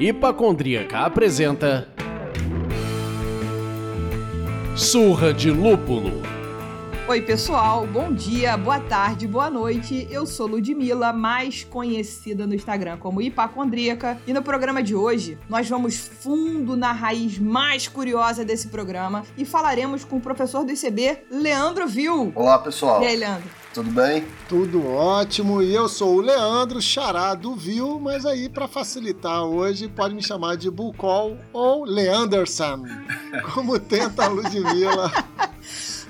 Hipacondríaca 0.00 1.04
apresenta 1.04 1.86
Surra 4.74 5.30
de 5.30 5.50
Lúpulo. 5.50 6.39
Oi, 7.10 7.20
pessoal, 7.20 7.88
bom 7.88 8.12
dia, 8.12 8.56
boa 8.56 8.78
tarde, 8.78 9.26
boa 9.26 9.50
noite. 9.50 10.06
Eu 10.12 10.24
sou 10.24 10.46
Ludmilla, 10.46 11.12
mais 11.12 11.64
conhecida 11.64 12.46
no 12.46 12.54
Instagram 12.54 12.98
como 12.98 13.20
Hipacondríaca, 13.20 14.16
e 14.28 14.32
no 14.32 14.44
programa 14.44 14.80
de 14.80 14.94
hoje 14.94 15.36
nós 15.48 15.68
vamos 15.68 15.96
fundo 15.96 16.76
na 16.76 16.92
raiz 16.92 17.36
mais 17.36 17.88
curiosa 17.88 18.44
desse 18.44 18.68
programa 18.68 19.24
e 19.36 19.44
falaremos 19.44 20.04
com 20.04 20.18
o 20.18 20.20
professor 20.20 20.62
do 20.64 20.70
ICB, 20.70 21.24
Leandro 21.28 21.88
Vil. 21.88 22.30
Olá, 22.32 22.60
pessoal. 22.60 23.02
E 23.02 23.06
aí, 23.08 23.16
Leandro? 23.16 23.50
Tudo 23.74 23.90
bem? 23.90 24.24
Tudo 24.48 24.86
ótimo. 24.86 25.60
E 25.60 25.74
eu 25.74 25.88
sou 25.88 26.14
o 26.14 26.20
Leandro 26.20 26.80
Xará 26.80 27.34
do 27.34 27.56
Viu, 27.56 27.98
mas 27.98 28.24
aí 28.24 28.48
para 28.48 28.68
facilitar 28.68 29.42
hoje 29.42 29.88
pode 29.88 30.14
me 30.14 30.22
chamar 30.22 30.56
de 30.56 30.70
Bucol 30.70 31.36
ou 31.52 31.84
Leanderson, 31.84 32.84
como 33.52 33.80
tenta 33.80 34.26
a 34.26 34.28
Ludmilla. 34.28 35.10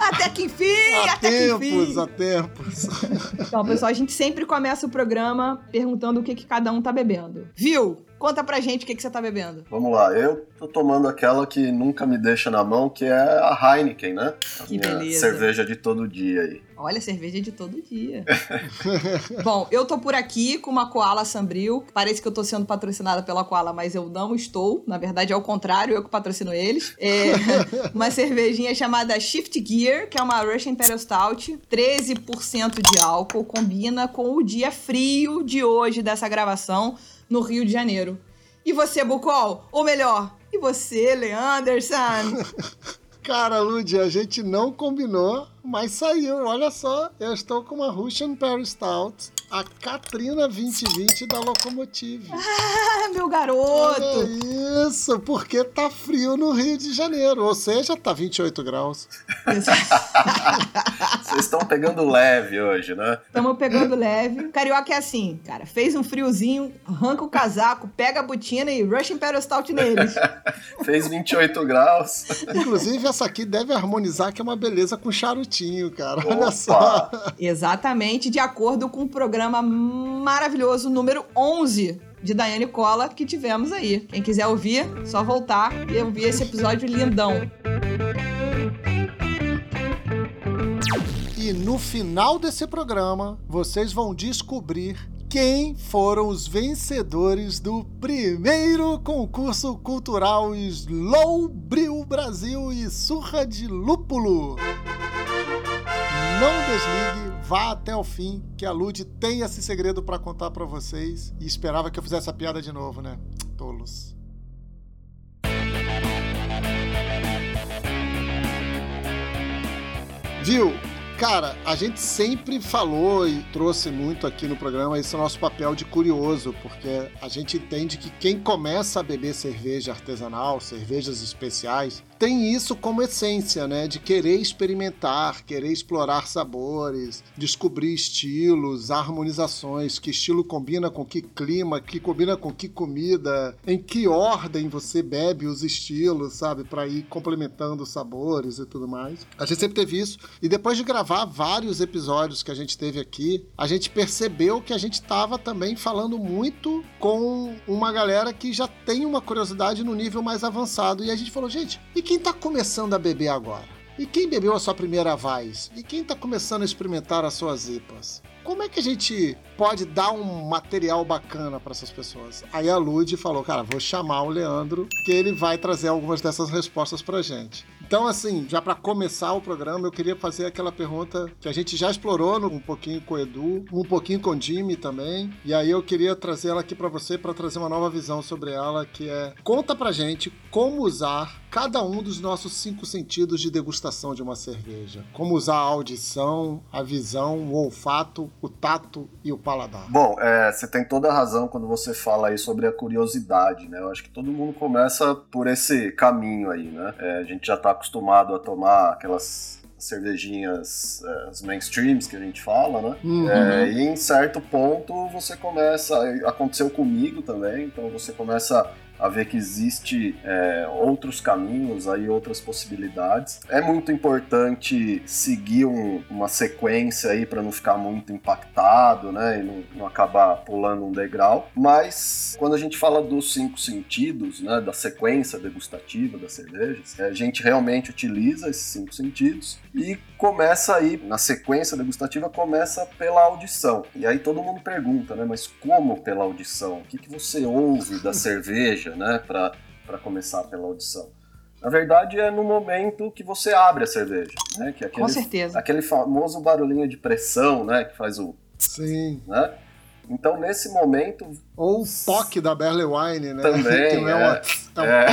Até 0.00 0.28
que 0.28 0.42
enfim! 0.44 0.64
Há 1.08 1.12
até 1.14 1.30
tempos, 1.30 1.58
que 1.68 1.74
enfim! 1.74 2.00
há 2.00 2.06
tempos. 2.06 2.86
Então, 3.50 3.64
pessoal, 3.64 3.90
a 3.90 3.94
gente 3.94 4.12
sempre 4.12 4.46
começa 4.46 4.86
o 4.86 4.90
programa 4.90 5.60
perguntando 5.72 6.20
o 6.20 6.22
que, 6.22 6.34
que 6.34 6.46
cada 6.46 6.70
um 6.70 6.80
tá 6.80 6.92
bebendo. 6.92 7.48
Viu? 7.54 7.98
Conta 8.18 8.44
pra 8.44 8.60
gente 8.60 8.84
o 8.84 8.86
que, 8.86 8.94
que 8.94 9.00
você 9.02 9.10
tá 9.10 9.20
bebendo. 9.20 9.64
Vamos 9.70 9.92
lá, 9.92 10.12
eu 10.12 10.46
tô 10.58 10.68
tomando 10.68 11.08
aquela 11.08 11.46
que 11.46 11.72
nunca 11.72 12.06
me 12.06 12.18
deixa 12.18 12.50
na 12.50 12.62
mão, 12.62 12.88
que 12.88 13.06
é 13.06 13.12
a 13.12 13.58
Heineken, 13.78 14.12
né? 14.14 14.34
A 14.60 14.64
Que 14.64 14.78
minha 14.78 14.94
beleza. 14.98 15.20
cerveja 15.20 15.64
de 15.64 15.74
todo 15.74 16.06
dia 16.06 16.42
aí. 16.42 16.62
Olha, 16.82 17.00
cerveja 17.00 17.40
de 17.42 17.52
todo 17.52 17.82
dia. 17.82 18.24
Bom, 19.44 19.68
eu 19.70 19.84
tô 19.84 19.98
por 19.98 20.14
aqui 20.14 20.56
com 20.56 20.70
uma 20.70 20.88
Koala 20.88 21.26
Sambril. 21.26 21.84
Parece 21.92 22.22
que 22.22 22.26
eu 22.26 22.32
tô 22.32 22.42
sendo 22.42 22.64
patrocinada 22.64 23.22
pela 23.22 23.44
Koala, 23.44 23.72
mas 23.72 23.94
eu 23.94 24.08
não 24.08 24.34
estou. 24.34 24.82
Na 24.86 24.96
verdade, 24.96 25.30
é 25.30 25.36
o 25.36 25.42
contrário, 25.42 25.94
eu 25.94 26.02
que 26.02 26.08
patrocino 26.08 26.54
eles. 26.54 26.94
É 26.98 27.32
uma 27.94 28.10
cervejinha 28.10 28.74
chamada 28.74 29.20
Shift 29.20 29.62
Gear, 29.62 30.08
que 30.08 30.18
é 30.18 30.22
uma 30.22 30.40
Russian 30.40 30.72
Imperial 30.72 30.98
Stout. 30.98 31.58
13% 31.70 32.80
de 32.80 32.98
álcool. 32.98 33.44
Combina 33.44 34.08
com 34.08 34.36
o 34.36 34.42
dia 34.42 34.70
frio 34.70 35.42
de 35.42 35.62
hoje 35.62 36.02
dessa 36.02 36.28
gravação 36.28 36.96
no 37.28 37.40
Rio 37.40 37.66
de 37.66 37.72
Janeiro. 37.72 38.18
E 38.64 38.72
você, 38.72 39.04
Bucol? 39.04 39.64
Ou 39.70 39.84
melhor, 39.84 40.34
e 40.52 40.58
você, 40.58 41.14
Leanderson? 41.14 42.44
Cara, 43.30 43.60
Lud, 43.60 43.96
a 43.96 44.08
gente 44.08 44.42
não 44.42 44.72
combinou, 44.72 45.46
mas 45.62 45.92
saiu. 45.92 46.44
Olha 46.46 46.68
só, 46.68 47.12
eu 47.20 47.32
estou 47.32 47.62
com 47.62 47.76
uma 47.76 47.88
Russian 47.88 48.26
Imperial 48.30 48.66
Stout, 48.66 49.30
a 49.48 49.62
Katrina 49.62 50.48
2020 50.48 51.26
da 51.26 51.38
Locomotive. 51.38 52.28
Ah, 53.02 53.08
meu 53.14 53.26
Olha 53.26 53.30
garoto! 53.30 54.28
isso, 54.88 55.18
porque 55.20 55.62
tá 55.64 55.88
frio 55.88 56.36
no 56.36 56.50
Rio 56.50 56.76
de 56.76 56.92
Janeiro, 56.92 57.44
ou 57.44 57.54
seja, 57.54 57.96
tá 57.96 58.12
28 58.12 58.62
graus. 58.64 59.08
Vocês 61.30 61.44
estão 61.44 61.60
pegando 61.60 62.04
leve 62.08 62.60
hoje, 62.60 62.94
né? 62.94 63.18
Estamos 63.24 63.56
pegando 63.56 63.94
leve. 63.94 64.48
Carioca 64.48 64.92
é 64.92 64.96
assim, 64.96 65.38
cara. 65.46 65.64
Fez 65.64 65.94
um 65.94 66.02
friozinho, 66.02 66.72
arranca 66.84 67.22
o 67.22 67.28
casaco, 67.28 67.88
pega 67.96 68.18
a 68.18 68.22
botina 68.22 68.70
e 68.70 68.82
rush 68.82 69.10
Imperial 69.10 69.40
Stout 69.40 69.72
neles. 69.72 70.14
Fez 70.84 71.06
28 71.06 71.64
graus. 71.64 72.24
Inclusive, 72.52 73.06
essa 73.06 73.24
aqui 73.24 73.44
deve 73.44 73.72
harmonizar, 73.72 74.32
que 74.32 74.40
é 74.40 74.44
uma 74.44 74.56
beleza 74.56 74.96
com 74.96 75.12
charutinho, 75.12 75.92
cara. 75.92 76.20
Olha 76.26 76.48
Opa! 76.48 76.50
só. 76.50 77.10
Exatamente 77.38 78.28
de 78.28 78.40
acordo 78.40 78.88
com 78.88 79.02
o 79.02 79.08
programa 79.08 79.62
maravilhoso 79.62 80.90
número 80.90 81.24
11 81.36 82.00
de 82.22 82.34
Daiane 82.34 82.66
Cola 82.66 83.08
que 83.08 83.24
tivemos 83.24 83.72
aí. 83.72 84.00
Quem 84.00 84.20
quiser 84.20 84.48
ouvir, 84.48 84.84
só 85.06 85.22
voltar 85.22 85.72
e 85.88 85.96
ouvir 85.98 86.24
esse 86.24 86.42
episódio 86.42 86.88
lindão. 86.88 87.48
E 91.42 91.54
no 91.54 91.78
final 91.78 92.38
desse 92.38 92.66
programa, 92.66 93.38
vocês 93.48 93.94
vão 93.94 94.14
descobrir 94.14 95.10
quem 95.26 95.74
foram 95.74 96.28
os 96.28 96.46
vencedores 96.46 97.58
do 97.58 97.82
primeiro 97.98 98.98
concurso 98.98 99.78
cultural 99.78 100.54
Slow 100.54 101.48
Bril 101.48 102.04
Brasil 102.04 102.70
e 102.70 102.90
Surra 102.90 103.46
de 103.46 103.66
Lúpulo. 103.66 104.56
Não 106.38 106.52
desligue, 106.66 107.48
vá 107.48 107.70
até 107.70 107.96
o 107.96 108.04
fim, 108.04 108.42
que 108.54 108.66
a 108.66 108.70
Lud 108.70 109.02
tem 109.06 109.40
esse 109.40 109.62
segredo 109.62 110.02
para 110.02 110.18
contar 110.18 110.50
para 110.50 110.66
vocês. 110.66 111.32
E 111.40 111.46
esperava 111.46 111.90
que 111.90 111.98
eu 111.98 112.02
fizesse 112.02 112.28
a 112.28 112.34
piada 112.34 112.60
de 112.60 112.70
novo, 112.70 113.00
né? 113.00 113.18
Tolos. 113.56 114.14
Viu? 120.44 120.89
Cara, 121.20 121.54
a 121.66 121.76
gente 121.76 122.00
sempre 122.00 122.58
falou 122.58 123.28
e 123.28 123.42
trouxe 123.52 123.90
muito 123.90 124.26
aqui 124.26 124.46
no 124.46 124.56
programa 124.56 124.98
esse 124.98 125.14
nosso 125.14 125.38
papel 125.38 125.74
de 125.74 125.84
curioso, 125.84 126.54
porque 126.62 127.10
a 127.20 127.28
gente 127.28 127.58
entende 127.58 127.98
que 127.98 128.08
quem 128.08 128.40
começa 128.40 129.00
a 129.00 129.02
beber 129.02 129.34
cerveja 129.34 129.92
artesanal, 129.92 130.62
cervejas 130.62 131.22
especiais, 131.22 132.02
tem 132.20 132.52
isso 132.52 132.76
como 132.76 133.00
essência, 133.00 133.66
né? 133.66 133.88
De 133.88 133.98
querer 133.98 134.36
experimentar, 134.36 135.42
querer 135.42 135.72
explorar 135.72 136.26
sabores, 136.26 137.24
descobrir 137.34 137.94
estilos, 137.94 138.90
harmonizações, 138.90 139.98
que 139.98 140.10
estilo 140.10 140.44
combina 140.44 140.90
com 140.90 141.02
que 141.02 141.22
clima, 141.22 141.80
que 141.80 141.98
combina 141.98 142.36
com 142.36 142.52
que 142.52 142.68
comida, 142.68 143.56
em 143.66 143.78
que 143.78 144.06
ordem 144.06 144.68
você 144.68 145.02
bebe 145.02 145.46
os 145.46 145.64
estilos, 145.64 146.34
sabe? 146.34 146.62
Para 146.62 146.86
ir 146.86 147.04
complementando 147.04 147.84
os 147.84 147.88
sabores 147.88 148.58
e 148.58 148.66
tudo 148.66 148.86
mais. 148.86 149.26
A 149.38 149.46
gente 149.46 149.58
sempre 149.58 149.76
teve 149.76 149.98
isso. 149.98 150.18
E 150.42 150.48
depois 150.48 150.76
de 150.76 150.84
gravar 150.84 151.24
vários 151.24 151.80
episódios 151.80 152.42
que 152.42 152.50
a 152.50 152.54
gente 152.54 152.76
teve 152.76 153.00
aqui, 153.00 153.46
a 153.56 153.66
gente 153.66 153.88
percebeu 153.88 154.60
que 154.60 154.74
a 154.74 154.78
gente 154.78 154.94
estava 154.94 155.38
também 155.38 155.74
falando 155.74 156.18
muito 156.18 156.84
com 156.98 157.56
uma 157.66 157.90
galera 157.90 158.30
que 158.30 158.52
já 158.52 158.68
tem 158.68 159.06
uma 159.06 159.22
curiosidade 159.22 159.82
no 159.82 159.94
nível 159.94 160.22
mais 160.22 160.44
avançado. 160.44 161.02
E 161.02 161.10
a 161.10 161.16
gente 161.16 161.30
falou, 161.30 161.48
gente, 161.48 161.80
e 161.96 162.09
quem 162.10 162.18
tá 162.18 162.32
começando 162.32 162.92
a 162.92 162.98
beber 162.98 163.28
agora? 163.28 163.68
E 163.96 164.04
quem 164.04 164.28
bebeu 164.28 164.52
a 164.52 164.58
sua 164.58 164.74
primeira 164.74 165.14
Vaz? 165.14 165.70
E 165.76 165.82
quem 165.84 166.02
tá 166.02 166.16
começando 166.16 166.62
a 166.62 166.64
experimentar 166.64 167.24
as 167.24 167.34
suas 167.34 167.68
IPAs? 167.68 168.20
Como 168.42 168.64
é 168.64 168.68
que 168.68 168.80
a 168.80 168.82
gente 168.82 169.38
pode 169.56 169.84
dar 169.84 170.10
um 170.10 170.48
material 170.48 171.04
bacana 171.04 171.60
para 171.60 171.70
essas 171.70 171.92
pessoas? 171.92 172.42
Aí 172.52 172.68
a 172.68 172.76
Lud 172.76 173.16
falou, 173.16 173.44
cara, 173.44 173.62
vou 173.62 173.78
chamar 173.78 174.22
o 174.22 174.28
Leandro, 174.28 174.88
que 175.04 175.12
ele 175.12 175.30
vai 175.30 175.56
trazer 175.56 175.86
algumas 175.86 176.20
dessas 176.20 176.50
respostas 176.50 177.00
pra 177.00 177.22
gente. 177.22 177.64
Então, 177.80 178.08
assim, 178.08 178.44
já 178.48 178.60
para 178.60 178.74
começar 178.74 179.32
o 179.32 179.40
programa, 179.40 179.86
eu 179.86 179.92
queria 179.92 180.16
fazer 180.16 180.46
aquela 180.46 180.72
pergunta 180.72 181.30
que 181.40 181.48
a 181.48 181.52
gente 181.52 181.76
já 181.76 181.92
explorou 181.92 182.44
um 182.44 182.58
pouquinho 182.58 183.00
com 183.02 183.14
o 183.14 183.18
Edu, 183.20 183.64
um 183.72 183.84
pouquinho 183.84 184.18
com 184.18 184.30
o 184.30 184.40
Jimmy 184.40 184.74
também. 184.74 185.32
E 185.44 185.54
aí 185.54 185.70
eu 185.70 185.80
queria 185.80 186.16
trazer 186.16 186.48
ela 186.48 186.62
aqui 186.62 186.74
para 186.74 186.88
você 186.88 187.16
para 187.16 187.34
trazer 187.34 187.60
uma 187.60 187.68
nova 187.68 187.88
visão 187.88 188.20
sobre 188.20 188.50
ela, 188.50 188.84
que 188.84 189.08
é 189.08 189.32
conta 189.44 189.76
pra 189.76 189.92
gente 189.92 190.32
como 190.50 190.82
usar 190.82 191.39
cada 191.50 191.82
um 191.82 192.02
dos 192.02 192.20
nossos 192.20 192.52
cinco 192.54 192.86
sentidos 192.86 193.40
de 193.40 193.50
degustação 193.50 194.14
de 194.14 194.22
uma 194.22 194.36
cerveja. 194.36 195.04
Como 195.12 195.34
usar 195.34 195.56
a 195.56 195.58
audição, 195.58 196.62
a 196.72 196.82
visão, 196.82 197.38
o 197.38 197.54
olfato, 197.54 198.30
o 198.40 198.48
tato 198.48 199.08
e 199.24 199.32
o 199.32 199.38
paladar. 199.38 199.90
Bom, 199.90 200.16
é, 200.20 200.52
você 200.52 200.66
tem 200.68 200.84
toda 200.84 201.08
a 201.08 201.12
razão 201.12 201.48
quando 201.48 201.66
você 201.66 201.92
fala 201.92 202.28
aí 202.28 202.38
sobre 202.38 202.66
a 202.66 202.72
curiosidade, 202.72 203.68
né? 203.68 203.80
Eu 203.80 203.90
acho 203.90 204.04
que 204.04 204.10
todo 204.10 204.30
mundo 204.30 204.52
começa 204.52 205.14
por 205.14 205.46
esse 205.48 205.90
caminho 205.92 206.50
aí, 206.50 206.68
né? 206.68 206.94
É, 206.98 207.18
a 207.18 207.24
gente 207.24 207.46
já 207.46 207.56
tá 207.56 207.72
acostumado 207.72 208.34
a 208.34 208.38
tomar 208.38 208.90
aquelas 208.90 209.60
cervejinhas, 209.76 211.02
é, 211.04 211.46
mainstreams 211.46 212.06
que 212.06 212.14
a 212.14 212.20
gente 212.20 212.42
fala, 212.42 212.80
né? 212.82 212.96
Uhum. 213.02 213.30
É, 213.30 213.70
e 213.70 213.80
em 213.80 213.96
certo 213.96 214.40
ponto 214.40 215.08
você 215.08 215.36
começa, 215.36 215.96
aconteceu 216.26 216.70
comigo 216.70 217.22
também, 217.22 217.64
então 217.64 217.88
você 217.90 218.12
começa 218.12 218.70
a 219.00 219.08
ver 219.08 219.26
que 219.26 219.36
existe 219.36 220.14
é, 220.24 220.68
outros 220.72 221.20
caminhos, 221.20 221.88
aí 221.88 222.08
outras 222.08 222.40
possibilidades. 222.40 223.40
É 223.48 223.60
muito 223.60 223.90
importante 223.90 225.02
seguir 225.06 225.64
um- 225.64 226.02
uma 226.10 226.28
sequência 226.28 227.10
aí 227.10 227.24
para 227.26 227.42
não 227.42 227.50
ficar 227.52 227.76
muito 227.76 228.12
impactado, 228.12 229.10
né, 229.12 229.40
e 229.40 229.42
não, 229.42 229.62
não 229.74 229.86
acabar 229.86 230.36
pulando 230.44 230.84
um 230.84 230.92
degrau. 230.92 231.50
Mas 231.54 232.36
quando 232.38 232.54
a 232.54 232.58
gente 232.58 232.76
fala 232.76 233.02
dos 233.02 233.32
cinco 233.32 233.58
sentidos, 233.58 234.40
né, 234.40 234.60
da 234.60 234.72
sequência 234.72 235.38
degustativa 235.38 236.18
das 236.18 236.32
cervejas, 236.32 236.98
a 237.00 237.12
gente 237.12 237.42
realmente 237.42 237.90
utiliza 237.90 238.48
esses 238.48 238.62
cinco 238.66 238.94
sentidos 238.94 239.58
e 239.74 239.98
começa 240.18 240.76
aí 240.76 241.00
na 241.06 241.16
sequência 241.18 241.76
degustativa 241.76 242.28
começa 242.28 242.84
pela 242.98 243.22
audição. 243.22 243.84
E 243.94 244.06
aí 244.06 244.18
todo 244.18 244.42
mundo 244.42 244.60
pergunta, 244.60 245.14
né, 245.14 245.24
mas 245.24 245.46
como 245.46 246.00
pela 246.02 246.24
audição? 246.24 246.78
O 246.78 246.82
que, 246.84 246.98
que 246.98 247.08
você 247.10 247.44
ouve 247.44 247.98
da 248.02 248.12
cerveja, 248.14 248.89
né, 248.96 249.22
para 249.26 249.52
para 249.86 249.98
começar 249.98 250.44
pela 250.44 250.64
audição? 250.64 251.10
Na 251.60 251.68
verdade, 251.68 252.18
é 252.18 252.30
no 252.30 252.42
momento 252.42 253.10
que 253.10 253.22
você 253.22 253.52
abre 253.52 253.84
a 253.84 253.86
cerveja, 253.86 254.32
né? 254.56 254.72
Que 254.72 254.84
é 254.84 254.86
aquele, 254.86 255.02
Com 255.02 255.08
certeza. 255.08 255.58
Aquele 255.58 255.82
famoso 255.82 256.40
barulhinho 256.40 256.88
de 256.88 256.96
pressão, 256.96 257.64
né? 257.64 257.84
Que 257.84 257.96
faz 257.96 258.18
o... 258.18 258.34
Sim. 258.56 259.22
Né? 259.26 259.54
Então, 260.10 260.38
nesse 260.38 260.70
momento... 260.70 261.24
Ou 261.56 261.82
o 261.82 261.84
toque 262.04 262.40
da 262.40 262.52
Barley 262.54 262.84
Wine, 262.84 263.32
né? 263.34 263.42
Também, 263.42 264.04
é, 264.10 264.14
uma... 264.14 264.36
é 264.36 264.40
um... 264.40 264.60
É. 264.80 265.06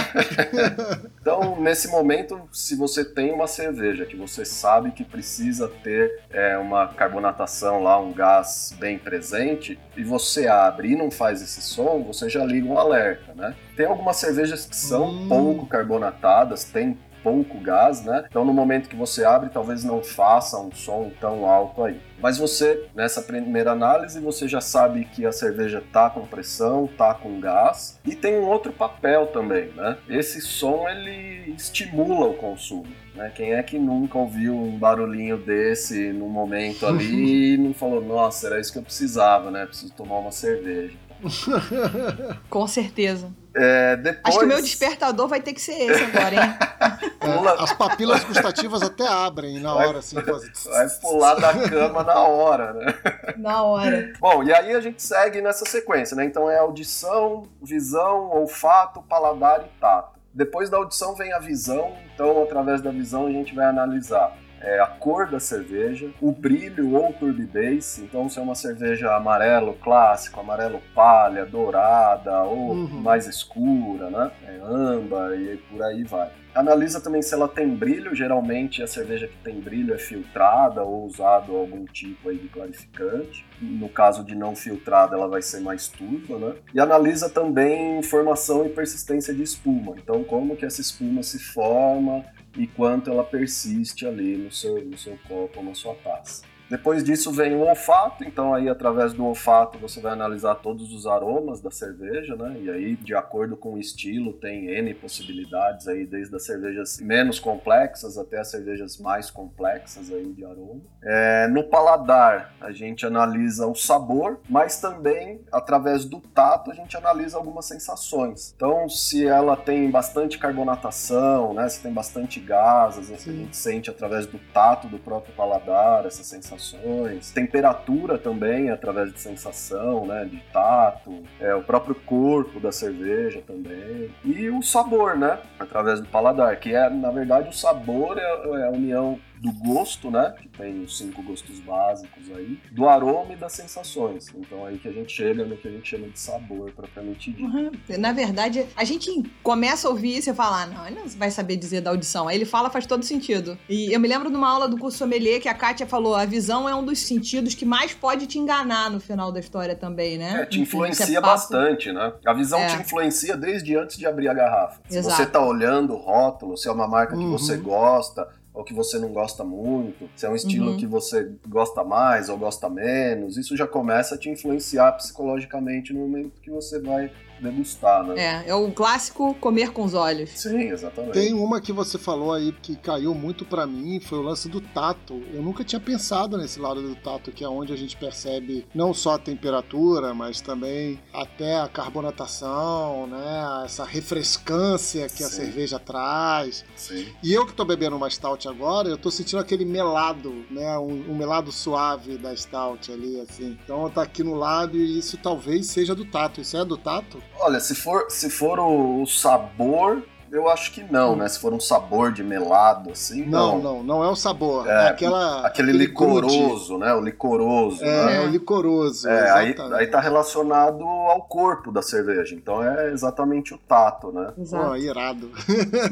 então, 1.20 1.60
nesse 1.60 1.90
momento, 1.90 2.40
se 2.54 2.76
você 2.76 3.04
tem 3.04 3.32
uma 3.32 3.48
cerveja 3.48 4.06
que 4.06 4.16
você 4.16 4.46
sabe 4.46 4.92
que 4.92 5.04
precisa 5.04 5.68
ter 5.84 6.22
é, 6.30 6.58
uma 6.58 6.88
carbonatação 6.88 7.84
lá, 7.84 8.00
um 8.00 8.14
gás 8.14 8.74
bem 8.80 8.98
presente, 8.98 9.78
e 9.98 10.04
você 10.04 10.48
abre 10.48 10.92
e 10.92 10.96
não 10.96 11.12
faz 11.12 11.42
esse 11.42 11.62
som, 11.62 12.04
você 12.04 12.30
já 12.30 12.46
liga 12.46 12.68
um 12.68 12.78
alerta, 12.78 13.34
né? 13.34 13.56
Tem 13.76 13.86
algumas 13.86 14.16
cervejas 14.18 14.66
que 14.66 14.76
são 14.76 15.08
Hum. 15.10 15.28
pouco 15.28 15.66
carbonatadas, 15.66 16.64
tem 16.64 16.98
pouco 17.28 17.60
gás, 17.60 18.06
né? 18.06 18.26
Então 18.30 18.46
no 18.46 18.54
momento 18.54 18.88
que 18.88 18.96
você 18.96 19.26
abre, 19.26 19.50
talvez 19.50 19.84
não 19.84 20.02
faça 20.02 20.58
um 20.58 20.72
som 20.72 21.12
tão 21.20 21.46
alto 21.46 21.84
aí. 21.84 22.00
Mas 22.22 22.38
você, 22.38 22.88
nessa 22.96 23.22
primeira 23.22 23.72
análise, 23.72 24.20
você 24.22 24.48
já 24.48 24.62
sabe 24.62 25.04
que 25.04 25.26
a 25.26 25.32
cerveja 25.34 25.84
tá 25.92 26.10
com 26.10 26.26
pressão, 26.26 26.90
tá 26.98 27.14
com 27.14 27.42
gás 27.42 28.00
e 28.06 28.16
tem 28.16 28.38
um 28.38 28.48
outro 28.48 28.72
papel 28.72 29.28
também, 29.28 29.74
né? 29.76 29.98
Esse 30.08 30.40
som 30.40 30.88
ele 30.88 31.54
estimula 31.54 32.28
o 32.28 32.34
consumo. 32.34 32.88
Né? 33.14 33.30
Quem 33.36 33.54
é 33.54 33.62
que 33.62 33.78
nunca 33.78 34.18
ouviu 34.18 34.56
um 34.56 34.78
barulhinho 34.78 35.38
desse 35.38 36.14
num 36.14 36.30
momento 36.30 36.86
ali 36.86 37.56
e 37.56 37.58
não 37.58 37.74
falou, 37.74 38.02
nossa, 38.02 38.48
era 38.48 38.60
isso 38.60 38.72
que 38.72 38.80
eu 38.80 38.84
precisava, 38.84 39.52
né? 39.52 39.66
Preciso 39.66 39.92
tomar 39.94 40.20
uma 40.20 40.32
cerveja. 40.32 40.96
Com 42.50 42.68
certeza. 42.68 43.32
É, 43.60 43.96
depois... 43.98 44.22
Acho 44.26 44.40
que 44.40 44.46
o 44.46 44.48
meu 44.48 44.62
despertador 44.62 45.28
vai 45.28 45.42
ter 45.42 45.54
que 45.54 45.62
ser 45.62 45.74
esse 45.74 46.04
agora, 46.04 46.36
hein? 46.36 47.10
Pula- 47.20 47.56
As 47.64 47.74
papilas 47.74 48.24
gustativas 48.24 48.82
até 48.84 49.08
abrem 49.08 49.60
na 49.60 49.74
Vai- 49.74 49.88
hora, 49.88 50.00
assim. 50.00 50.16
fazem- 50.22 50.52
Vai 50.70 50.90
pular 51.02 51.36
da 51.36 51.54
cama 51.68 52.04
na 52.04 52.20
hora, 52.22 52.74
né? 52.74 52.94
Na 53.38 53.64
hora. 53.64 54.14
Bom, 54.20 54.44
e 54.44 54.54
aí 54.54 54.74
a 54.76 54.80
gente 54.80 55.02
segue 55.02 55.42
nessa 55.42 55.66
sequência, 55.66 56.16
né? 56.16 56.26
Então 56.26 56.50
é 56.50 56.60
audição, 56.60 57.44
visão, 57.62 58.30
olfato, 58.32 59.02
paladar 59.02 59.62
e 59.66 59.80
tato. 59.80 60.18
Depois 60.34 60.70
da 60.70 60.78
audição 60.78 61.16
vem 61.16 61.34
a 61.34 61.40
visão, 61.40 61.94
então 62.14 62.44
através 62.44 62.80
da 62.82 62.92
visão 62.92 63.26
a 63.26 63.32
gente 63.32 63.56
vai 63.56 63.66
analisar 63.66 64.32
é, 64.62 64.80
a 64.80 64.88
cor 64.88 65.28
da 65.30 65.40
cerveja, 65.40 66.10
o 66.22 66.32
brilho 66.32 66.94
ou 66.96 67.14
turbidez, 67.14 68.00
então 68.00 68.28
se 68.30 68.40
é 68.40 68.42
uma 68.42 68.56
cerveja 68.56 69.16
amarelo 69.16 69.74
clássico, 69.76 70.40
amarelo 70.40 70.82
palha, 70.96 71.46
dourada 71.46 72.42
ou 72.44 72.72
Uhum. 72.72 72.88
mais 73.02 73.28
escura, 73.28 74.10
né? 74.10 74.32
É, 74.48 74.60
âmbar 74.64 75.34
e 75.34 75.58
por 75.70 75.82
aí 75.84 76.04
vai. 76.04 76.30
Analisa 76.56 77.00
também 77.00 77.22
se 77.22 77.36
ela 77.36 77.48
tem 77.48 77.68
brilho, 77.70 78.16
geralmente 78.16 78.82
a 78.82 78.88
cerveja 78.88 79.28
que 79.28 79.38
tem 79.44 79.60
brilho 79.60 79.94
é 79.94 79.98
filtrada 80.00 80.82
ou 80.82 81.06
usado 81.06 81.56
algum 81.56 81.86
tipo 81.86 82.30
aí 82.30 82.38
de 82.38 82.48
clarificante. 82.48 83.46
No 83.62 83.88
caso 83.90 84.24
de 84.24 84.34
não 84.36 84.56
filtrada, 84.56 85.16
ela 85.16 85.28
vai 85.28 85.42
ser 85.44 85.60
mais 85.60 85.88
turva, 85.88 86.40
né? 86.40 86.56
E 86.74 86.80
analisa 86.80 87.30
também 87.30 88.02
formação 88.02 88.66
e 88.66 88.70
persistência 88.70 89.34
de 89.36 89.44
espuma. 89.44 89.94
Então, 89.98 90.24
como 90.24 90.56
que 90.56 90.66
essa 90.66 90.82
espuma 90.82 91.22
se 91.22 91.38
forma 91.38 92.26
e 92.58 92.68
quanto 92.68 93.10
ela 93.12 93.24
persiste 93.24 94.06
ali 94.06 94.36
no 94.36 94.52
seu, 94.52 94.84
no 94.84 94.98
seu 94.98 95.18
copo 95.28 95.62
na 95.62 95.76
sua 95.76 95.94
taça. 95.96 96.44
Depois 96.70 97.04
disso 97.04 97.32
vem 97.32 97.56
o 97.56 97.62
olfato, 97.62 98.24
então 98.24 98.54
aí 98.54 98.68
através 98.68 99.14
do 99.14 99.26
olfato 99.26 99.78
você 99.78 100.02
vai 100.02 100.14
analisar 100.14 100.56
todos 100.56 100.94
os 100.94 101.08
aromas 101.08 101.62
da 101.62 101.72
cerveja, 101.72 102.36
né? 102.36 102.58
E 102.62 102.70
aí, 102.70 102.96
de 102.96 103.16
acordo 103.16 103.56
com 103.56 103.74
o 103.74 103.80
estilo, 103.80 104.34
tem 104.34 104.70
N 104.70 104.94
possibilidades 104.94 105.88
aí, 105.88 106.06
desde 106.06 106.36
as 106.36 106.46
cervejas 106.46 107.00
menos 107.00 107.40
complexas 107.40 108.18
até 108.18 108.40
as 108.40 108.50
cervejas 108.50 108.98
mais 108.98 109.30
complexas 109.30 110.12
aí 110.12 110.34
de 110.34 110.44
aroma. 110.44 110.82
É, 111.04 111.48
no 111.48 111.64
paladar, 111.64 112.54
a 112.60 112.72
gente 112.72 113.06
analisa 113.06 113.66
o 113.68 113.76
sabor, 113.76 114.40
mas 114.50 114.80
também, 114.80 115.42
através 115.52 116.06
do 116.06 116.20
tato, 116.20 116.72
a 116.72 116.74
gente 116.74 116.98
analisa 116.98 117.38
algumas 117.38 117.66
sensações. 117.66 118.54
Então, 118.56 118.90
se 118.90 119.26
ela 119.26 119.56
tem 119.56 119.90
bastante 119.90 120.38
carbonatação, 120.38 121.54
né? 121.54 121.68
Se 121.70 121.82
tem 121.82 121.94
bastante 121.94 122.38
às 122.48 123.10
vezes 123.10 123.28
a 123.28 123.32
gente 123.32 123.58
sente 123.58 123.90
através 123.90 124.26
do 124.26 124.40
tato 124.54 124.88
do 124.88 124.98
próprio 124.98 125.34
paladar 125.36 126.06
essas 126.06 126.26
sensações. 126.58 127.32
Temperatura 127.32 128.18
também, 128.18 128.70
através 128.70 129.14
de 129.14 129.20
sensação, 129.20 130.06
né? 130.06 130.26
De 130.26 130.40
tato. 130.52 131.24
É, 131.40 131.54
o 131.56 131.64
próprio 131.64 131.96
corpo 131.96 132.60
da 132.60 132.72
cerveja 132.72 133.42
também. 133.46 134.10
E 134.24 134.50
o 134.50 134.62
sabor, 134.62 135.18
né? 135.18 135.40
Através 135.60 136.00
do 136.00 136.08
paladar, 136.08 136.56
que 136.60 136.74
é, 136.74 136.90
na 136.90 137.12
verdade, 137.12 137.50
o 137.50 137.54
sabor 137.54 138.18
é, 138.18 138.22
é 138.22 138.68
a 138.68 138.72
união 138.72 139.20
do 139.42 139.52
gosto, 139.52 140.10
né? 140.10 140.34
Que 140.42 140.48
tem 140.50 140.82
os 140.82 140.98
cinco 140.98 141.22
gostos 141.22 141.60
básicos 141.60 142.24
aí, 142.36 142.60
do 142.72 142.88
aroma 142.88 143.34
e 143.34 143.36
das 143.36 143.54
sensações. 143.54 144.28
Então 144.36 144.66
aí 144.66 144.78
que 144.78 144.88
a 144.88 144.92
gente 144.92 145.12
chega 145.12 145.46
no 145.46 145.56
que 145.58 145.68
a 145.68 145.72
gente 145.72 145.88
chama 145.88 146.08
de 146.08 146.20
sabor, 146.20 146.72
propriamente 146.72 147.32
dito. 147.32 147.44
Uhum. 147.44 147.72
Na 147.98 148.12
verdade, 148.12 148.66
a 148.76 148.84
gente 148.84 149.12
começa 149.44 149.88
a 149.88 149.92
ouvir 149.92 150.18
e 150.18 150.22
você 150.22 150.34
fala, 150.34 150.64
ah, 150.64 150.66
não, 150.68 150.88
ele 150.88 151.00
não 151.00 151.08
vai 151.10 151.30
saber 151.32 151.56
dizer 151.56 151.82
da 151.82 151.92
audição. 151.92 152.28
Aí 152.28 152.36
ele 152.38 152.46
fala, 152.46 152.70
faz 152.70 152.86
todo 152.86 153.04
sentido. 153.04 153.58
E 153.70 153.94
eu 153.94 154.00
me 154.00 154.08
lembro 154.08 154.30
de 154.30 154.36
uma 154.36 154.50
aula 154.50 154.68
do 154.68 154.78
curso 154.78 154.98
sommelier 154.98 155.40
que 155.42 155.48
a 155.50 155.54
Kátia 155.54 155.86
falou, 155.86 156.16
a 156.16 156.26
visão 156.26 156.68
é 156.68 156.74
um 156.76 156.84
dos 156.84 157.00
sentidos 157.00 157.54
que 157.54 157.66
mais 157.66 157.94
pode 157.94 158.26
te 158.28 158.40
enganar 158.40 158.90
no 158.90 159.00
final 159.00 159.32
da 159.32 159.40
história 159.40 159.76
também, 159.76 160.18
né? 160.18 160.42
É, 160.42 160.46
te 160.46 160.60
influencia 160.60 161.06
isso 161.06 161.18
é 161.18 161.22
bastante, 161.22 161.92
né? 161.92 162.14
A 162.26 162.34
visão 162.34 162.60
É. 162.60 162.68
te 162.68 162.82
influencia 162.82 163.38
desde 163.38 163.76
antes 163.78 163.98
de 163.98 164.06
abrir 164.06 164.28
a 164.30 164.34
garrafa. 164.34 164.82
Se 164.90 164.98
Exato. 164.98 165.16
você 165.16 165.26
tá 165.26 165.46
olhando 165.46 165.94
o 165.94 165.98
rótulo, 165.98 166.58
se 166.58 166.68
é 166.68 166.72
uma 166.72 166.88
marca 166.88 167.16
que 167.16 167.24
Uhum. 167.24 167.32
você 167.32 167.58
gosta 167.58 168.28
ou 168.58 168.64
que 168.64 168.74
você 168.74 168.98
não 168.98 169.10
gosta 169.10 169.44
muito, 169.44 170.10
se 170.16 170.26
é 170.26 170.30
um 170.30 170.36
estilo 170.36 170.72
Uhum. 170.72 170.78
que 170.78 170.88
você 170.88 171.32
gosta 171.48 171.84
mais 171.84 172.28
ou 172.28 172.38
gosta 172.38 172.68
menos, 172.68 173.38
isso 173.38 173.56
já 173.56 173.68
começa 173.68 174.16
a 174.16 174.18
te 174.18 174.30
influenciar 174.30 174.92
psicologicamente 174.94 175.94
no 175.94 176.00
momento 176.00 176.42
que 176.42 176.50
você 176.50 176.80
vai 176.80 177.12
degustar, 177.40 178.04
né? 178.04 178.44
É, 178.46 178.50
é 178.50 178.56
o 178.56 178.72
clássico 178.72 179.34
comer 179.36 179.72
com 179.72 179.84
os 179.84 179.94
olhos. 179.94 180.30
Sim, 180.32 180.70
exatamente. 180.70 181.14
Tem 181.14 181.34
uma 181.34 181.62
que 181.62 181.72
você 181.72 181.98
falou 181.98 182.34
aí 182.34 182.52
que 182.52 182.76
caiu 182.76 183.14
muito 183.14 183.46
pra 183.46 183.66
mim, 183.66 184.00
foi 184.00 184.20
o 184.20 184.22
lance 184.22 184.50
do 184.50 184.62
tato. 184.62 185.22
Eu 185.34 185.42
nunca 185.42 185.64
tinha 185.64 185.80
pensado 185.80 186.38
nesse 186.38 186.60
lado 186.60 186.82
do 186.82 186.96
tato, 186.96 187.32
que 187.32 187.44
é 187.44 187.50
onde 187.50 187.74
a 187.74 187.76
gente 187.76 187.96
percebe 187.98 188.66
não 188.74 188.94
só 188.94 189.16
a 189.16 189.20
temperatura, 189.20 190.14
mas 190.14 190.42
também 190.42 191.00
até 191.14 191.60
a 191.60 191.68
carbonatação, 191.68 193.08
né? 193.08 193.64
Essa 193.66 193.86
refrescância 193.86 195.08
que 195.08 195.24
a 195.24 195.28
Sim. 195.28 195.36
cerveja 195.36 195.80
traz. 195.80 196.66
Sim. 196.76 197.08
E 197.24 197.34
eu 197.34 197.46
que 197.46 197.54
tô 197.54 197.66
bebendo 197.66 197.96
uma 197.96 198.10
stout 198.10 198.48
agora, 198.48 198.88
eu 198.88 198.98
tô 198.98 199.12
sentindo 199.12 199.40
aquele 199.40 199.66
melado, 199.66 200.46
né? 200.50 200.78
Um, 200.78 201.12
um 201.12 201.16
melado 201.16 201.52
suave 201.52 202.18
da 202.18 202.36
stout 202.36 202.92
ali, 202.92 203.20
assim. 203.20 203.58
Então 203.64 203.90
tá 203.90 204.02
aqui 204.02 204.24
no 204.24 204.36
lábio 204.36 204.82
e 204.82 204.98
isso 204.98 205.18
talvez 205.18 205.68
seja 205.68 205.94
do 205.96 206.06
tato. 206.06 206.42
Isso 206.42 206.58
é 206.58 206.66
do 206.66 206.78
tato? 206.78 207.22
Olha, 207.40 207.60
se 207.60 207.76
for, 207.76 208.08
se 208.10 208.30
for 208.30 208.60
o, 208.60 209.06
sabor, 209.06 210.04
eu 210.32 210.50
acho 210.50 210.72
que 210.72 210.84
não, 210.84 211.16
né? 211.16 211.28
Se 211.28 211.40
for 211.40 211.54
um 211.54 211.60
sabor 211.60 212.12
de 212.12 212.24
melado, 212.24 212.92
assim, 212.92 213.26
Não, 213.26 213.58
não. 213.60 213.62
não, 213.78 213.84
não 213.84 214.04
é 214.04 214.10
o 214.10 214.16
sabor. 214.16 214.68
É, 214.68 214.72
É, 214.86 214.88
aquela. 214.90 215.46
Aquele 215.46 215.72
aquele 215.72 215.72
licoroso, 215.72 216.78
né? 216.78 216.94
O 216.94 217.02
licoroso, 217.02 217.84
É, 217.84 218.06
né? 218.06 218.16
é 218.18 218.28
o 218.28 218.30
licoroso. 218.30 219.08
É, 219.08 219.32
aí, 219.32 219.56
aí 219.76 219.88
tá 219.88 220.00
relacionado 220.00 220.84
ao 220.84 221.22
corpo 221.24 221.72
da 221.72 221.82
cerveja, 221.82 222.36
então 222.36 222.62
é 222.64 222.92
exatamente 222.92 223.54
o 223.54 223.58
tato, 223.58 224.12
né? 224.12 224.34
Pô, 224.50 224.76
irado. 224.76 225.32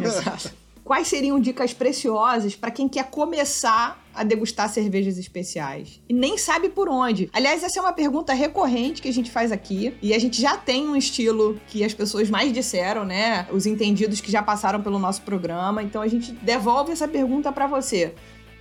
Exato. 0.01 0.51
Quais 0.83 1.07
seriam 1.07 1.39
dicas 1.39 1.73
preciosas 1.73 2.55
para 2.55 2.69
quem 2.69 2.87
quer 2.87 3.09
começar 3.09 4.04
a 4.15 4.23
degustar 4.23 4.69
cervejas 4.69 5.17
especiais 5.17 6.01
e 6.07 6.13
nem 6.13 6.37
sabe 6.37 6.69
por 6.69 6.89
onde? 6.89 7.29
Aliás, 7.33 7.63
essa 7.63 7.79
é 7.79 7.81
uma 7.81 7.93
pergunta 7.93 8.33
recorrente 8.33 9.01
que 9.01 9.07
a 9.07 9.13
gente 9.13 9.31
faz 9.31 9.51
aqui 9.51 9.95
e 10.01 10.13
a 10.13 10.19
gente 10.19 10.41
já 10.41 10.57
tem 10.57 10.87
um 10.87 10.95
estilo 10.95 11.59
que 11.67 11.83
as 11.83 11.93
pessoas 11.93 12.29
mais 12.29 12.51
disseram, 12.51 13.05
né? 13.05 13.47
Os 13.51 13.65
entendidos 13.65 14.21
que 14.21 14.31
já 14.31 14.41
passaram 14.41 14.81
pelo 14.81 14.99
nosso 14.99 15.21
programa. 15.21 15.83
Então 15.83 16.01
a 16.01 16.07
gente 16.07 16.31
devolve 16.31 16.91
essa 16.91 17.07
pergunta 17.07 17.51
para 17.51 17.67
você. 17.67 18.13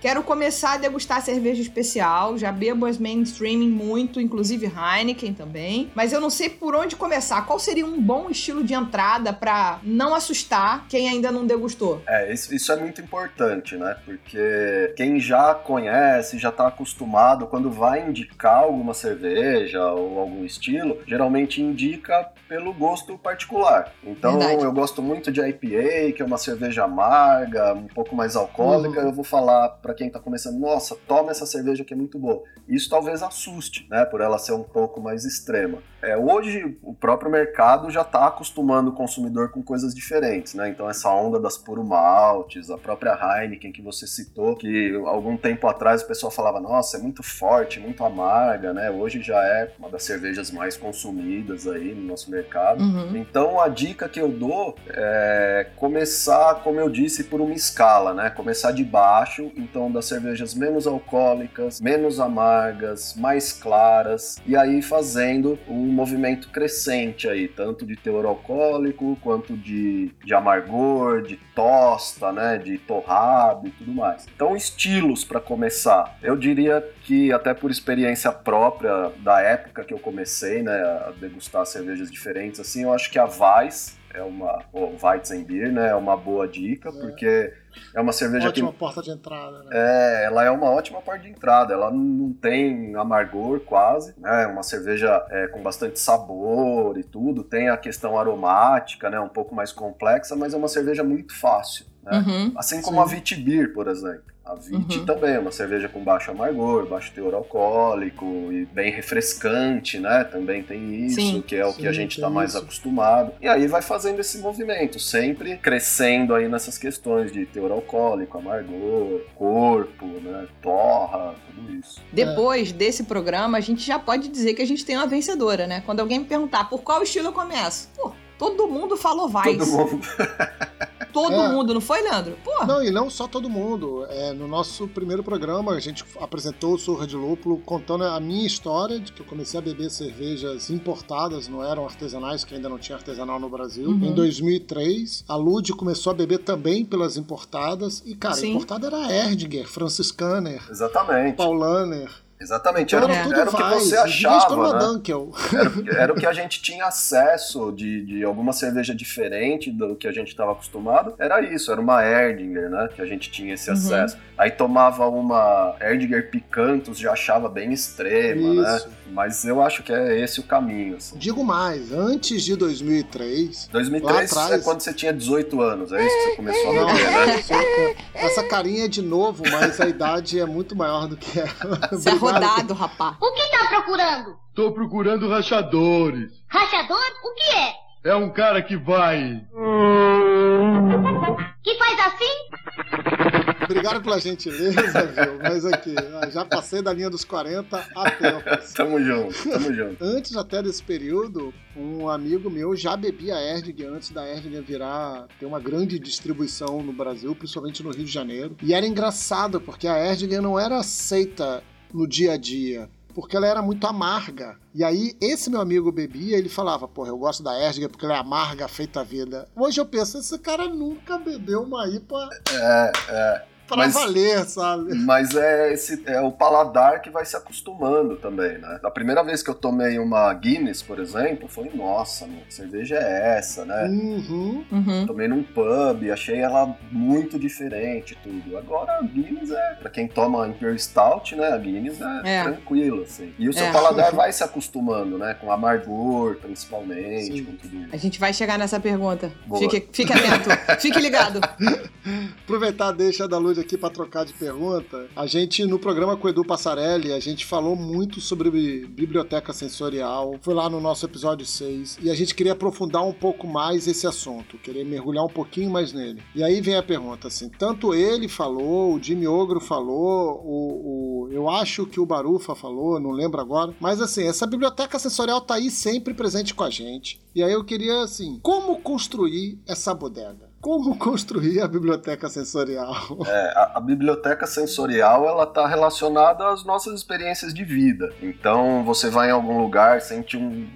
Quero 0.05 0.21
começar 0.21 0.73
a 0.73 0.77
degustar 0.77 1.19
cerveja 1.19 1.63
especial, 1.63 2.37
já 2.37 2.51
bebo 2.51 2.85
as 2.85 2.99
mainstreaming 2.99 3.71
muito, 3.71 4.21
inclusive 4.21 4.67
Heineken 4.67 5.33
também, 5.33 5.89
mas 5.95 6.13
eu 6.13 6.21
não 6.21 6.29
sei 6.29 6.47
por 6.47 6.75
onde 6.75 6.95
começar. 6.95 7.43
Qual 7.47 7.57
seria 7.57 7.83
um 7.87 7.99
bom 7.99 8.29
estilo 8.29 8.63
de 8.63 8.75
entrada 8.75 9.33
para 9.33 9.79
não 9.81 10.13
assustar 10.13 10.85
quem 10.87 11.09
ainda 11.09 11.31
não 11.31 11.43
degustou? 11.43 12.03
É, 12.07 12.31
isso, 12.31 12.53
isso 12.53 12.71
é 12.71 12.75
muito 12.75 13.01
importante, 13.01 13.75
né? 13.77 13.97
Porque 14.05 14.93
quem 14.95 15.19
já 15.19 15.55
conhece, 15.55 16.37
já 16.37 16.51
tá 16.51 16.67
acostumado, 16.67 17.47
quando 17.47 17.71
vai 17.71 18.07
indicar 18.07 18.57
alguma 18.57 18.93
cerveja 18.93 19.83
ou 19.87 20.19
algum 20.19 20.45
estilo, 20.45 20.99
geralmente 21.07 21.63
indica 21.63 22.29
pelo 22.47 22.71
gosto 22.73 23.17
particular. 23.17 23.91
Então, 24.03 24.37
Verdade. 24.37 24.63
eu 24.65 24.71
gosto 24.71 25.01
muito 25.01 25.31
de 25.31 25.41
IPA, 25.41 26.11
que 26.15 26.21
é 26.21 26.25
uma 26.25 26.37
cerveja 26.37 26.83
amarga, 26.83 27.73
um 27.73 27.87
pouco 27.87 28.15
mais 28.15 28.35
alcoólica, 28.35 29.01
Uhum. 29.01 29.07
eu 29.07 29.11
vou 29.11 29.23
falar 29.23 29.69
para 29.69 29.94
quem 29.95 30.07
está 30.07 30.19
começando, 30.19 30.59
nossa, 30.59 30.95
toma 31.07 31.31
essa 31.31 31.45
cerveja 31.45 31.83
que 31.83 31.93
é 31.93 31.97
muito 31.97 32.19
boa. 32.19 32.43
Isso 32.67 32.89
talvez 32.89 33.23
assuste, 33.23 33.87
né, 33.89 34.05
por 34.05 34.21
ela 34.21 34.37
ser 34.37 34.53
um 34.53 34.63
pouco 34.63 35.01
mais 35.01 35.25
extrema. 35.25 35.79
É, 36.05 36.15
hoje 36.15 36.77
o 36.83 36.93
próprio 36.93 37.31
mercado 37.31 37.89
já 37.89 38.01
está 38.01 38.27
acostumando 38.27 38.91
o 38.91 38.93
consumidor 38.93 39.49
com 39.49 39.63
coisas 39.63 39.93
diferentes, 39.93 40.53
né? 40.53 40.69
Então 40.69 40.87
essa 40.87 41.09
onda 41.11 41.39
das 41.39 41.57
puro 41.57 41.83
maltes, 41.83 42.69
a 42.69 42.77
própria 42.77 43.17
Heineken 43.19 43.71
que 43.71 43.81
você 43.81 44.05
citou, 44.05 44.55
que 44.55 44.93
algum 45.05 45.35
tempo 45.35 45.67
atrás 45.67 46.03
o 46.03 46.07
pessoal 46.07 46.31
falava, 46.31 46.59
nossa, 46.59 46.97
é 46.97 46.99
muito 46.99 47.23
forte, 47.23 47.79
muito 47.79 48.03
amarga, 48.05 48.71
né? 48.71 48.91
Hoje 48.91 49.19
já 49.19 49.41
é 49.43 49.73
uma 49.79 49.89
das 49.89 50.03
cervejas 50.03 50.51
mais 50.51 50.77
consumidas 50.77 51.65
aí 51.65 51.95
no 51.95 52.03
nosso 52.03 52.29
mercado. 52.29 52.83
Uhum. 52.83 53.17
Então 53.17 53.59
a 53.59 53.67
dica 53.67 54.07
que 54.07 54.21
eu 54.21 54.29
dou 54.29 54.75
é 54.87 55.67
começar, 55.75 56.61
como 56.63 56.79
eu 56.79 56.89
disse, 56.89 57.23
por 57.23 57.41
uma 57.41 57.53
escala, 57.53 58.13
né? 58.13 58.29
Começar 58.29 58.71
de 58.71 58.83
baixo, 58.83 59.51
então 59.75 59.91
das 59.91 60.05
cervejas 60.05 60.53
menos 60.53 60.87
alcoólicas, 60.87 61.81
menos 61.81 62.17
amargas, 62.17 63.13
mais 63.17 63.51
claras, 63.51 64.37
e 64.47 64.55
aí 64.55 64.81
fazendo 64.81 65.59
um 65.67 65.87
movimento 65.87 66.49
crescente 66.49 67.27
aí, 67.27 67.49
tanto 67.49 67.85
de 67.85 67.97
teor 67.97 68.25
alcoólico 68.25 69.17
quanto 69.21 69.57
de, 69.57 70.11
de 70.23 70.33
amargor, 70.33 71.23
de 71.23 71.35
tosta, 71.53 72.31
né? 72.31 72.57
De 72.57 72.77
torrado 72.77 73.67
e 73.67 73.71
tudo 73.71 73.91
mais. 73.93 74.25
Então 74.33 74.55
estilos 74.55 75.25
para 75.25 75.41
começar. 75.41 76.17
Eu 76.23 76.37
diria 76.37 76.81
que 77.01 77.33
até 77.33 77.53
por 77.53 77.69
experiência 77.69 78.31
própria 78.31 79.11
da 79.19 79.41
época 79.41 79.83
que 79.83 79.93
eu 79.93 79.99
comecei, 79.99 80.63
né, 80.63 80.71
a 80.71 81.13
degustar 81.19 81.65
cervejas 81.65 82.09
diferentes, 82.09 82.61
assim, 82.61 82.83
eu 82.83 82.93
acho 82.93 83.11
que 83.11 83.19
a 83.19 83.25
Weiss 83.25 83.97
é 84.15 84.23
uma, 84.23 84.63
ou 84.71 84.95
Weizenbier, 85.01 85.71
né, 85.71 85.89
é 85.89 85.95
uma 85.95 86.15
boa 86.15 86.47
dica, 86.47 86.91
porque 86.91 87.53
é 87.93 88.01
uma 88.01 88.11
cerveja 88.11 88.49
Ótima 88.49 88.71
que 88.71 88.77
porta 88.77 89.01
de 89.01 89.11
entrada, 89.11 89.63
né? 89.63 89.69
é, 89.73 90.25
ela 90.25 90.43
é 90.43 90.49
uma 90.49 90.69
ótima 90.69 91.01
porta 91.01 91.21
de 91.23 91.29
entrada. 91.29 91.73
Ela 91.73 91.91
não 91.91 92.31
tem 92.33 92.95
amargor 92.95 93.59
quase, 93.59 94.13
né? 94.17 94.43
É 94.43 94.47
uma 94.47 94.63
cerveja 94.63 95.25
é, 95.29 95.47
com 95.47 95.61
bastante 95.61 95.99
sabor 95.99 96.97
e 96.97 97.03
tudo. 97.03 97.43
Tem 97.43 97.69
a 97.69 97.77
questão 97.77 98.17
aromática, 98.17 99.09
né? 99.09 99.19
Um 99.19 99.29
pouco 99.29 99.53
mais 99.53 99.71
complexa, 99.71 100.35
mas 100.35 100.53
é 100.53 100.57
uma 100.57 100.67
cerveja 100.67 101.03
muito 101.03 101.37
fácil. 101.37 101.85
Né? 102.03 102.17
Uhum. 102.17 102.53
Assim 102.55 102.81
como 102.81 102.97
Sim. 102.97 103.03
a 103.03 103.05
Vitibir, 103.05 103.73
por 103.73 103.87
exemplo. 103.87 104.34
A 104.45 104.53
Vit 104.53 104.99
Uhum. 104.99 105.05
também 105.07 105.33
é 105.33 105.39
uma 105.39 105.51
cerveja 105.51 105.89
com 105.89 106.03
baixo 106.03 106.29
amargor, 106.29 106.85
baixo 106.85 107.11
teor 107.15 107.33
alcoólico 107.33 108.25
e 108.51 108.63
bem 108.65 108.91
refrescante, 108.91 109.97
né? 109.97 110.23
Também 110.23 110.61
tem 110.61 111.05
isso, 111.07 111.15
Sim. 111.15 111.43
que 111.45 111.55
é 111.55 111.65
o 111.65 111.71
Sim, 111.71 111.81
que 111.81 111.87
a 111.87 111.91
gente 111.91 112.17
está 112.17 112.29
mais 112.29 112.51
isso. 112.51 112.59
acostumado. 112.59 113.31
E 113.41 113.47
aí 113.47 113.65
vai 113.65 113.81
fazendo 113.81 114.19
esse 114.19 114.37
movimento, 114.37 114.99
sempre 114.99 115.57
crescendo 115.57 116.35
aí 116.35 116.47
nessas 116.47 116.77
questões 116.77 117.31
de 117.31 117.43
teor 117.47 117.71
alcoólico, 117.71 118.37
amargor, 118.37 119.21
corpo, 119.33 120.05
né? 120.05 120.47
Torra, 120.61 121.33
tudo 121.47 121.73
isso. 121.73 121.99
Depois 122.13 122.71
desse 122.71 123.03
programa, 123.05 123.57
a 123.57 123.61
gente 123.61 123.81
já 123.83 123.97
pode 123.97 124.27
dizer 124.27 124.53
que 124.53 124.61
a 124.61 124.67
gente 124.67 124.85
tem 124.85 124.95
uma 124.95 125.07
vencedora, 125.07 125.65
né? 125.65 125.81
Quando 125.87 126.01
alguém 126.01 126.19
me 126.19 126.25
perguntar 126.25 126.69
por 126.69 126.83
qual 126.83 127.01
estilo 127.01 127.29
eu 127.29 127.33
começo, 127.33 127.89
pô, 127.97 128.11
todo 128.37 128.67
mundo 128.67 128.95
falou 128.95 129.27
Weiss. 129.27 129.57
Todo 129.71 129.89
mundo. 129.91 130.07
Todo 131.15 131.33
É. 131.33 131.47
mundo, 131.47 131.73
não 131.73 131.79
foi, 131.79 132.01
Leandro? 132.01 132.37
Pô, 132.43 132.65
Não, 132.65 132.83
e 132.83 132.91
não 132.91 133.09
só 133.09 133.25
todo 133.25 133.49
mundo. 133.49 134.05
É, 134.09 134.33
no 134.33 134.49
nosso 134.49 134.85
primeiro 134.89 135.23
programa, 135.23 135.71
a 135.71 135.79
gente 135.79 136.03
apresentou 136.19 136.73
o 136.73 136.77
Surra 136.77 137.07
de 137.07 137.15
Lúpulo 137.15 137.57
contando 137.59 138.03
a 138.03 138.19
minha 138.19 138.45
história 138.45 138.99
de 138.99 139.13
que 139.13 139.21
eu 139.21 139.25
comecei 139.25 139.57
a 139.57 139.63
beber 139.63 139.89
cervejas 139.89 140.69
importadas, 140.69 141.47
não 141.47 141.63
eram 141.63 141.85
artesanais, 141.85 142.43
que 142.43 142.53
ainda 142.53 142.67
não 142.67 142.77
tinha 142.77 142.97
artesanal 142.97 143.39
no 143.39 143.47
Brasil. 143.49 143.87
Uhum. 143.89 144.03
Em 144.03 144.13
2003, 144.13 145.23
a 145.27 145.35
Lud 145.37 145.71
começou 145.73 146.11
a 146.11 146.13
beber 146.13 146.39
também 146.39 146.83
pelas 146.83 147.15
importadas. 147.15 148.03
E, 148.05 148.13
cara, 148.13 148.35
Sim. 148.35 148.51
importada 148.55 148.87
era 148.87 148.97
a 149.07 149.11
Erdinger, 149.29 149.67
Franciscaner, 149.69 150.61
Exatamente. 150.69 151.37
Paulaner. 151.37 152.09
Exatamente. 152.39 152.93
Era, 152.95 153.05
era 153.05 153.13
É. 153.13 153.39
era 153.41 153.49
o 153.49 153.55
que 153.55 153.63
você 153.75 153.95
achava, 153.97 154.73
né? 154.73 154.79
Dunkel. 154.79 155.31
Era, 155.53 155.71
era 156.03 156.13
o 156.13 156.15
que 156.15 156.25
a 156.25 156.33
gente 156.33 156.61
tinha 156.61 156.85
acesso 156.85 157.71
de, 157.71 158.05
de 158.05 158.23
alguma 158.23 158.51
cerveja 158.51 158.93
diferente 158.93 159.71
do 159.71 159.95
que 159.95 160.07
a 160.07 160.11
gente 160.11 160.27
estava 160.29 160.51
acostumado. 160.51 161.13
Era 161.17 161.41
isso, 161.41 161.71
era 161.71 161.79
uma 161.79 162.03
Erdinger, 162.05 162.69
né? 162.69 162.89
Que 162.93 163.01
a 163.01 163.05
gente 163.05 163.31
tinha 163.31 163.53
esse 163.53 163.69
Uhum. 163.69 163.75
acesso. 163.75 164.17
Aí 164.37 164.51
tomava 164.51 165.07
uma 165.07 165.75
Erdinger 165.79 166.29
Picantus, 166.29 166.97
já 166.99 167.13
achava 167.13 167.47
bem 167.47 167.71
extrema, 167.71 168.53
né? 168.61 168.75
Isso. 168.77 168.89
Mas 169.11 169.45
eu 169.45 169.61
acho 169.61 169.81
que 169.81 169.93
é 169.93 170.19
esse 170.19 170.39
o 170.41 170.43
caminho. 170.43 170.97
Assim. 170.97 171.17
Digo 171.17 171.41
mais, 171.43 171.91
antes 171.93 172.43
de 172.43 172.55
2003, 172.55 173.69
2003 173.71 174.31
Lá 174.33 174.43
atrás- 174.43 174.61
é 174.61 174.63
quando 174.63 174.81
você 174.81 174.93
tinha 174.93 175.13
18 175.13 175.61
anos, 175.61 175.91
é 175.93 176.05
isso 176.05 176.15
que 176.17 176.23
você 176.31 176.35
começou 176.35 176.69
a 176.71 176.85
beber, 176.93 177.11
né? 177.11 177.39
isso 177.39 177.53
é- 177.53 177.95
essa 178.15 178.43
carinha 178.43 178.85
é 178.85 178.87
de 178.87 179.01
novo, 179.01 179.43
mas 179.49 179.79
a 179.79 179.87
idade 179.87 180.39
é 180.39 180.45
muito 180.45 180.75
maior 180.75 181.07
do 181.07 181.15
que 181.15 181.39
ela. 181.39 181.79
Rodado, 182.33 182.73
rapá. 182.73 183.17
O 183.21 183.31
que 183.33 183.51
tá 183.51 183.67
procurando? 183.69 184.37
Tô 184.53 184.71
procurando 184.71 185.29
rachadores. 185.29 186.31
Rachador? 186.47 186.97
O 187.23 187.33
que 187.33 187.51
é? 187.51 187.85
É 188.11 188.15
um 188.15 188.29
cara 188.29 188.61
que 188.61 188.77
vai. 188.77 189.41
Que 191.63 191.75
faz 191.75 191.99
assim? 191.99 193.65
Obrigado 193.65 194.01
pela 194.03 194.19
gentileza, 194.19 195.05
viu? 195.07 195.39
Mas 195.41 195.65
aqui, 195.65 195.95
já 196.31 196.45
passei 196.45 196.83
da 196.83 196.93
linha 196.93 197.09
dos 197.09 197.23
40 197.25 197.83
há 197.95 198.11
tempos. 198.11 198.73
Tamo 198.73 199.01
junto, 199.03 199.49
tamo 199.49 199.73
junto. 199.73 199.97
Antes 200.05 200.35
até 200.37 200.61
desse 200.61 200.83
período, 200.83 201.51
um 201.75 202.07
amigo 202.07 202.49
meu 202.49 202.75
já 202.75 202.95
bebia 202.95 203.33
Erdinger 203.35 203.91
antes 203.91 204.11
da 204.11 204.27
Erdinger 204.27 204.61
virar 204.61 205.25
ter 205.39 205.45
uma 205.47 205.59
grande 205.59 205.97
distribuição 205.97 206.83
no 206.83 206.93
Brasil, 206.93 207.35
principalmente 207.35 207.81
no 207.81 207.91
Rio 207.91 208.05
de 208.05 208.11
Janeiro. 208.11 208.55
E 208.61 208.73
era 208.73 208.85
engraçado 208.85 209.59
porque 209.59 209.87
a 209.87 209.97
Erdinger 209.97 210.41
não 210.41 210.59
era 210.59 210.77
aceita 210.77 211.63
no 211.95 212.07
dia 212.07 212.33
a 212.33 212.37
dia. 212.37 212.89
Porque 213.13 213.37
ela 213.37 213.47
era 213.47 213.61
muito 213.61 213.87
amarga. 213.87 214.57
E 214.73 214.83
aí, 214.83 215.15
esse 215.21 215.49
meu 215.49 215.61
amigo 215.61 215.89
bebia, 215.89 216.37
ele 216.37 216.49
falava, 216.49 216.85
porra, 216.85 217.07
eu 217.07 217.17
gosto 217.17 217.41
da 217.41 217.57
Erdinger 217.57 217.89
porque 217.89 218.03
ela 218.03 218.15
é 218.15 218.19
amarga, 218.19 218.67
feita 218.67 218.99
a 218.99 219.03
vida. 219.03 219.47
Hoje 219.55 219.79
eu 219.79 219.85
penso, 219.85 220.17
esse 220.17 220.37
cara 220.37 220.67
nunca 220.67 221.17
bebeu 221.17 221.63
uma 221.63 221.87
IPA 221.87 222.29
É, 222.51 222.91
é. 223.09 223.45
Pra 223.67 223.77
Mas- 223.77 223.93
valer, 223.93 224.45
sabe? 224.45 224.93
Mas 224.95 225.35
é, 225.35 225.73
esse, 225.73 226.01
é 226.05 226.21
o 226.21 226.31
paladar 226.31 227.01
que 227.01 227.09
vai 227.09 227.25
se 227.25 227.35
acostumando 227.35 228.15
também, 228.17 228.57
né? 228.57 228.79
A 228.83 228.91
primeira 228.91 229.23
vez 229.23 229.41
que 229.41 229.49
eu 229.49 229.55
tomei 229.55 229.97
uma 229.99 230.33
Guinness, 230.33 230.81
por 230.81 230.99
exemplo, 230.99 231.47
foi, 231.47 231.69
nossa, 231.73 232.25
meu, 232.27 232.41
que 232.47 232.53
cerveja 232.53 232.95
é 232.97 233.37
essa, 233.37 233.65
né? 233.65 233.85
Uhum. 233.85 234.63
Uhum. 234.71 235.05
Tomei 235.07 235.27
num 235.27 235.43
pub, 235.43 236.09
achei 236.11 236.37
ela 236.39 236.75
muito 236.91 237.39
diferente 237.39 238.13
e 238.13 238.15
tudo. 238.29 238.57
Agora 238.57 238.99
a 238.99 239.01
Guinness 239.01 239.51
é, 239.51 239.75
pra 239.81 239.89
quem 239.89 240.07
toma 240.07 240.47
Imperial 240.47 240.77
Stout, 240.77 241.35
né? 241.35 241.47
A 241.49 241.57
Guinness 241.57 241.99
é, 242.01 242.21
É. 242.23 242.43
tranquilo, 242.43 243.03
assim. 243.03 243.33
E 243.39 243.49
o 243.49 243.53
seu 243.53 243.65
É. 243.65 243.71
paladar 243.71 244.13
vai 244.13 244.31
se 244.31 244.43
acostumando, 244.43 245.17
né? 245.17 245.33
Com 245.33 245.51
amargor, 245.51 246.35
principalmente, 246.37 247.37
Sim. 247.37 247.43
com 247.45 247.55
tudo 247.55 247.75
isso. 247.77 247.89
A 247.93 247.97
gente 247.97 248.19
vai 248.19 248.33
chegar 248.33 248.57
nessa 248.59 248.79
pergunta. 248.79 249.31
Boa. 249.45 249.59
Fique, 249.59 249.87
fique 249.91 250.13
atento, 250.13 250.49
fique 250.81 250.99
ligado. 250.99 251.39
Aproveitar 252.43 252.89
a 252.89 252.91
deixa 252.91 253.27
da 253.27 253.37
Aqui 253.61 253.77
para 253.77 253.89
trocar 253.89 254.25
de 254.25 254.33
pergunta. 254.33 255.07
A 255.15 255.25
gente, 255.25 255.65
no 255.65 255.79
programa 255.79 256.15
com 256.17 256.27
o 256.27 256.29
Edu 256.29 256.43
Passarelli, 256.45 257.11
a 257.11 257.19
gente 257.19 257.45
falou 257.45 257.75
muito 257.75 258.19
sobre 258.21 258.49
bi- 258.51 258.85
biblioteca 258.85 259.53
sensorial. 259.53 260.35
Foi 260.41 260.53
lá 260.53 260.69
no 260.69 260.79
nosso 260.81 261.05
episódio 261.05 261.45
6. 261.45 261.97
E 262.01 262.09
a 262.09 262.15
gente 262.15 262.33
queria 262.35 262.53
aprofundar 262.53 263.03
um 263.05 263.13
pouco 263.13 263.47
mais 263.47 263.87
esse 263.87 264.05
assunto. 264.07 264.57
Queria 264.57 264.83
mergulhar 264.85 265.23
um 265.25 265.29
pouquinho 265.29 265.69
mais 265.69 265.93
nele. 265.93 266.21
E 266.35 266.43
aí 266.43 266.61
vem 266.61 266.75
a 266.75 266.83
pergunta, 266.83 267.27
assim. 267.27 267.49
Tanto 267.49 267.93
ele 267.93 268.27
falou, 268.27 268.93
o 268.95 269.01
Jimmy 269.01 269.27
Ogro 269.27 269.59
falou, 269.59 270.41
o, 270.43 271.25
o- 271.25 271.29
eu 271.31 271.49
acho 271.49 271.85
que 271.85 271.99
o 271.99 272.05
Barufa 272.05 272.55
falou, 272.55 272.99
não 272.99 273.11
lembro 273.11 273.41
agora. 273.41 273.73
Mas 273.79 273.99
assim, 274.01 274.23
essa 274.23 274.45
biblioteca 274.45 274.97
sensorial 274.99 275.41
tá 275.41 275.55
aí 275.55 275.69
sempre 275.71 276.13
presente 276.13 276.53
com 276.53 276.63
a 276.63 276.69
gente. 276.69 277.19
E 277.33 277.43
aí 277.43 277.51
eu 277.51 277.63
queria, 277.65 278.01
assim, 278.01 278.39
como 278.41 278.79
construir 278.81 279.59
essa 279.67 279.93
bodega? 279.93 280.49
Como 280.65 280.97
construir 280.97 281.61
a 281.61 281.67
biblioteca 281.67 282.27
sensorial? 282.27 282.95
É, 283.27 283.53
a, 283.55 283.73
a 283.75 283.79
biblioteca 283.79 284.47
sensorial 284.47 285.29
ela 285.29 285.43
está 285.43 285.67
relacionada 285.67 286.49
às 286.49 286.65
nossas 286.65 286.95
experiências 286.95 287.53
de 287.53 287.63
vida. 287.63 288.11
Então 288.19 288.83
você 288.83 289.07
vai 289.07 289.29
em 289.29 289.31
algum 289.31 289.59
lugar, 289.61 290.01
sente 290.01 290.35
um, 290.35 290.67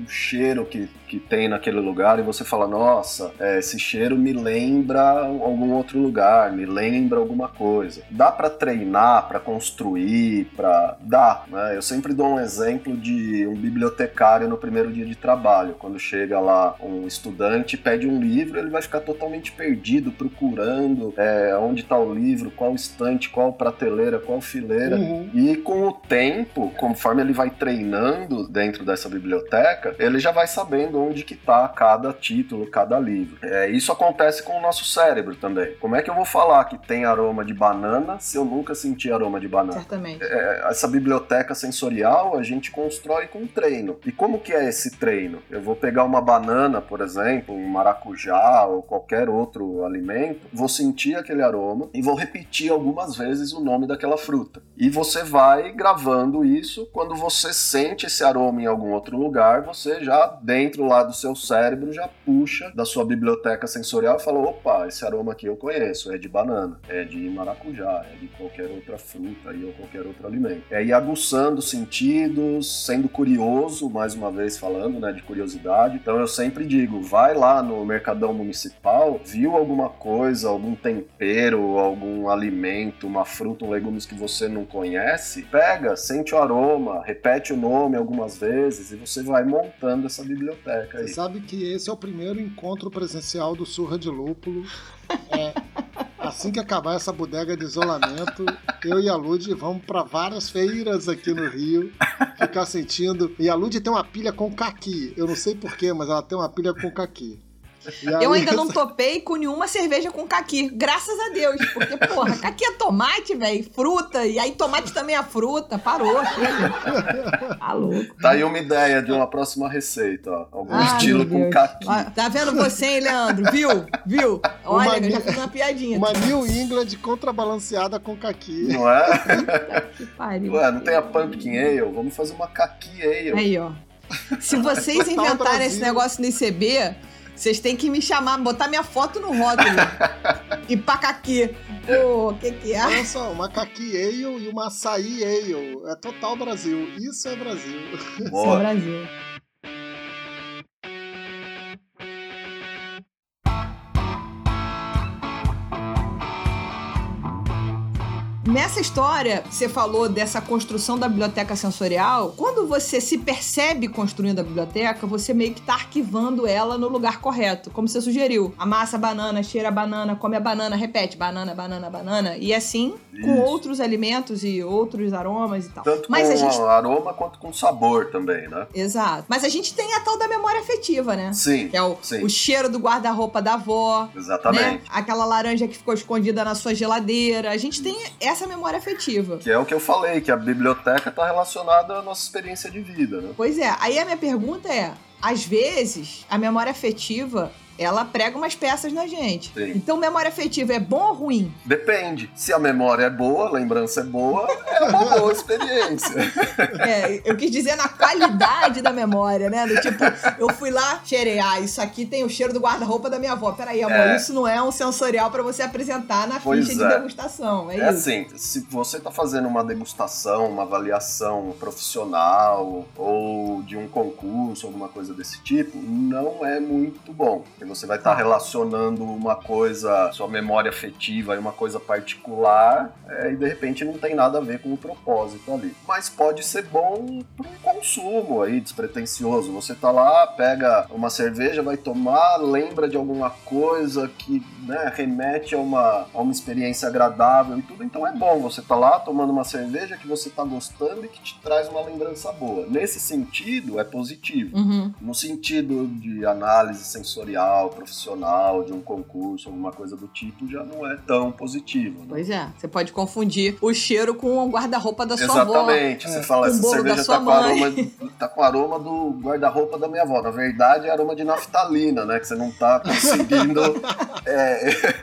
um 0.00 0.08
cheiro 0.08 0.66
que, 0.66 0.90
que 1.10 1.18
tem 1.18 1.48
naquele 1.48 1.80
lugar 1.80 2.20
e 2.20 2.22
você 2.22 2.44
fala, 2.44 2.68
nossa, 2.68 3.32
é, 3.40 3.58
esse 3.58 3.80
cheiro 3.80 4.16
me 4.16 4.32
lembra 4.32 5.00
algum 5.22 5.72
outro 5.72 5.98
lugar, 5.98 6.52
me 6.52 6.64
lembra 6.64 7.18
alguma 7.18 7.48
coisa. 7.48 8.02
Dá 8.08 8.30
para 8.30 8.48
treinar, 8.48 9.26
para 9.26 9.40
construir, 9.40 10.44
para 10.56 10.96
dá. 11.00 11.42
Né? 11.48 11.76
Eu 11.76 11.82
sempre 11.82 12.14
dou 12.14 12.34
um 12.34 12.38
exemplo 12.38 12.96
de 12.96 13.44
um 13.44 13.54
bibliotecário 13.54 14.48
no 14.48 14.56
primeiro 14.56 14.92
dia 14.92 15.04
de 15.04 15.16
trabalho, 15.16 15.74
quando 15.76 15.98
chega 15.98 16.38
lá 16.38 16.76
um 16.80 17.08
estudante 17.08 17.76
pede 17.76 18.06
um 18.06 18.20
livro, 18.20 18.60
ele 18.60 18.70
vai 18.70 18.80
ficar 18.80 19.00
totalmente 19.00 19.50
perdido 19.50 20.12
procurando 20.12 21.12
é, 21.16 21.56
onde 21.56 21.80
está 21.80 21.98
o 21.98 22.14
livro, 22.14 22.52
qual 22.52 22.72
estante, 22.74 23.30
qual 23.30 23.52
prateleira, 23.52 24.20
qual 24.20 24.40
fileira. 24.40 24.96
Uhum. 24.96 25.28
E 25.34 25.56
com 25.56 25.88
o 25.88 25.92
tempo, 25.92 26.70
conforme 26.76 27.22
ele 27.22 27.32
vai 27.32 27.50
treinando 27.50 28.46
dentro 28.46 28.84
dessa 28.84 29.08
biblioteca, 29.08 29.96
ele 29.98 30.20
já 30.20 30.30
vai 30.30 30.46
sabendo 30.46 30.99
onde 31.00 31.24
que 31.24 31.34
tá 31.34 31.66
cada 31.68 32.12
título, 32.12 32.66
cada 32.66 32.98
livro. 32.98 33.38
É, 33.42 33.68
isso 33.70 33.92
acontece 33.92 34.42
com 34.42 34.58
o 34.58 34.60
nosso 34.60 34.84
cérebro 34.84 35.34
também. 35.34 35.74
Como 35.80 35.96
é 35.96 36.02
que 36.02 36.10
eu 36.10 36.14
vou 36.14 36.24
falar 36.24 36.64
que 36.64 36.78
tem 36.78 37.04
aroma 37.04 37.44
de 37.44 37.54
banana 37.54 38.18
se 38.20 38.36
eu 38.36 38.44
nunca 38.44 38.74
senti 38.74 39.10
aroma 39.10 39.40
de 39.40 39.48
banana? 39.48 39.80
Certamente. 39.80 40.22
É, 40.22 40.68
essa 40.68 40.86
biblioteca 40.86 41.54
sensorial 41.54 42.36
a 42.36 42.42
gente 42.42 42.70
constrói 42.70 43.26
com 43.26 43.46
treino. 43.46 43.98
E 44.04 44.12
como 44.12 44.40
que 44.40 44.52
é 44.52 44.68
esse 44.68 44.98
treino? 44.98 45.42
Eu 45.50 45.62
vou 45.62 45.76
pegar 45.76 46.04
uma 46.04 46.20
banana, 46.20 46.80
por 46.80 47.00
exemplo, 47.00 47.54
um 47.54 47.66
maracujá 47.68 48.64
ou 48.66 48.82
qualquer 48.82 49.28
outro 49.28 49.84
alimento, 49.84 50.46
vou 50.52 50.68
sentir 50.68 51.16
aquele 51.16 51.42
aroma 51.42 51.88
e 51.94 52.02
vou 52.02 52.14
repetir 52.14 52.70
algumas 52.70 53.16
vezes 53.16 53.52
o 53.52 53.60
nome 53.60 53.86
daquela 53.86 54.16
fruta. 54.16 54.62
E 54.76 54.88
você 54.88 55.22
vai 55.22 55.72
gravando 55.72 56.44
isso. 56.44 56.88
Quando 56.92 57.14
você 57.14 57.52
sente 57.52 58.06
esse 58.06 58.24
aroma 58.24 58.62
em 58.62 58.66
algum 58.66 58.92
outro 58.92 59.16
lugar, 59.16 59.62
você 59.62 60.02
já 60.02 60.38
dentro 60.42 60.89
lá 60.90 61.04
do 61.04 61.14
seu 61.14 61.36
cérebro 61.36 61.92
já 61.92 62.08
puxa 62.26 62.72
da 62.74 62.84
sua 62.84 63.04
biblioteca 63.04 63.66
sensorial 63.66 64.16
e 64.16 64.22
fala: 64.22 64.40
opa, 64.40 64.86
esse 64.88 65.04
aroma 65.04 65.32
aqui 65.32 65.46
eu 65.46 65.56
conheço, 65.56 66.12
é 66.12 66.18
de 66.18 66.28
banana, 66.28 66.78
é 66.88 67.04
de 67.04 67.18
maracujá, 67.30 68.04
é 68.12 68.16
de 68.16 68.26
qualquer 68.28 68.68
outra 68.68 68.98
fruta 68.98 69.50
aí, 69.50 69.64
ou 69.64 69.72
qualquer 69.72 70.02
outro 70.02 70.26
alimento. 70.26 70.64
É 70.70 70.82
ir 70.82 70.92
aguçando 70.92 71.62
sentidos, 71.62 72.84
sendo 72.84 73.08
curioso, 73.08 73.88
mais 73.88 74.14
uma 74.14 74.30
vez 74.30 74.58
falando, 74.58 74.98
né, 74.98 75.12
de 75.12 75.22
curiosidade. 75.22 75.96
Então 75.96 76.18
eu 76.18 76.26
sempre 76.26 76.66
digo, 76.66 77.00
vai 77.00 77.34
lá 77.34 77.62
no 77.62 77.84
mercadão 77.84 78.34
municipal, 78.34 79.20
viu 79.24 79.56
alguma 79.56 79.88
coisa, 79.88 80.48
algum 80.48 80.74
tempero, 80.74 81.78
algum 81.78 82.28
alimento, 82.28 83.06
uma 83.06 83.24
fruta, 83.24 83.64
um 83.64 83.70
legumes 83.70 84.04
que 84.04 84.14
você 84.14 84.48
não 84.48 84.64
conhece, 84.64 85.42
pega, 85.42 85.94
sente 85.96 86.34
o 86.34 86.38
aroma, 86.38 87.02
repete 87.04 87.52
o 87.52 87.56
nome 87.56 87.96
algumas 87.96 88.38
vezes 88.38 88.90
e 88.90 88.96
você 88.96 89.22
vai 89.22 89.44
montando 89.44 90.06
essa 90.06 90.24
biblioteca 90.24 90.79
aí. 90.80 91.08
Você 91.08 91.14
sabe 91.14 91.40
que 91.40 91.64
esse 91.64 91.88
é 91.88 91.92
o 91.92 91.96
primeiro 91.96 92.40
encontro 92.40 92.90
presencial 92.90 93.54
do 93.54 93.66
Surra 93.66 93.98
de 93.98 94.08
Lúpulo. 94.08 94.64
É, 95.30 95.52
assim 96.18 96.52
que 96.52 96.60
acabar 96.60 96.94
essa 96.94 97.12
bodega 97.12 97.56
de 97.56 97.64
isolamento, 97.64 98.44
eu 98.84 99.00
e 99.00 99.08
a 99.08 99.16
Lud 99.16 99.52
vamos 99.54 99.84
para 99.84 100.02
várias 100.02 100.48
feiras 100.48 101.08
aqui 101.08 101.32
no 101.32 101.48
Rio, 101.48 101.92
ficar 102.38 102.66
sentindo. 102.66 103.34
E 103.38 103.48
a 103.48 103.54
Lud 103.54 103.80
tem 103.80 103.92
uma 103.92 104.04
pilha 104.04 104.32
com 104.32 104.52
caqui. 104.52 105.12
Eu 105.16 105.26
não 105.26 105.36
sei 105.36 105.54
porquê, 105.54 105.92
mas 105.92 106.08
ela 106.08 106.22
tem 106.22 106.38
uma 106.38 106.48
pilha 106.48 106.72
com 106.72 106.90
caqui. 106.90 107.38
Eu 108.20 108.32
ainda 108.32 108.52
não 108.52 108.68
topei 108.68 109.20
com 109.20 109.36
nenhuma 109.36 109.66
cerveja 109.68 110.10
com 110.10 110.26
caqui. 110.26 110.68
Graças 110.70 111.18
a 111.18 111.28
Deus. 111.32 111.56
Porque, 111.72 111.96
porra, 112.08 112.36
caqui 112.38 112.64
é 112.64 112.72
tomate, 112.72 113.34
velho. 113.34 113.64
Fruta. 113.74 114.24
E 114.26 114.38
aí 114.38 114.52
tomate 114.52 114.92
também 114.92 115.16
é 115.16 115.22
fruta. 115.22 115.78
Parou, 115.78 116.20
chega. 116.26 116.70
Tá 117.60 117.72
louco. 117.74 118.14
Tá 118.20 118.30
aí 118.30 118.42
uma 118.42 118.58
ideia 118.58 119.02
de 119.02 119.12
uma 119.12 119.26
próxima 119.26 119.68
receita, 119.68 120.30
ó. 120.30 120.46
Algum 120.50 120.74
Ah, 120.74 120.82
estilo 120.84 121.26
com 121.26 121.50
caqui. 121.50 121.86
Ó, 121.86 122.10
Tá 122.10 122.28
vendo 122.28 122.54
você, 122.54 122.86
hein, 122.86 123.00
Leandro? 123.00 123.50
Viu? 123.52 123.68
Viu? 124.06 124.40
Olha, 124.64 124.88
Uma 124.88 124.98
eu 124.98 125.10
já 125.10 125.20
fiz 125.20 125.36
uma 125.36 125.48
piadinha. 125.48 125.98
Uma 125.98 126.12
New 126.12 126.46
England 126.46 126.86
contrabalanceada 127.02 128.00
com 128.00 128.16
caqui. 128.16 128.68
Não 128.72 128.90
é? 128.90 129.82
Que 129.96 130.06
pariu. 130.06 130.52
Ué, 130.54 130.70
não 130.72 130.80
tem 130.80 130.94
a 130.96 131.02
Pumpkin 131.02 131.56
Ale? 131.58 131.80
Vamos 131.82 132.14
fazer 132.16 132.32
uma 132.34 132.48
Kaki 132.48 133.02
Ale. 133.02 133.32
Aí, 133.38 133.58
ó. 133.58 133.70
Se 134.40 134.56
vocês 134.56 134.98
Total 134.98 135.24
inventarem 135.26 135.66
esse 135.66 135.80
negócio 135.80 136.20
no 136.20 136.28
ICB, 136.28 136.94
vocês 137.40 137.58
têm 137.58 137.74
que 137.74 137.88
me 137.88 138.02
chamar, 138.02 138.36
botar 138.36 138.68
minha 138.68 138.82
foto 138.82 139.18
no 139.18 139.28
rótulo. 139.28 139.70
e 140.68 140.76
pacaqui. 140.76 141.56
Pô, 141.86 142.28
o 142.28 142.34
que 142.38 142.52
que 142.52 142.74
é? 142.74 142.84
Olha 142.84 143.02
só, 143.02 143.32
uma 143.32 143.48
caqui 143.48 143.96
ale 143.96 144.44
e 144.44 144.48
uma 144.48 144.66
açaí 144.66 145.24
ale. 145.24 145.80
É 145.86 145.94
total 145.94 146.36
Brasil. 146.36 146.90
Isso 146.98 147.26
é 147.28 147.36
Brasil. 147.36 147.80
Isso 147.94 148.36
é. 148.36 148.58
Brasil. 148.58 149.08
Nessa 158.50 158.80
história, 158.80 159.44
você 159.48 159.68
falou 159.68 160.08
dessa 160.08 160.40
construção 160.40 160.98
da 160.98 161.08
biblioteca 161.08 161.54
sensorial. 161.54 162.34
Quando 162.36 162.66
você 162.66 163.00
se 163.00 163.16
percebe 163.16 163.86
construindo 163.86 164.40
a 164.40 164.42
biblioteca, 164.42 165.06
você 165.06 165.32
meio 165.32 165.54
que 165.54 165.62
tá 165.62 165.74
arquivando 165.74 166.48
ela 166.48 166.76
no 166.76 166.88
lugar 166.88 167.20
correto, 167.20 167.70
como 167.70 167.86
você 167.86 168.00
sugeriu. 168.00 168.52
Amassa 168.58 168.96
a 168.96 168.98
banana, 168.98 169.40
cheira 169.44 169.68
a 169.68 169.70
banana, 169.70 170.16
come 170.16 170.36
a 170.36 170.40
banana, 170.40 170.74
repete 170.74 171.16
banana, 171.16 171.54
banana, 171.54 171.88
banana. 171.88 172.36
E 172.38 172.52
assim 172.52 172.96
com 173.22 173.34
Isso. 173.34 173.42
outros 173.42 173.80
alimentos 173.80 174.42
e 174.42 174.62
outros 174.62 175.12
aromas 175.12 175.66
e 175.66 175.68
tal. 175.68 175.84
Tanto 175.84 176.10
Mas 176.10 176.26
com 176.26 176.32
a 176.32 176.36
gente 176.36 176.60
aroma 176.60 177.12
quanto 177.12 177.38
com 177.38 177.52
sabor 177.52 178.06
também, 178.06 178.48
né? 178.48 178.66
Exato. 178.74 179.24
Mas 179.28 179.44
a 179.44 179.48
gente 179.48 179.74
tem 179.74 179.94
a 179.94 180.00
tal 180.00 180.18
da 180.18 180.26
memória 180.26 180.60
afetiva, 180.60 181.14
né? 181.14 181.32
Sim, 181.32 181.68
Que 181.68 181.76
é 181.76 181.82
o, 181.82 181.98
o 182.22 182.28
cheiro 182.28 182.68
do 182.68 182.78
guarda-roupa 182.78 183.42
da 183.42 183.54
avó, 183.54 184.04
né? 184.04 184.10
exatamente. 184.16 184.84
Aquela 184.88 185.24
laranja 185.24 185.68
que 185.68 185.76
ficou 185.76 185.94
escondida 185.94 186.44
na 186.44 186.54
sua 186.54 186.74
geladeira. 186.74 187.50
A 187.50 187.56
gente 187.56 187.82
tem 187.82 187.96
essa 188.20 188.39
memória 188.46 188.78
afetiva. 188.78 189.38
Que 189.38 189.50
é 189.50 189.58
o 189.58 189.64
que 189.64 189.74
eu 189.74 189.80
falei, 189.80 190.20
que 190.20 190.30
a 190.30 190.36
biblioteca 190.36 191.10
está 191.10 191.26
relacionada 191.26 191.94
à 191.94 192.02
nossa 192.02 192.22
experiência 192.22 192.70
de 192.70 192.80
vida, 192.80 193.20
né? 193.20 193.32
Pois 193.36 193.58
é. 193.58 193.74
Aí 193.80 193.98
a 193.98 194.04
minha 194.04 194.16
pergunta 194.16 194.68
é: 194.68 194.92
às 195.20 195.44
vezes, 195.44 196.26
a 196.28 196.38
memória 196.38 196.70
afetiva. 196.70 197.52
Ela 197.80 198.04
prega 198.04 198.36
umas 198.36 198.54
peças 198.54 198.92
na 198.92 199.06
gente. 199.06 199.50
Sim. 199.54 199.72
Então, 199.74 199.96
memória 199.96 200.28
afetiva 200.28 200.74
é 200.74 200.78
bom 200.78 201.00
ou 201.08 201.14
ruim? 201.14 201.50
Depende. 201.64 202.30
Se 202.34 202.52
a 202.52 202.58
memória 202.58 203.04
é 203.04 203.10
boa, 203.10 203.48
a 203.48 203.50
lembrança 203.52 204.00
é 204.02 204.04
boa, 204.04 204.46
é 204.66 204.84
uma 204.84 205.18
boa 205.18 205.32
experiência. 205.32 206.14
É, 206.86 207.22
eu 207.24 207.34
quis 207.38 207.50
dizer 207.50 207.76
na 207.76 207.88
qualidade 207.88 208.82
da 208.82 208.92
memória, 208.92 209.48
né? 209.48 209.66
Do 209.66 209.80
tipo, 209.80 210.04
eu 210.38 210.50
fui 210.50 210.70
lá, 210.70 211.00
cheirei, 211.04 211.38
ah, 211.38 211.58
isso 211.58 211.80
aqui 211.80 212.04
tem 212.04 212.22
o 212.22 212.28
cheiro 212.28 212.52
do 212.52 212.60
guarda-roupa 212.60 213.08
da 213.08 213.18
minha 213.18 213.32
avó. 213.32 213.52
Peraí, 213.52 213.82
amor, 213.82 213.96
É. 213.96 214.16
isso 214.16 214.34
não 214.34 214.46
é 214.46 214.62
um 214.62 214.70
sensorial 214.70 215.30
pra 215.30 215.42
você 215.42 215.62
apresentar 215.62 216.28
na 216.28 216.38
Pois 216.38 216.66
ficha 216.68 216.78
de 216.78 216.84
é. 216.84 216.96
degustação. 216.98 217.70
É, 217.70 217.76
É 217.76 217.78
isso. 217.78 217.86
assim, 217.88 218.26
se 218.36 218.60
você 218.68 218.98
está 218.98 219.10
fazendo 219.10 219.48
uma 219.48 219.64
degustação, 219.64 220.46
uma 220.50 220.64
avaliação 220.64 221.54
profissional 221.58 222.84
ou 222.96 223.62
de 223.62 223.76
um 223.76 223.88
concurso, 223.88 224.66
alguma 224.66 224.88
coisa 224.88 225.14
desse 225.14 225.40
tipo, 225.42 225.78
não 225.78 226.44
é 226.44 226.60
muito 226.60 227.12
bom. 227.12 227.42
Você 227.70 227.86
vai 227.86 227.98
estar 227.98 228.14
relacionando 228.14 229.04
uma 229.04 229.36
coisa, 229.36 230.10
sua 230.12 230.26
memória 230.26 230.70
afetiva 230.70 231.36
e 231.36 231.38
uma 231.38 231.52
coisa 231.52 231.78
particular, 231.78 232.92
é, 233.08 233.30
e 233.30 233.36
de 233.36 233.46
repente 233.46 233.84
não 233.84 233.92
tem 233.92 234.12
nada 234.12 234.38
a 234.38 234.40
ver 234.40 234.60
com 234.60 234.72
o 234.72 234.76
propósito 234.76 235.52
ali. 235.52 235.72
Mas 235.86 236.08
pode 236.08 236.44
ser 236.44 236.64
bom 236.64 237.22
para 237.36 237.48
um 237.48 237.74
consumo 237.74 238.42
aí, 238.42 238.60
despretensioso. 238.60 239.52
Você 239.52 239.72
tá 239.74 239.92
lá, 239.92 240.26
pega 240.26 240.86
uma 240.90 241.10
cerveja, 241.10 241.62
vai 241.62 241.76
tomar, 241.76 242.38
lembra 242.38 242.88
de 242.88 242.96
alguma 242.96 243.30
coisa 243.30 244.08
que 244.08 244.44
né, 244.66 244.92
remete 244.94 245.54
a 245.54 245.58
uma, 245.58 246.08
a 246.12 246.20
uma 246.20 246.32
experiência 246.32 246.88
agradável 246.88 247.56
e 247.56 247.62
tudo, 247.62 247.84
então 247.84 248.06
é 248.06 248.12
bom. 248.12 248.40
Você 248.40 248.62
tá 248.62 248.74
lá 248.74 248.98
tomando 248.98 249.30
uma 249.30 249.44
cerveja 249.44 249.96
que 249.96 250.08
você 250.08 250.28
tá 250.28 250.42
gostando 250.42 251.04
e 251.04 251.08
que 251.08 251.20
te 251.20 251.38
traz 251.40 251.68
uma 251.68 251.82
lembrança 251.82 252.32
boa. 252.32 252.66
Nesse 252.66 252.98
sentido, 252.98 253.78
é 253.78 253.84
positivo. 253.84 254.56
Uhum. 254.56 254.92
No 255.00 255.14
sentido 255.14 255.86
de 255.86 256.26
análise 256.26 256.84
sensorial, 256.84 257.59
profissional, 257.68 258.64
de 258.64 258.72
um 258.72 258.80
concurso, 258.80 259.48
alguma 259.48 259.70
coisa 259.70 259.96
do 259.96 260.08
tipo, 260.08 260.48
já 260.48 260.64
não 260.64 260.86
é 260.90 260.96
tão 261.06 261.30
positivo. 261.30 262.00
Né? 262.00 262.06
Pois 262.08 262.30
é, 262.30 262.48
você 262.56 262.66
pode 262.66 262.92
confundir 262.92 263.56
o 263.60 263.72
cheiro 263.74 264.14
com 264.14 264.38
o 264.38 264.48
guarda-roupa 264.48 265.04
da 265.04 265.16
sua 265.16 265.42
avó. 265.42 265.52
Exatamente. 265.52 266.08
Você 266.08 266.22
fala, 266.22 266.48
Com 266.48 266.54
essa 266.54 266.68
cerveja 266.68 267.04
tá 267.04 267.20
com, 267.20 267.30
aroma, 267.30 267.72
tá 268.18 268.28
com 268.28 268.42
aroma 268.42 268.78
do 268.78 269.10
guarda-roupa 269.20 269.78
da 269.78 269.88
minha 269.88 270.02
avó. 270.02 270.22
Na 270.22 270.30
verdade, 270.30 270.86
é 270.86 270.90
aroma 270.90 271.14
de 271.14 271.24
naftalina, 271.24 272.04
né? 272.04 272.18
Que 272.18 272.26
você 272.26 272.34
não 272.34 272.50
tá 272.50 272.80
conseguindo 272.80 273.60
é, 274.24 274.94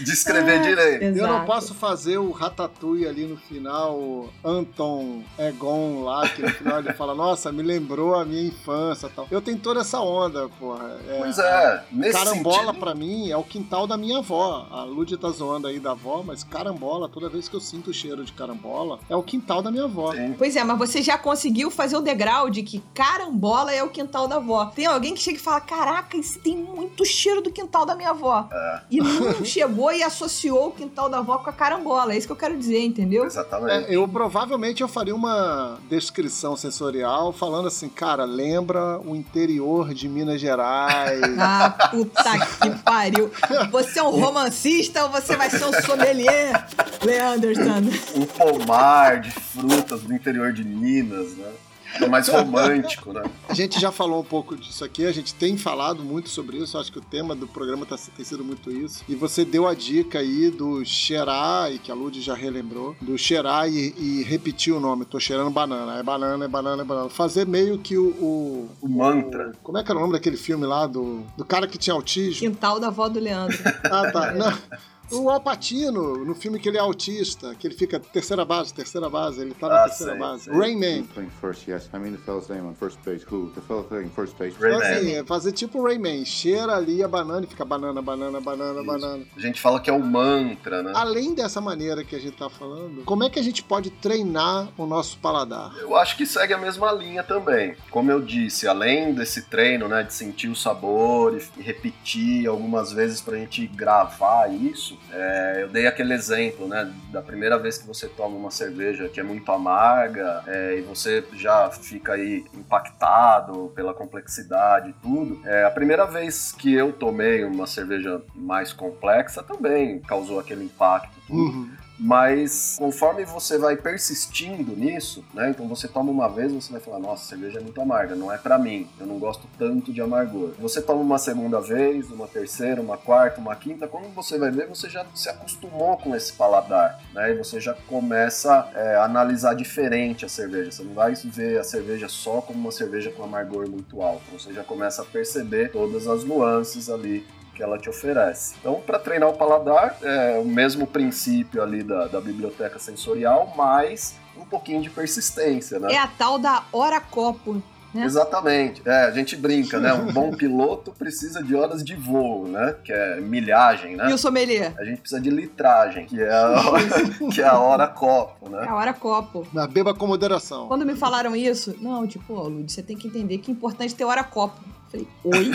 descrever 0.00 0.62
direito. 0.62 1.02
Eu 1.02 1.26
não 1.26 1.36
Exato. 1.36 1.46
posso 1.46 1.74
fazer 1.74 2.18
o 2.18 2.30
Ratatouille 2.30 3.06
ali 3.06 3.26
no 3.26 3.36
final, 3.36 3.94
o 3.94 4.30
Anton 4.44 5.22
Egon 5.38 6.02
lá, 6.04 6.28
que 6.28 6.42
no 6.42 6.50
final 6.50 6.78
ele 6.78 6.92
fala, 6.92 7.14
nossa, 7.14 7.50
me 7.52 7.62
lembrou 7.62 8.14
a 8.14 8.24
minha 8.24 8.42
infância 8.42 9.06
e 9.06 9.10
tal. 9.10 9.26
Eu 9.30 9.40
tenho 9.40 9.58
toda 9.58 9.80
essa 9.80 10.00
onda, 10.00 10.48
porra. 10.58 10.98
É, 11.08 11.18
Pois 11.18 11.38
é, 11.38 11.84
nesse 11.92 12.12
Carambola, 12.12 12.56
sentido... 12.58 12.80
pra 12.80 12.94
mim, 12.94 13.30
é 13.30 13.36
o 13.36 13.42
quintal 13.42 13.86
da 13.86 13.96
minha 13.96 14.18
avó. 14.18 14.66
A 14.70 14.84
Lud 14.84 15.16
tá 15.16 15.30
zoando 15.30 15.66
aí 15.66 15.78
da 15.78 15.92
avó, 15.92 16.22
mas 16.24 16.44
carambola, 16.44 17.08
toda 17.08 17.28
vez 17.28 17.48
que 17.48 17.56
eu 17.56 17.60
sinto 17.60 17.90
o 17.90 17.94
cheiro 17.94 18.24
de 18.24 18.32
carambola, 18.32 18.98
é 19.08 19.16
o 19.16 19.22
quintal 19.22 19.62
da 19.62 19.70
minha 19.70 19.84
avó. 19.84 20.12
Sim. 20.12 20.34
Pois 20.36 20.56
é, 20.56 20.64
mas 20.64 20.78
você 20.78 21.02
já 21.02 21.16
conseguiu 21.18 21.70
fazer 21.70 21.96
o 21.96 22.00
degrau 22.00 22.50
de 22.50 22.62
que 22.62 22.82
carambola 22.92 23.72
é 23.72 23.82
o 23.82 23.88
quintal 23.88 24.28
da 24.28 24.36
avó. 24.36 24.66
Tem 24.66 24.86
alguém 24.86 25.14
que 25.14 25.20
chega 25.20 25.38
e 25.38 25.40
fala: 25.40 25.60
Caraca, 25.60 26.16
isso 26.16 26.38
tem 26.40 26.56
muito 26.56 27.04
cheiro 27.04 27.40
do 27.40 27.50
quintal 27.50 27.84
da 27.86 27.94
minha 27.94 28.10
avó. 28.10 28.48
É. 28.50 28.82
E 28.90 28.98
não 28.98 29.33
chegou 29.44 29.92
e 29.92 30.02
associou 30.02 30.68
o 30.68 30.70
quintal 30.70 31.08
da 31.08 31.18
avó 31.18 31.38
com 31.38 31.48
a 31.48 31.52
carambola. 31.52 32.12
É 32.12 32.18
isso 32.18 32.26
que 32.26 32.32
eu 32.32 32.36
quero 32.36 32.56
dizer, 32.56 32.80
entendeu? 32.80 33.24
Exatamente. 33.24 33.90
É, 33.90 33.96
eu 33.96 34.06
provavelmente 34.06 34.82
eu 34.82 34.88
faria 34.88 35.14
uma 35.14 35.78
descrição 35.88 36.56
sensorial 36.56 37.32
falando 37.32 37.68
assim, 37.68 37.88
cara, 37.88 38.24
lembra 38.24 39.00
o 39.00 39.16
interior 39.16 39.94
de 39.94 40.08
Minas 40.08 40.40
Gerais. 40.40 41.20
Ah, 41.46 41.70
puta 41.90 42.32
que 42.60 42.70
pariu. 42.82 43.30
Você 43.70 43.98
é 43.98 44.02
um 44.02 44.10
romancista 44.10 45.04
ou 45.04 45.10
você 45.10 45.36
vai 45.36 45.50
ser 45.50 45.64
um 45.64 45.72
sommelier, 45.82 46.66
Leanderson? 47.04 47.82
Um 48.14 48.24
pomar 48.24 49.20
de 49.20 49.30
frutas 49.30 50.02
do 50.02 50.14
interior 50.14 50.52
de 50.52 50.64
Minas, 50.64 51.36
né? 51.36 51.52
É 52.00 52.08
mais 52.08 52.28
romântico, 52.28 53.12
né? 53.12 53.22
A 53.48 53.54
gente 53.54 53.78
já 53.80 53.90
falou 53.92 54.20
um 54.20 54.24
pouco 54.24 54.56
disso 54.56 54.84
aqui, 54.84 55.06
a 55.06 55.12
gente 55.12 55.34
tem 55.34 55.56
falado 55.56 56.02
muito 56.02 56.28
sobre 56.28 56.56
isso, 56.58 56.76
acho 56.78 56.90
que 56.90 56.98
o 56.98 57.02
tema 57.02 57.34
do 57.34 57.46
programa 57.46 57.86
tá, 57.86 57.96
tem 58.16 58.24
sido 58.24 58.44
muito 58.44 58.70
isso. 58.70 59.04
E 59.08 59.14
você 59.14 59.44
deu 59.44 59.66
a 59.66 59.74
dica 59.74 60.18
aí 60.18 60.50
do 60.50 60.84
cheirar, 60.84 61.72
e 61.72 61.78
que 61.78 61.90
a 61.90 61.94
Lud 61.94 62.20
já 62.20 62.34
relembrou, 62.34 62.96
do 63.00 63.16
cheirar 63.16 63.68
e, 63.68 63.94
e 63.96 64.22
repetir 64.24 64.72
o 64.72 64.80
nome. 64.80 65.04
Tô 65.04 65.20
cheirando 65.20 65.50
banana, 65.50 65.98
é 65.98 66.02
banana, 66.02 66.44
é 66.44 66.48
banana, 66.48 66.82
é 66.82 66.84
banana. 66.84 67.08
Fazer 67.08 67.46
meio 67.46 67.78
que 67.78 67.96
o. 67.96 68.04
O, 68.24 68.70
O 68.82 68.88
mantra. 68.88 69.50
o- 69.50 69.56
como 69.62 69.78
é 69.78 69.82
que 69.84 69.90
era 69.90 69.98
o 69.98 70.00
nome 70.00 70.12
daquele 70.14 70.36
filme 70.36 70.66
lá 70.66 70.86
do, 70.86 71.22
do 71.36 71.44
cara 71.44 71.66
que 71.66 71.78
tinha 71.78 71.94
autismo? 71.94 72.40
Quintal 72.40 72.80
da 72.80 72.88
avó 72.88 73.08
do 73.08 73.20
Leandro. 73.20 73.56
Ah, 73.84 74.10
tá. 74.10 74.32
Não. 74.34 74.58
O 75.10 75.28
Alpatino, 75.30 76.24
no 76.24 76.34
filme 76.34 76.58
que 76.58 76.68
ele 76.68 76.78
é 76.78 76.80
autista, 76.80 77.54
que 77.54 77.66
ele 77.66 77.74
fica 77.74 78.00
terceira 78.00 78.44
base, 78.44 78.72
terceira 78.72 79.08
base, 79.08 79.40
ele 79.42 79.54
tá 79.54 79.68
na 79.68 79.74
Ah, 79.82 79.84
terceira 79.84 80.12
sei, 80.12 80.20
base. 80.20 80.50
Rain 80.50 80.74
Man. 80.76 81.04
Playing 81.14 81.30
first, 81.40 81.68
yes. 81.68 81.88
I 81.92 81.98
mean 81.98 82.12
the 82.12 82.18
fellow's 82.24 82.48
name 82.48 82.66
on 82.66 82.74
first 82.74 82.98
base. 83.04 83.24
Who? 83.30 83.50
The 83.54 83.60
fellow 83.60 83.84
playing 83.84 84.10
first 84.10 84.34
base. 84.38 84.56
Ray- 84.58 84.72
Então, 84.74 84.80
Rayman. 84.80 84.98
assim, 85.00 85.14
é 85.16 85.24
fazer 85.24 85.52
tipo 85.52 85.82
Rayman. 85.82 86.24
Cheira 86.24 86.74
ali 86.74 87.02
a 87.02 87.08
banana 87.08 87.44
e 87.44 87.46
fica 87.48 87.64
banana, 87.64 88.00
banana, 88.02 88.40
banana, 88.40 88.78
Isso. 88.80 88.86
banana. 88.86 89.24
A 89.36 89.40
gente 89.40 89.60
fala 89.60 89.78
que 89.78 89.90
é 89.90 89.92
o 89.92 90.00
mantra, 90.02 90.82
né? 90.82 90.92
Além 90.94 91.34
dessa 91.34 91.60
maneira 91.60 92.02
que 92.02 92.16
a 92.16 92.18
gente 92.18 92.36
tá 92.36 92.48
falando, 92.48 93.04
como 93.04 93.22
é 93.24 93.30
que 93.30 93.38
a 93.38 93.42
gente 93.42 93.62
pode 93.62 93.90
treinar 93.90 94.68
o 94.76 94.86
nosso 94.86 95.18
paladar? 95.18 95.76
Eu 95.78 95.94
acho 95.96 96.16
que 96.16 96.24
segue 96.26 96.54
a 96.54 96.58
mesma 96.58 96.90
linha 96.92 97.22
também. 97.22 97.76
Como 97.90 98.10
eu 98.10 98.20
disse, 98.20 98.66
além 98.66 99.12
desse 99.14 99.42
treino, 99.42 99.86
né, 99.86 100.02
de 100.02 100.12
sentir 100.14 100.48
o 100.48 100.56
sabor 100.56 101.36
e 101.36 101.62
repetir 101.62 102.48
algumas 102.48 102.92
vezes 102.92 103.20
pra 103.20 103.36
gente 103.36 103.66
gravar 103.66 104.52
isso, 104.52 104.93
é, 105.12 105.58
eu 105.62 105.68
dei 105.68 105.86
aquele 105.86 106.12
exemplo, 106.14 106.66
né, 106.66 106.92
da 107.10 107.22
primeira 107.22 107.58
vez 107.58 107.78
que 107.78 107.86
você 107.86 108.08
toma 108.08 108.36
uma 108.36 108.50
cerveja 108.50 109.08
que 109.08 109.20
é 109.20 109.22
muito 109.22 109.50
amarga 109.50 110.42
é, 110.46 110.78
e 110.78 110.82
você 110.82 111.24
já 111.34 111.70
fica 111.70 112.12
aí 112.14 112.44
impactado 112.54 113.72
pela 113.74 113.94
complexidade 113.94 114.90
e 114.90 114.92
tudo. 114.94 115.40
É, 115.44 115.64
a 115.64 115.70
primeira 115.70 116.04
vez 116.04 116.52
que 116.52 116.72
eu 116.72 116.92
tomei 116.92 117.44
uma 117.44 117.66
cerveja 117.66 118.22
mais 118.34 118.72
complexa 118.72 119.42
também 119.42 120.00
causou 120.00 120.38
aquele 120.38 120.64
impacto. 120.64 121.14
Uhum. 121.28 121.70
Mas 121.98 122.76
conforme 122.78 123.24
você 123.24 123.56
vai 123.56 123.76
persistindo 123.76 124.76
nisso, 124.76 125.24
né? 125.32 125.50
Então 125.50 125.68
você 125.68 125.86
toma 125.86 126.10
uma 126.10 126.28
vez, 126.28 126.52
você 126.52 126.72
vai 126.72 126.80
falar, 126.80 126.98
nossa, 126.98 127.28
cerveja 127.28 127.60
é 127.60 127.62
muito 127.62 127.80
amarga, 127.80 128.16
não 128.16 128.32
é 128.32 128.38
pra 128.38 128.58
mim. 128.58 128.88
Eu 128.98 129.06
não 129.06 129.18
gosto 129.18 129.46
tanto 129.58 129.92
de 129.92 130.00
amargor. 130.00 130.50
Você 130.58 130.82
toma 130.82 131.00
uma 131.00 131.18
segunda 131.18 131.60
vez, 131.60 132.10
uma 132.10 132.26
terceira, 132.26 132.80
uma 132.80 132.96
quarta, 132.96 133.40
uma 133.40 133.54
quinta, 133.54 133.86
quando 133.86 134.12
você 134.12 134.38
vai 134.38 134.50
ver, 134.50 134.66
você 134.66 134.88
já 134.88 135.06
se 135.14 135.28
acostumou 135.28 135.96
com 135.96 136.14
esse 136.14 136.32
paladar, 136.32 137.00
né? 137.12 137.32
E 137.32 137.34
você 137.36 137.60
já 137.60 137.74
começa 137.88 138.68
é, 138.74 138.96
a 138.96 139.04
analisar 139.04 139.54
diferente 139.54 140.24
a 140.24 140.28
cerveja. 140.28 140.72
Você 140.72 140.82
não 140.82 140.94
vai 140.94 141.14
ver 141.14 141.58
a 141.58 141.64
cerveja 141.64 142.08
só 142.08 142.40
como 142.40 142.58
uma 142.58 142.72
cerveja 142.72 143.10
com 143.12 143.22
amargor 143.22 143.68
muito 143.68 144.02
alto. 144.02 144.22
Você 144.32 144.52
já 144.52 144.64
começa 144.64 145.02
a 145.02 145.04
perceber 145.04 145.70
todas 145.70 146.08
as 146.08 146.24
nuances 146.24 146.90
ali 146.90 147.24
que 147.54 147.62
ela 147.62 147.78
te 147.78 147.88
oferece. 147.88 148.54
Então, 148.60 148.80
para 148.84 148.98
treinar 148.98 149.28
o 149.28 149.34
paladar, 149.34 149.96
é 150.02 150.38
o 150.38 150.44
mesmo 150.44 150.86
princípio 150.86 151.62
ali 151.62 151.82
da, 151.82 152.06
da 152.08 152.20
biblioteca 152.20 152.78
sensorial, 152.78 153.52
mas 153.56 154.16
um 154.36 154.44
pouquinho 154.44 154.82
de 154.82 154.90
persistência, 154.90 155.78
né? 155.78 155.92
É 155.92 155.98
a 155.98 156.06
tal 156.08 156.38
da 156.38 156.64
hora 156.72 157.00
copo. 157.00 157.62
né? 157.94 158.04
Exatamente. 158.04 158.82
É, 158.84 159.04
a 159.04 159.10
gente 159.12 159.36
brinca, 159.36 159.78
né? 159.78 159.92
Um 159.94 160.12
bom 160.12 160.32
piloto 160.32 160.90
precisa 160.90 161.40
de 161.42 161.54
horas 161.54 161.84
de 161.84 161.94
voo, 161.94 162.48
né? 162.48 162.74
Que 162.84 162.92
é 162.92 163.20
milhagem, 163.20 163.94
né? 163.94 164.10
E 164.10 164.12
o 164.12 164.18
sommelier? 164.18 164.74
A 164.76 164.84
gente 164.84 165.00
precisa 165.00 165.20
de 165.20 165.30
litragem, 165.30 166.04
que 166.04 166.20
é 166.20 166.32
a 166.34 166.48
hora, 166.68 166.84
que 167.32 167.40
é 167.40 167.46
a 167.46 167.58
hora 167.58 167.86
copo, 167.86 168.48
É 168.48 168.50
né? 168.50 168.66
a 168.68 168.74
hora 168.74 168.92
copo. 168.92 169.46
Mas 169.52 169.66
beba 169.68 169.94
com 169.94 170.08
moderação. 170.08 170.66
Quando 170.66 170.84
me 170.84 170.96
falaram 170.96 171.36
isso, 171.36 171.76
não, 171.80 172.04
tipo, 172.06 172.34
ó, 172.34 172.48
Lud, 172.48 172.70
você 172.72 172.82
tem 172.82 172.96
que 172.96 173.06
entender 173.06 173.38
que 173.38 173.52
é 173.52 173.54
importante 173.54 173.94
ter 173.94 174.04
hora 174.04 174.24
copo. 174.24 174.60
Falei, 174.94 175.08
oi? 175.24 175.50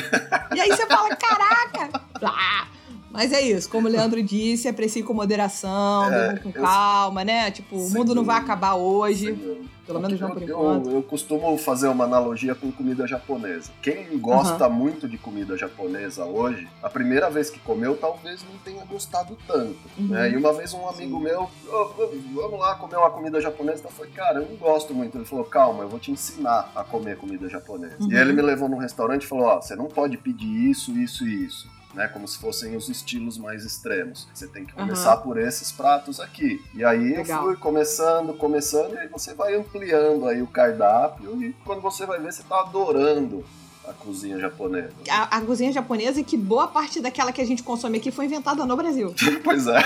e 0.55 0.61
aí 0.61 0.69
você 0.69 0.85
fala, 0.85 1.15
caraca! 1.15 2.01
Ah! 2.23 2.67
Mas 3.11 3.31
é 3.33 3.41
isso, 3.41 3.69
como 3.69 3.87
o 3.87 3.91
Leandro 3.91 4.21
disse, 4.21 4.67
aprecie 4.67 5.01
com 5.03 5.13
moderação, 5.13 6.11
É, 6.13 6.37
com 6.37 6.49
eu- 6.49 6.61
calma, 6.61 7.23
né? 7.23 7.49
Tipo, 7.51 7.75
o 7.75 7.89
mundo 7.89 8.13
não 8.13 8.23
vai 8.23 8.37
acabar 8.37 8.75
hoje, 8.75 9.33
Sim, 9.35 9.67
pelo 9.85 9.99
menos 9.99 10.19
não 10.19 10.29
por 10.29 10.41
eu, 10.43 10.47
enquanto. 10.49 10.89
eu, 10.89 10.95
eu 10.97 11.01
costumo 11.03 11.57
fazer 11.57 11.87
uma 11.87 12.03
analogia 12.03 12.53
com 12.53 12.71
comida 12.71 13.07
japonesa. 13.07 13.71
Quem 13.81 14.17
gosta 14.19 14.69
muito 14.69 15.07
de 15.07 15.17
comida 15.17 15.57
japonesa 15.57 16.23
hoje, 16.25 16.67
a 16.83 16.89
primeira 16.89 17.29
vez 17.31 17.49
que 17.49 17.59
comeu 17.59 17.97
talvez 17.97 18.43
não 18.43 18.57
tenha 18.59 18.85
gostado 18.85 19.35
tanto. 19.47 19.75
Uhum. 19.97 20.07
né? 20.07 20.29
E 20.31 20.37
uma 20.37 20.53
vez 20.53 20.71
um 20.73 20.87
amigo 20.87 21.19
meu, 21.19 21.49
"Ô, 21.67 21.75
ô, 21.75 22.09
vamos 22.35 22.59
lá 22.59 22.75
comer 22.75 22.97
uma 22.97 23.09
comida 23.09 23.41
japonesa. 23.41 23.83
Eu 23.85 23.89
falei, 23.91 24.11
cara, 24.11 24.39
eu 24.39 24.47
não 24.49 24.55
gosto 24.55 24.93
muito. 24.93 25.17
Ele 25.17 25.25
falou, 25.25 25.45
calma, 25.45 25.83
eu 25.83 25.89
vou 25.89 25.99
te 25.99 26.11
ensinar 26.11 26.71
a 26.75 26.83
comer 26.83 27.17
comida 27.17 27.49
japonesa. 27.49 27.95
Uhum. 27.99 28.11
E 28.11 28.15
ele 28.15 28.33
me 28.33 28.41
levou 28.43 28.69
num 28.69 28.77
restaurante 28.77 29.23
e 29.23 29.27
falou, 29.27 29.45
ó, 29.45 29.59
você 29.61 29.75
não 29.75 29.85
pode 29.87 30.15
pedir 30.17 30.69
isso, 30.69 30.91
isso 30.97 31.27
e 31.27 31.45
isso. 31.45 31.78
Né, 31.93 32.07
como 32.07 32.27
se 32.27 32.37
fossem 32.37 32.75
os 32.75 32.87
estilos 32.87 33.39
mais 33.39 33.65
extremos. 33.65 34.27
Você 34.31 34.47
tem 34.47 34.63
que 34.63 34.73
começar 34.73 35.17
por 35.17 35.39
esses 35.39 35.71
pratos 35.71 36.19
aqui. 36.19 36.63
E 36.75 36.85
aí 36.85 37.15
Legal. 37.15 37.39
eu 37.39 37.47
fui 37.47 37.57
começando, 37.57 38.31
começando, 38.35 38.93
e 38.93 38.99
aí 38.99 39.07
você 39.07 39.33
vai 39.33 39.55
ampliando 39.55 40.27
aí 40.27 40.39
o 40.39 40.45
cardápio 40.45 41.41
e 41.41 41.51
quando 41.65 41.81
você 41.81 42.05
vai 42.05 42.19
ver, 42.19 42.31
você 42.31 42.43
tá 42.43 42.59
adorando 42.59 43.43
a 43.89 43.93
cozinha 43.93 44.39
japonesa. 44.39 44.93
A, 45.09 45.37
a 45.37 45.41
cozinha 45.41 45.71
japonesa, 45.71 46.23
que 46.23 46.37
boa 46.37 46.67
parte 46.67 47.01
daquela 47.01 47.31
que 47.31 47.41
a 47.41 47.45
gente 47.45 47.63
consome 47.63 47.97
aqui 47.97 48.11
foi 48.11 48.25
inventada 48.25 48.63
no 48.65 48.77
Brasil. 48.77 49.15
pois 49.43 49.65
é. 49.65 49.79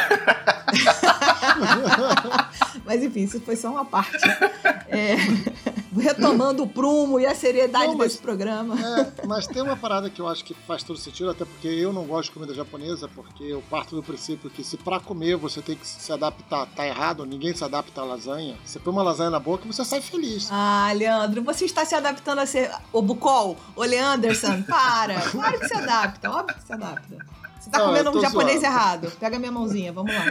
Mas 2.86 3.02
enfim, 3.02 3.24
isso 3.24 3.40
foi 3.40 3.56
só 3.56 3.70
uma 3.70 3.86
parte. 3.86 4.18
É, 4.90 5.16
retomando 5.96 6.64
o 6.64 6.68
prumo 6.68 7.20
e 7.20 7.26
a 7.26 7.36
seriedade 7.36 7.88
Não, 7.88 7.96
mas- 7.98 8.12
desse 8.14 8.22
programa. 8.22 8.76
É, 8.80 9.26
mas 9.28 9.48
tem 9.48 9.62
uma 9.62 9.76
parada 9.76 10.10
que 10.10 10.20
eu 10.22 10.28
acho 10.28 10.44
que 10.44 10.54
faz 10.54 10.84
todo 10.84 10.98
sentido, 10.98 11.30
até 11.30 11.46
porque 11.46 11.68
eu 11.68 11.92
não 11.94 12.04
gosto 12.06 12.30
de 12.30 12.32
comida 12.32 12.54
japonesa, 12.54 13.08
porque 13.08 13.44
eu 13.44 13.64
parto 13.70 13.96
do 13.96 14.04
princípio 14.04 14.50
que 14.50 14.64
se 14.64 14.78
pra 14.78 15.00
comer 15.00 15.36
você 15.38 15.62
tem 15.62 15.76
que 15.76 15.88
se 15.88 16.12
adaptar, 16.12 16.66
tá 16.68 16.86
errado, 16.86 17.26
ninguém 17.26 17.56
se 17.56 17.64
adapta 17.64 18.02
à 18.02 18.04
lasanha. 18.04 18.58
Você 18.66 18.80
põe 18.80 18.92
uma 18.94 19.04
lasanha 19.04 19.30
na 19.30 19.40
boca 19.40 19.64
e 19.66 19.74
você 19.74 19.84
sai 19.86 20.02
feliz. 20.02 20.48
Ah, 20.52 20.92
Leandro, 20.96 21.44
você 21.44 21.66
está 21.66 21.86
se 21.86 21.96
adaptando 21.96 22.40
a 22.40 22.46
ser 22.46 22.72
o 22.92 23.02
Bucol, 23.02 23.58
o 23.76 23.84
Leanderson, 23.84 24.62
para. 24.64 25.20
Claro 25.32 25.60
que 25.60 25.68
se 25.68 25.74
adapta, 25.76 26.30
óbvio 26.32 26.56
que 26.56 26.64
se 26.64 26.74
adapta. 26.74 27.43
Você 27.64 27.70
tá 27.70 27.80
Não, 27.80 27.86
comendo 27.88 28.10
um 28.18 28.22
japonês 28.22 28.60
zoando. 28.60 28.66
errado. 28.76 29.12
Pega 29.18 29.40
minha 29.40 29.52
mãozinha, 29.52 29.94
vamos 29.94 30.14
lá. 30.14 30.26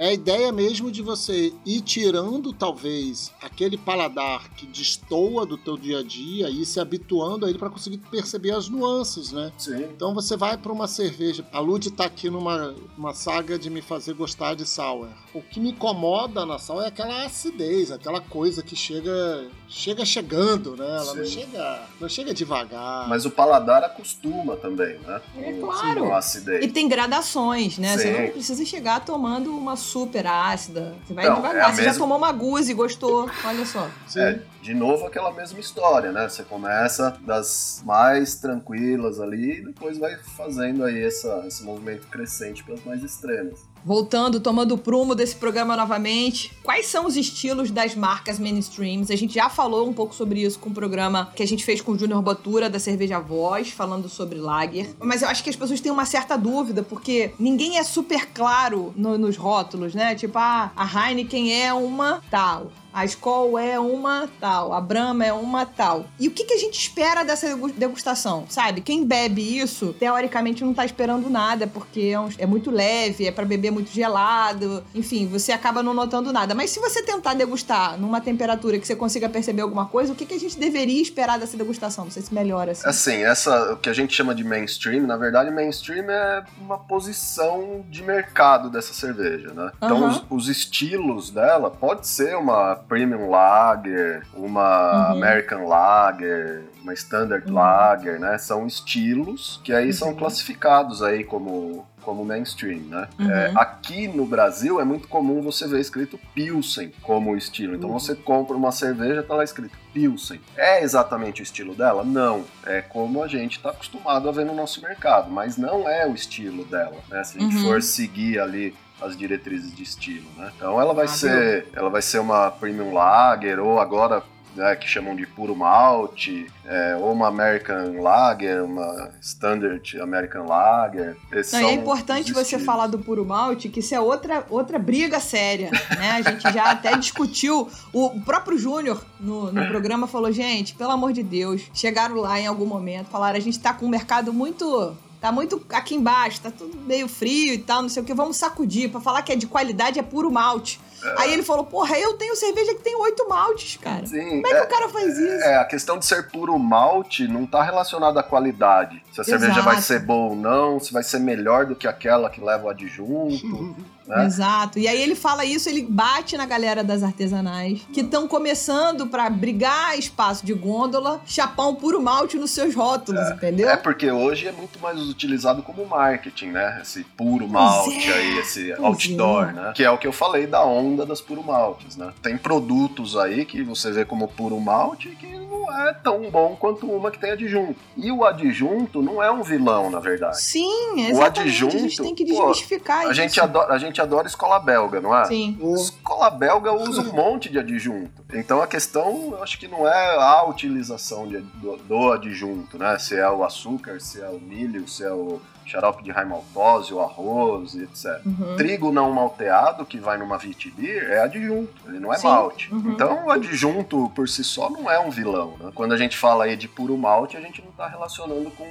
É 0.00 0.08
a 0.08 0.12
ideia 0.12 0.50
mesmo 0.50 0.90
de 0.90 1.02
você 1.02 1.52
ir 1.64 1.80
tirando, 1.82 2.52
talvez, 2.52 3.32
aquele 3.40 3.76
paladar 3.78 4.48
que 4.56 4.66
destoa 4.66 5.46
do 5.46 5.56
teu 5.56 5.76
dia 5.76 6.00
a 6.00 6.02
dia 6.02 6.48
e 6.50 6.62
ir 6.62 6.66
se 6.66 6.80
habituando 6.80 7.46
a 7.46 7.48
ele 7.48 7.58
pra 7.58 7.70
conseguir 7.70 7.98
perceber 7.98 8.50
as 8.50 8.68
nuances, 8.68 9.30
né? 9.30 9.52
Sim. 9.56 9.84
Então 9.84 10.12
você 10.12 10.36
vai 10.36 10.56
pra 10.56 10.72
uma 10.72 10.88
cerveja. 10.88 11.44
A 11.52 11.60
Lud 11.60 11.90
tá 11.92 12.06
aqui 12.06 12.28
numa 12.28 12.74
uma 12.96 13.14
saga 13.14 13.56
de 13.56 13.70
me 13.70 13.80
fazer 13.80 14.14
gostar 14.14 14.54
de 14.54 14.66
sour. 14.66 15.08
O 15.32 15.40
que 15.40 15.60
me 15.60 15.70
incomoda 15.70 16.44
na 16.44 16.58
sour 16.58 16.82
é 16.82 16.88
aquela 16.88 17.24
acidez, 17.24 17.92
aquela 17.92 18.20
coisa 18.20 18.62
que 18.64 18.74
chega 18.74 19.46
chega 19.68 20.04
chegando, 20.04 20.76
né? 20.76 20.86
Ela 20.86 21.14
não 21.14 21.24
Sim. 21.24 21.30
chega, 21.30 21.82
não 22.00 22.08
chega 22.08 22.34
devagar. 22.34 23.08
Mas 23.08 23.24
o 23.24 23.30
paladar 23.30 23.84
acostuma 23.84 24.56
também, 24.56 24.98
né? 25.00 25.20
É 25.36 25.52
claro. 25.60 26.12
A 26.12 26.18
acidez. 26.18 26.47
E 26.56 26.68
tem 26.68 26.88
gradações, 26.88 27.78
né? 27.78 27.96
Você 27.96 28.12
Sim. 28.14 28.22
não 28.22 28.30
precisa 28.30 28.64
chegar 28.64 29.04
tomando 29.04 29.54
uma 29.56 29.76
super 29.76 30.26
ácida. 30.26 30.94
Você 31.06 31.14
vai 31.14 31.26
Não, 31.28 31.36
devagar. 31.36 31.70
é 31.70 31.72
Você 31.74 31.82
já 31.82 31.88
mesma- 31.90 32.04
tomou 32.04 32.18
uma 32.18 32.32
guzi 32.32 32.72
e 32.72 32.74
gostou. 32.74 33.28
Olha 33.44 33.66
só. 33.66 33.88
Sim. 34.06 34.20
É, 34.20 34.40
de 34.62 34.74
novo 34.74 35.06
aquela 35.06 35.32
mesma 35.32 35.60
história, 35.60 36.10
né? 36.12 36.28
Você 36.28 36.42
começa 36.42 37.16
das 37.24 37.82
mais 37.84 38.34
tranquilas 38.36 39.20
ali 39.20 39.58
e 39.58 39.64
depois 39.66 39.98
vai 39.98 40.16
fazendo 40.36 40.84
aí 40.84 41.02
essa, 41.04 41.44
esse 41.46 41.62
movimento 41.62 42.06
crescente 42.08 42.62
para 42.64 42.74
as 42.74 42.84
mais 42.84 43.02
extremas. 43.02 43.60
Voltando, 43.84 44.40
tomando 44.40 44.74
o 44.74 44.78
prumo 44.78 45.14
desse 45.14 45.36
programa 45.36 45.76
novamente. 45.76 46.52
Quais 46.62 46.86
são 46.86 47.06
os 47.06 47.16
estilos 47.16 47.70
das 47.70 47.94
marcas 47.94 48.38
mainstreams? 48.38 49.10
A 49.10 49.16
gente 49.16 49.34
já 49.34 49.48
falou 49.48 49.88
um 49.88 49.92
pouco 49.92 50.14
sobre 50.14 50.42
isso 50.42 50.58
com 50.58 50.70
o 50.70 50.74
programa 50.74 51.30
que 51.34 51.42
a 51.42 51.46
gente 51.46 51.64
fez 51.64 51.80
com 51.80 51.92
o 51.92 51.98
Júnior 51.98 52.20
Botura 52.22 52.68
da 52.68 52.78
Cerveja 52.78 53.18
Voz, 53.18 53.68
falando 53.70 54.08
sobre 54.08 54.38
Lager. 54.38 54.90
Mas 55.00 55.22
eu 55.22 55.28
acho 55.28 55.42
que 55.42 55.50
as 55.50 55.56
pessoas 55.56 55.80
têm 55.80 55.90
uma 55.92 56.04
certa 56.04 56.36
dúvida, 56.36 56.82
porque 56.82 57.32
ninguém 57.38 57.78
é 57.78 57.84
super 57.84 58.26
claro 58.32 58.92
no- 58.96 59.16
nos 59.18 59.36
rótulos, 59.36 59.94
né? 59.94 60.14
Tipo, 60.14 60.38
ah, 60.38 60.70
a 60.76 61.08
Heineken 61.08 61.52
é 61.52 61.72
uma 61.72 62.20
tal. 62.30 62.70
A 62.92 63.04
Skol 63.04 63.58
é 63.58 63.78
uma 63.78 64.28
tal, 64.40 64.72
a 64.72 64.80
Brahma 64.80 65.24
é 65.24 65.32
uma 65.32 65.64
tal. 65.66 66.06
E 66.18 66.26
o 66.26 66.30
que, 66.30 66.44
que 66.44 66.54
a 66.54 66.58
gente 66.58 66.78
espera 66.78 67.22
dessa 67.24 67.46
degu- 67.48 67.70
degustação, 67.72 68.46
sabe? 68.48 68.80
Quem 68.80 69.04
bebe 69.04 69.58
isso, 69.58 69.92
teoricamente 69.98 70.64
não 70.64 70.72
tá 70.74 70.84
esperando 70.84 71.28
nada, 71.30 71.66
porque 71.66 72.10
é, 72.12 72.18
um- 72.18 72.28
é 72.38 72.46
muito 72.46 72.70
leve, 72.70 73.26
é 73.26 73.30
pra 73.32 73.44
beber 73.44 73.70
muito 73.70 73.90
gelado, 73.90 74.82
enfim, 74.94 75.26
você 75.28 75.52
acaba 75.52 75.82
não 75.82 75.92
notando 75.94 76.32
nada. 76.32 76.54
mas 76.54 76.70
se 76.70 76.80
você 76.80 77.02
tentar 77.02 77.34
degustar 77.34 77.98
numa 78.00 78.20
temperatura 78.20 78.78
que 78.78 78.86
você 78.86 78.96
consiga 78.96 79.28
perceber 79.28 79.62
alguma 79.62 79.86
coisa, 79.86 80.12
o 80.12 80.16
que, 80.16 80.24
que 80.26 80.34
a 80.34 80.40
gente 80.40 80.58
deveria 80.58 81.00
esperar 81.00 81.38
dessa 81.38 81.56
degustação? 81.56 82.04
Não 82.04 82.10
sei 82.10 82.22
se 82.22 82.32
melhora 82.34 82.72
assim. 82.72 82.88
Assim, 82.88 83.22
essa, 83.22 83.72
o 83.74 83.76
que 83.76 83.88
a 83.88 83.92
gente 83.92 84.14
chama 84.14 84.34
de 84.34 84.42
mainstream, 84.42 85.06
na 85.06 85.16
verdade, 85.16 85.50
mainstream 85.50 86.10
é 86.10 86.42
uma 86.60 86.78
posição 86.78 87.84
de 87.88 88.02
mercado 88.02 88.70
dessa 88.70 88.92
cerveja, 88.94 89.52
né? 89.52 89.70
Então, 89.76 90.08
os, 90.08 90.24
os 90.30 90.48
estilos 90.48 91.30
dela 91.30 91.70
pode 91.70 92.06
ser 92.06 92.36
uma 92.36 92.77
Premium 92.78 93.28
Lager, 93.30 94.22
uma 94.34 95.10
Uhum. 95.12 95.18
American 95.18 95.66
Lager, 95.66 96.62
uma 96.82 96.94
Standard 96.94 97.46
Uhum. 97.48 97.54
Lager, 97.54 98.18
né? 98.20 98.38
São 98.38 98.66
estilos 98.66 99.60
que 99.64 99.72
aí 99.72 99.92
são 99.92 100.08
Uhum. 100.08 100.14
classificados 100.16 101.02
aí 101.02 101.24
como 101.24 101.86
como 102.00 102.24
mainstream, 102.24 102.80
né? 102.88 103.06
Uhum. 103.18 103.30
É, 103.30 103.52
aqui 103.54 104.08
no 104.08 104.24
Brasil 104.24 104.80
é 104.80 104.84
muito 104.84 105.06
comum 105.08 105.42
você 105.42 105.68
ver 105.68 105.78
escrito 105.78 106.18
Pilsen 106.34 106.90
como 107.02 107.36
estilo. 107.36 107.74
Então 107.74 107.90
Uhum. 107.90 107.98
você 107.98 108.14
compra 108.14 108.56
uma 108.56 108.72
cerveja, 108.72 109.22
tá 109.22 109.34
lá 109.34 109.44
escrito 109.44 109.76
Pilsen. 109.92 110.40
É 110.56 110.82
exatamente 110.82 111.42
o 111.42 111.44
estilo 111.44 111.74
dela? 111.74 112.02
Não. 112.04 112.44
É 112.64 112.80
como 112.80 113.22
a 113.22 113.28
gente 113.28 113.60
tá 113.60 113.70
acostumado 113.70 114.26
a 114.26 114.32
ver 114.32 114.46
no 114.46 114.54
nosso 114.54 114.80
mercado, 114.80 115.30
mas 115.30 115.58
não 115.58 115.86
é 115.86 116.06
o 116.06 116.14
estilo 116.14 116.64
dela, 116.64 116.96
né? 117.10 117.22
Se 117.24 117.36
a 117.36 117.40
gente 117.42 117.56
Uhum. 117.56 117.62
for 117.64 117.82
seguir 117.82 118.40
ali 118.40 118.74
as 119.00 119.16
diretrizes 119.16 119.74
de 119.74 119.82
estilo, 119.82 120.26
né? 120.36 120.52
Então 120.56 120.80
ela 120.80 120.92
vai 120.94 121.04
Ah, 121.04 121.08
ser, 121.08 121.68
ela 121.74 121.90
vai 121.90 122.02
ser 122.02 122.18
uma 122.18 122.50
premium 122.50 122.92
lager 122.92 123.58
ou 123.60 123.78
agora 123.78 124.22
né, 124.56 124.74
que 124.74 124.88
chamam 124.88 125.14
de 125.14 125.24
puro 125.24 125.54
malte, 125.54 126.46
é, 126.64 126.96
ou 126.96 127.12
uma 127.12 127.28
American 127.28 128.00
Lager, 128.02 128.64
uma 128.64 129.10
Standard 129.20 130.00
American 130.00 130.46
Lager. 130.46 131.16
Não, 131.52 131.60
é 131.60 131.72
importante 131.74 132.32
você 132.32 132.40
estilos. 132.56 132.64
falar 132.64 132.88
do 132.88 132.98
puro 132.98 133.24
malte, 133.24 133.68
que 133.68 133.78
isso 133.78 133.94
é 133.94 134.00
outra, 134.00 134.44
outra 134.50 134.76
briga 134.78 135.20
séria, 135.20 135.70
né? 135.96 136.10
A 136.10 136.22
gente 136.22 136.42
já 136.52 136.72
até 136.72 136.96
discutiu. 136.96 137.68
O 137.92 138.20
próprio 138.22 138.58
Júnior 138.58 139.04
no, 139.20 139.52
no 139.52 139.66
programa 139.68 140.08
falou, 140.08 140.32
gente, 140.32 140.74
pelo 140.74 140.90
amor 140.90 141.12
de 141.12 141.22
Deus, 141.22 141.62
chegaram 141.72 142.16
lá 142.16 142.40
em 142.40 142.46
algum 142.48 142.66
momento, 142.66 143.06
falaram, 143.10 143.36
a 143.36 143.40
gente 143.40 143.60
tá 143.60 143.72
com 143.72 143.86
um 143.86 143.90
mercado 143.90 144.32
muito. 144.32 144.96
Tá 145.20 145.32
muito 145.32 145.60
aqui 145.70 145.94
embaixo, 145.94 146.40
tá 146.40 146.50
tudo 146.50 146.76
meio 146.78 147.08
frio 147.08 147.52
e 147.52 147.58
tal, 147.58 147.82
não 147.82 147.88
sei 147.88 148.02
o 148.02 148.06
que. 148.06 148.14
Vamos 148.14 148.36
sacudir. 148.36 148.90
Pra 148.90 149.00
falar 149.00 149.22
que 149.22 149.32
é 149.32 149.36
de 149.36 149.46
qualidade 149.46 149.98
é 149.98 150.02
puro 150.02 150.30
malte. 150.30 150.80
Aí 151.16 151.32
ele 151.32 151.42
falou: 151.42 151.64
Porra, 151.64 151.98
eu 151.98 152.14
tenho 152.14 152.34
cerveja 152.36 152.74
que 152.74 152.82
tem 152.82 152.96
oito 152.96 153.28
maltes, 153.28 153.76
cara. 153.76 154.06
Sim, 154.06 154.42
Como 154.42 154.46
é 154.46 154.60
que 154.60 154.66
o 154.66 154.68
cara 154.68 154.88
faz 154.88 155.16
isso? 155.16 155.44
É, 155.44 155.56
a 155.56 155.64
questão 155.64 155.98
de 155.98 156.06
ser 156.06 156.28
puro 156.30 156.58
malte 156.58 157.26
não 157.28 157.46
tá 157.46 157.62
relacionada 157.62 158.20
à 158.20 158.22
qualidade. 158.22 159.02
Se 159.24 159.34
a 159.34 159.38
cerveja 159.38 159.62
vai 159.62 159.74
Exato. 159.74 159.86
ser 159.86 160.00
boa 160.00 160.30
ou 160.30 160.36
não, 160.36 160.78
se 160.80 160.92
vai 160.92 161.02
ser 161.02 161.18
melhor 161.18 161.66
do 161.66 161.74
que 161.74 161.86
aquela 161.86 162.30
que 162.30 162.40
leva 162.40 162.66
o 162.66 162.70
adjunto. 162.70 163.76
né? 164.08 164.24
Exato. 164.24 164.78
E 164.78 164.88
aí 164.88 165.00
ele 165.00 165.14
fala 165.14 165.44
isso, 165.44 165.68
ele 165.68 165.82
bate 165.82 166.36
na 166.36 166.46
galera 166.46 166.82
das 166.82 167.02
artesanais 167.02 167.80
que 167.92 168.00
estão 168.00 168.26
começando 168.26 169.06
pra 169.06 169.28
brigar 169.28 169.98
espaço 169.98 170.44
de 170.44 170.54
gôndola, 170.54 171.20
chapão 171.26 171.74
puro 171.74 172.00
malte 172.00 172.36
nos 172.36 172.50
seus 172.50 172.74
rótulos, 172.74 173.30
entendeu? 173.30 173.68
É 173.68 173.76
porque 173.76 174.10
hoje 174.10 174.48
é 174.48 174.52
muito 174.52 174.80
mais 174.80 175.00
utilizado 175.00 175.62
como 175.62 175.86
marketing, 175.86 176.48
né? 176.48 176.80
Esse 176.82 177.04
puro 177.04 177.46
malte 177.46 178.08
é. 178.08 178.14
aí, 178.14 178.38
esse 178.38 178.72
Pois 178.76 178.80
outdoor, 178.80 179.50
é. 179.50 179.52
né? 179.52 179.72
Que 179.74 179.84
é 179.84 179.90
o 179.90 179.98
que 179.98 180.06
eu 180.06 180.12
falei 180.12 180.46
da 180.46 180.64
onda 180.64 181.04
das 181.04 181.20
puro 181.20 181.42
maltes, 181.44 181.96
né? 181.96 182.12
Tem 182.22 182.38
produtos 182.38 183.16
aí 183.16 183.44
que 183.44 183.62
você 183.62 183.92
vê 183.92 184.04
como 184.04 184.26
puro 184.28 184.58
malte 184.58 185.10
que 185.10 185.26
não 185.38 185.70
é 185.86 185.92
tão 185.92 186.30
bom 186.30 186.56
quanto 186.58 186.90
uma 186.90 187.10
que 187.10 187.18
tem 187.18 187.32
adjunto. 187.32 187.76
E 187.96 188.10
o 188.10 188.24
adjunto 188.24 189.02
não 189.08 189.22
é 189.22 189.30
um 189.30 189.42
vilão, 189.42 189.90
na 189.90 189.98
verdade. 190.00 190.40
Sim, 190.42 190.68
O 190.94 190.98
exatamente. 191.00 191.40
adjunto, 191.40 191.76
a 191.76 191.80
gente 191.80 192.02
tem 192.02 192.14
que 192.14 192.24
pô, 192.26 192.32
desmistificar 192.32 192.98
A 193.00 193.04
isso. 193.04 193.14
gente, 193.14 193.40
adora, 193.40 193.72
a 193.74 193.78
gente 193.78 194.00
adora 194.00 194.26
escola 194.26 194.58
belga, 194.60 195.00
não 195.00 195.16
é? 195.16 195.24
Sim. 195.24 195.56
O- 195.60 195.74
Escola 195.74 196.30
belga 196.30 196.72
usa 196.72 197.02
um 197.02 197.12
monte 197.12 197.48
de 197.50 197.58
adjunto. 197.58 198.22
Então 198.32 198.60
a 198.62 198.66
questão, 198.66 199.30
eu 199.32 199.42
acho 199.42 199.58
que 199.58 199.66
não 199.66 199.86
é 199.88 200.16
a 200.16 200.44
utilização 200.44 201.26
de- 201.26 201.38
do, 201.40 201.76
do 201.76 202.12
adjunto, 202.12 202.78
né? 202.78 202.98
Se 202.98 203.16
é 203.16 203.28
o 203.30 203.42
açúcar, 203.44 204.00
se 204.00 204.20
é 204.20 204.28
o 204.28 204.38
milho, 204.40 204.86
se 204.88 205.02
é 205.04 205.10
o 205.12 205.40
xarope 205.64 206.02
de 206.02 206.10
raimaltose, 206.10 206.94
o 206.94 207.00
arroz, 207.00 207.74
e 207.74 207.82
etc. 207.82 208.24
Uhum. 208.24 208.56
Trigo 208.56 208.90
não 208.90 209.12
malteado, 209.12 209.84
que 209.84 209.98
vai 209.98 210.16
numa 210.16 210.38
vitibir, 210.38 211.04
é 211.10 211.20
adjunto, 211.20 211.74
ele 211.86 212.00
não 212.00 212.10
é 212.10 212.16
Sim. 212.16 212.26
malte. 212.26 212.72
Uhum. 212.72 212.92
Então 212.92 213.26
o 213.26 213.30
adjunto 213.30 214.10
por 214.14 214.26
si 214.30 214.42
só 214.42 214.70
não 214.70 214.90
é 214.90 214.98
um 214.98 215.10
vilão. 215.10 215.56
Né? 215.60 215.70
Quando 215.74 215.92
a 215.92 215.96
gente 215.98 216.16
fala 216.16 216.44
aí 216.44 216.56
de 216.56 216.66
puro 216.68 216.96
malte, 216.96 217.36
a 217.36 217.40
gente 217.42 217.60
não 217.60 217.68
está 217.70 217.86
relacionando 217.86 218.50
com, 218.52 218.66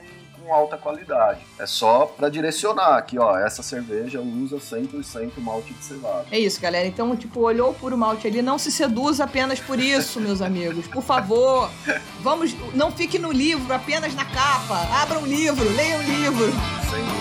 com 0.47 0.53
alta 0.53 0.77
qualidade. 0.77 1.41
É 1.60 1.65
só 1.65 2.05
para 2.05 2.29
direcionar 2.29 3.01
que, 3.01 3.19
ó, 3.19 3.38
essa 3.38 3.62
cerveja 3.62 4.21
usa 4.21 4.57
100% 4.57 5.39
malte 5.39 5.73
de 5.73 5.83
cevada. 5.83 6.25
É 6.31 6.39
isso, 6.39 6.62
galera. 6.62 6.88
Então, 6.88 7.15
tipo, 7.15 7.41
olhou 7.41 7.71
o 7.71 7.73
puro 7.73 7.97
malte 7.97 8.25
ali, 8.27 8.41
não 8.41 8.57
se 8.57 8.71
seduza 8.71 9.25
apenas 9.25 9.60
por 9.60 9.77
isso, 9.77 10.21
meus 10.21 10.41
amigos. 10.41 10.88
Por 10.88 11.03
favor, 11.03 11.69
vamos, 12.21 12.55
não 12.73 12.91
fique 12.91 13.19
no 13.19 13.31
livro, 13.31 13.73
apenas 13.73 14.15
na 14.15 14.23
capa. 14.23 14.88
Abra 15.01 15.19
um 15.19 15.25
livro, 15.25 15.69
leia 15.75 15.97
um 15.97 16.03
livro. 16.03 17.16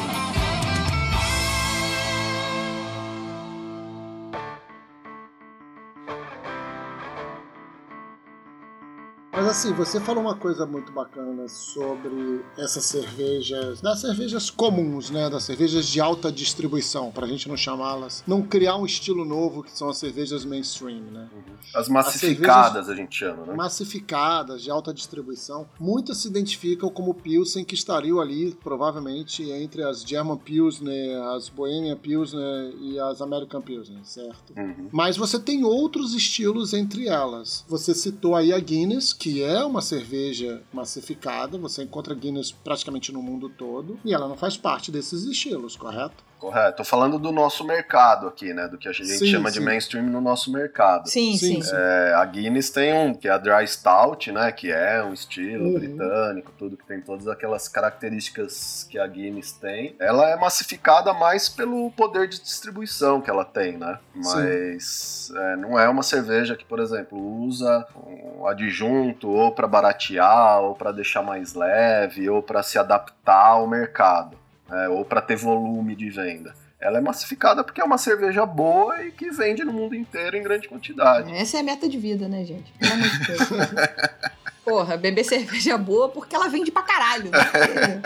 Mas 9.46 9.58
assim, 9.58 9.72
você 9.74 10.00
falou 10.00 10.24
uma 10.24 10.34
coisa 10.34 10.66
muito 10.66 10.90
bacana 10.90 11.46
sobre 11.46 12.44
essas 12.58 12.84
cervejas, 12.84 13.80
das 13.80 14.00
cervejas 14.00 14.50
comuns, 14.50 15.08
né? 15.08 15.30
Das 15.30 15.44
cervejas 15.44 15.86
de 15.86 16.00
alta 16.00 16.32
distribuição, 16.32 17.12
pra 17.12 17.28
gente 17.28 17.48
não 17.48 17.56
chamá-las, 17.56 18.24
não 18.26 18.42
criar 18.42 18.76
um 18.76 18.84
estilo 18.84 19.24
novo 19.24 19.62
que 19.62 19.70
são 19.70 19.88
as 19.88 19.98
cervejas 19.98 20.44
mainstream, 20.44 21.00
né? 21.12 21.28
As 21.72 21.88
massificadas 21.88 22.88
a 22.88 22.94
gente 22.96 23.18
chama, 23.18 23.46
né? 23.46 23.54
Massificadas, 23.54 24.64
de 24.64 24.68
alta 24.68 24.92
distribuição, 24.92 25.68
muitas 25.78 26.18
se 26.18 26.26
identificam 26.26 26.88
como 26.88 27.14
Pilsen 27.14 27.64
que 27.64 27.76
estariam 27.76 28.18
ali, 28.18 28.52
provavelmente, 28.52 29.48
entre 29.48 29.84
as 29.84 30.02
German 30.02 30.38
Pilsner, 30.38 31.22
as 31.36 31.48
Bohemian 31.48 31.96
Pilsner 31.96 32.74
e 32.80 32.98
as 32.98 33.20
American 33.20 33.60
Pilsner, 33.60 34.00
certo? 34.02 34.54
Uhum. 34.56 34.88
Mas 34.90 35.16
você 35.16 35.38
tem 35.38 35.62
outros 35.62 36.14
estilos 36.14 36.74
entre 36.74 37.06
elas. 37.06 37.64
Você 37.68 37.94
citou 37.94 38.34
aí 38.34 38.52
a 38.52 38.58
Guinness, 38.58 39.12
que 39.12 39.35
é 39.42 39.64
uma 39.64 39.80
cerveja 39.80 40.62
massificada, 40.72 41.58
você 41.58 41.82
encontra 41.82 42.14
Guinness 42.14 42.52
praticamente 42.52 43.12
no 43.12 43.22
mundo 43.22 43.48
todo, 43.48 43.98
e 44.04 44.12
ela 44.12 44.28
não 44.28 44.36
faz 44.36 44.56
parte 44.56 44.90
desses 44.90 45.24
estilos, 45.24 45.76
correto? 45.76 46.24
Correto. 46.38 46.76
Tô 46.78 46.84
falando 46.84 47.18
do 47.18 47.32
nosso 47.32 47.64
mercado 47.64 48.28
aqui, 48.28 48.52
né? 48.52 48.68
Do 48.68 48.76
que 48.78 48.88
a 48.88 48.92
gente 48.92 49.08
Sim, 49.08 49.26
chama 49.26 49.50
sim. 49.50 49.58
de 49.58 49.64
mainstream 49.64 50.04
no 50.04 50.20
nosso 50.20 50.52
mercado. 50.52 51.08
Sim, 51.08 51.36
sim. 51.36 51.60
Sim, 51.62 51.70
É, 51.74 52.14
a 52.14 52.24
Guinness 52.24 52.70
tem 52.70 52.92
um, 52.92 53.14
que 53.14 53.26
é 53.26 53.30
a 53.32 53.38
Dry 53.38 53.66
Stout, 53.66 54.30
né? 54.32 54.52
Que 54.52 54.70
é 54.70 55.02
um 55.02 55.12
estilo 55.12 55.64
Uhum. 55.66 55.74
britânico, 55.74 56.52
tudo 56.58 56.76
que 56.76 56.84
tem 56.86 57.00
todas 57.00 57.26
aquelas 57.26 57.68
características 57.68 58.86
que 58.90 58.98
a 58.98 59.06
Guinness 59.06 59.52
tem. 59.52 59.94
Ela 59.98 60.30
é 60.30 60.36
massificada 60.36 61.12
mais 61.12 61.48
pelo 61.48 61.90
poder 61.92 62.28
de 62.28 62.40
distribuição 62.40 63.20
que 63.20 63.30
ela 63.30 63.44
tem, 63.44 63.76
né? 63.76 63.98
Mas 64.14 65.32
é, 65.34 65.56
não 65.56 65.78
é 65.78 65.88
uma 65.88 66.02
cerveja 66.02 66.56
que, 66.56 66.64
por 66.64 66.78
exemplo, 66.80 67.18
usa 67.44 67.86
um 68.06 68.46
adjunto 68.46 69.28
ou 69.28 69.52
para 69.52 69.66
baratear, 69.66 70.60
ou 70.60 70.74
para 70.74 70.92
deixar 70.92 71.22
mais 71.22 71.54
leve, 71.54 72.28
ou 72.28 72.42
para 72.42 72.62
se 72.62 72.78
adaptar 72.78 73.46
ao 73.52 73.66
mercado, 73.66 74.36
né? 74.68 74.88
ou 74.88 75.04
para 75.04 75.20
ter 75.20 75.36
volume 75.36 75.94
de 75.94 76.10
venda. 76.10 76.54
Ela 76.78 76.98
é 76.98 77.00
massificada 77.00 77.64
porque 77.64 77.80
é 77.80 77.84
uma 77.84 77.96
cerveja 77.98 78.44
boa 78.44 79.02
e 79.02 79.10
que 79.10 79.30
vende 79.30 79.64
no 79.64 79.72
mundo 79.72 79.94
inteiro 79.94 80.36
em 80.36 80.42
grande 80.42 80.68
quantidade. 80.68 81.32
Essa 81.34 81.56
é 81.56 81.60
a 81.60 81.62
meta 81.62 81.88
de 81.88 81.96
vida, 81.98 82.28
né, 82.28 82.44
gente? 82.44 82.70
Pelo 82.78 82.92
amor 82.92 83.08
de 83.08 83.26
Deus. 83.26 83.48
Porra, 84.64 84.96
beber 84.96 85.24
cerveja 85.24 85.78
boa 85.78 86.08
porque 86.08 86.34
ela 86.36 86.48
vende 86.48 86.70
pra 86.70 86.82
caralho. 86.82 87.30
Né? 87.30 88.02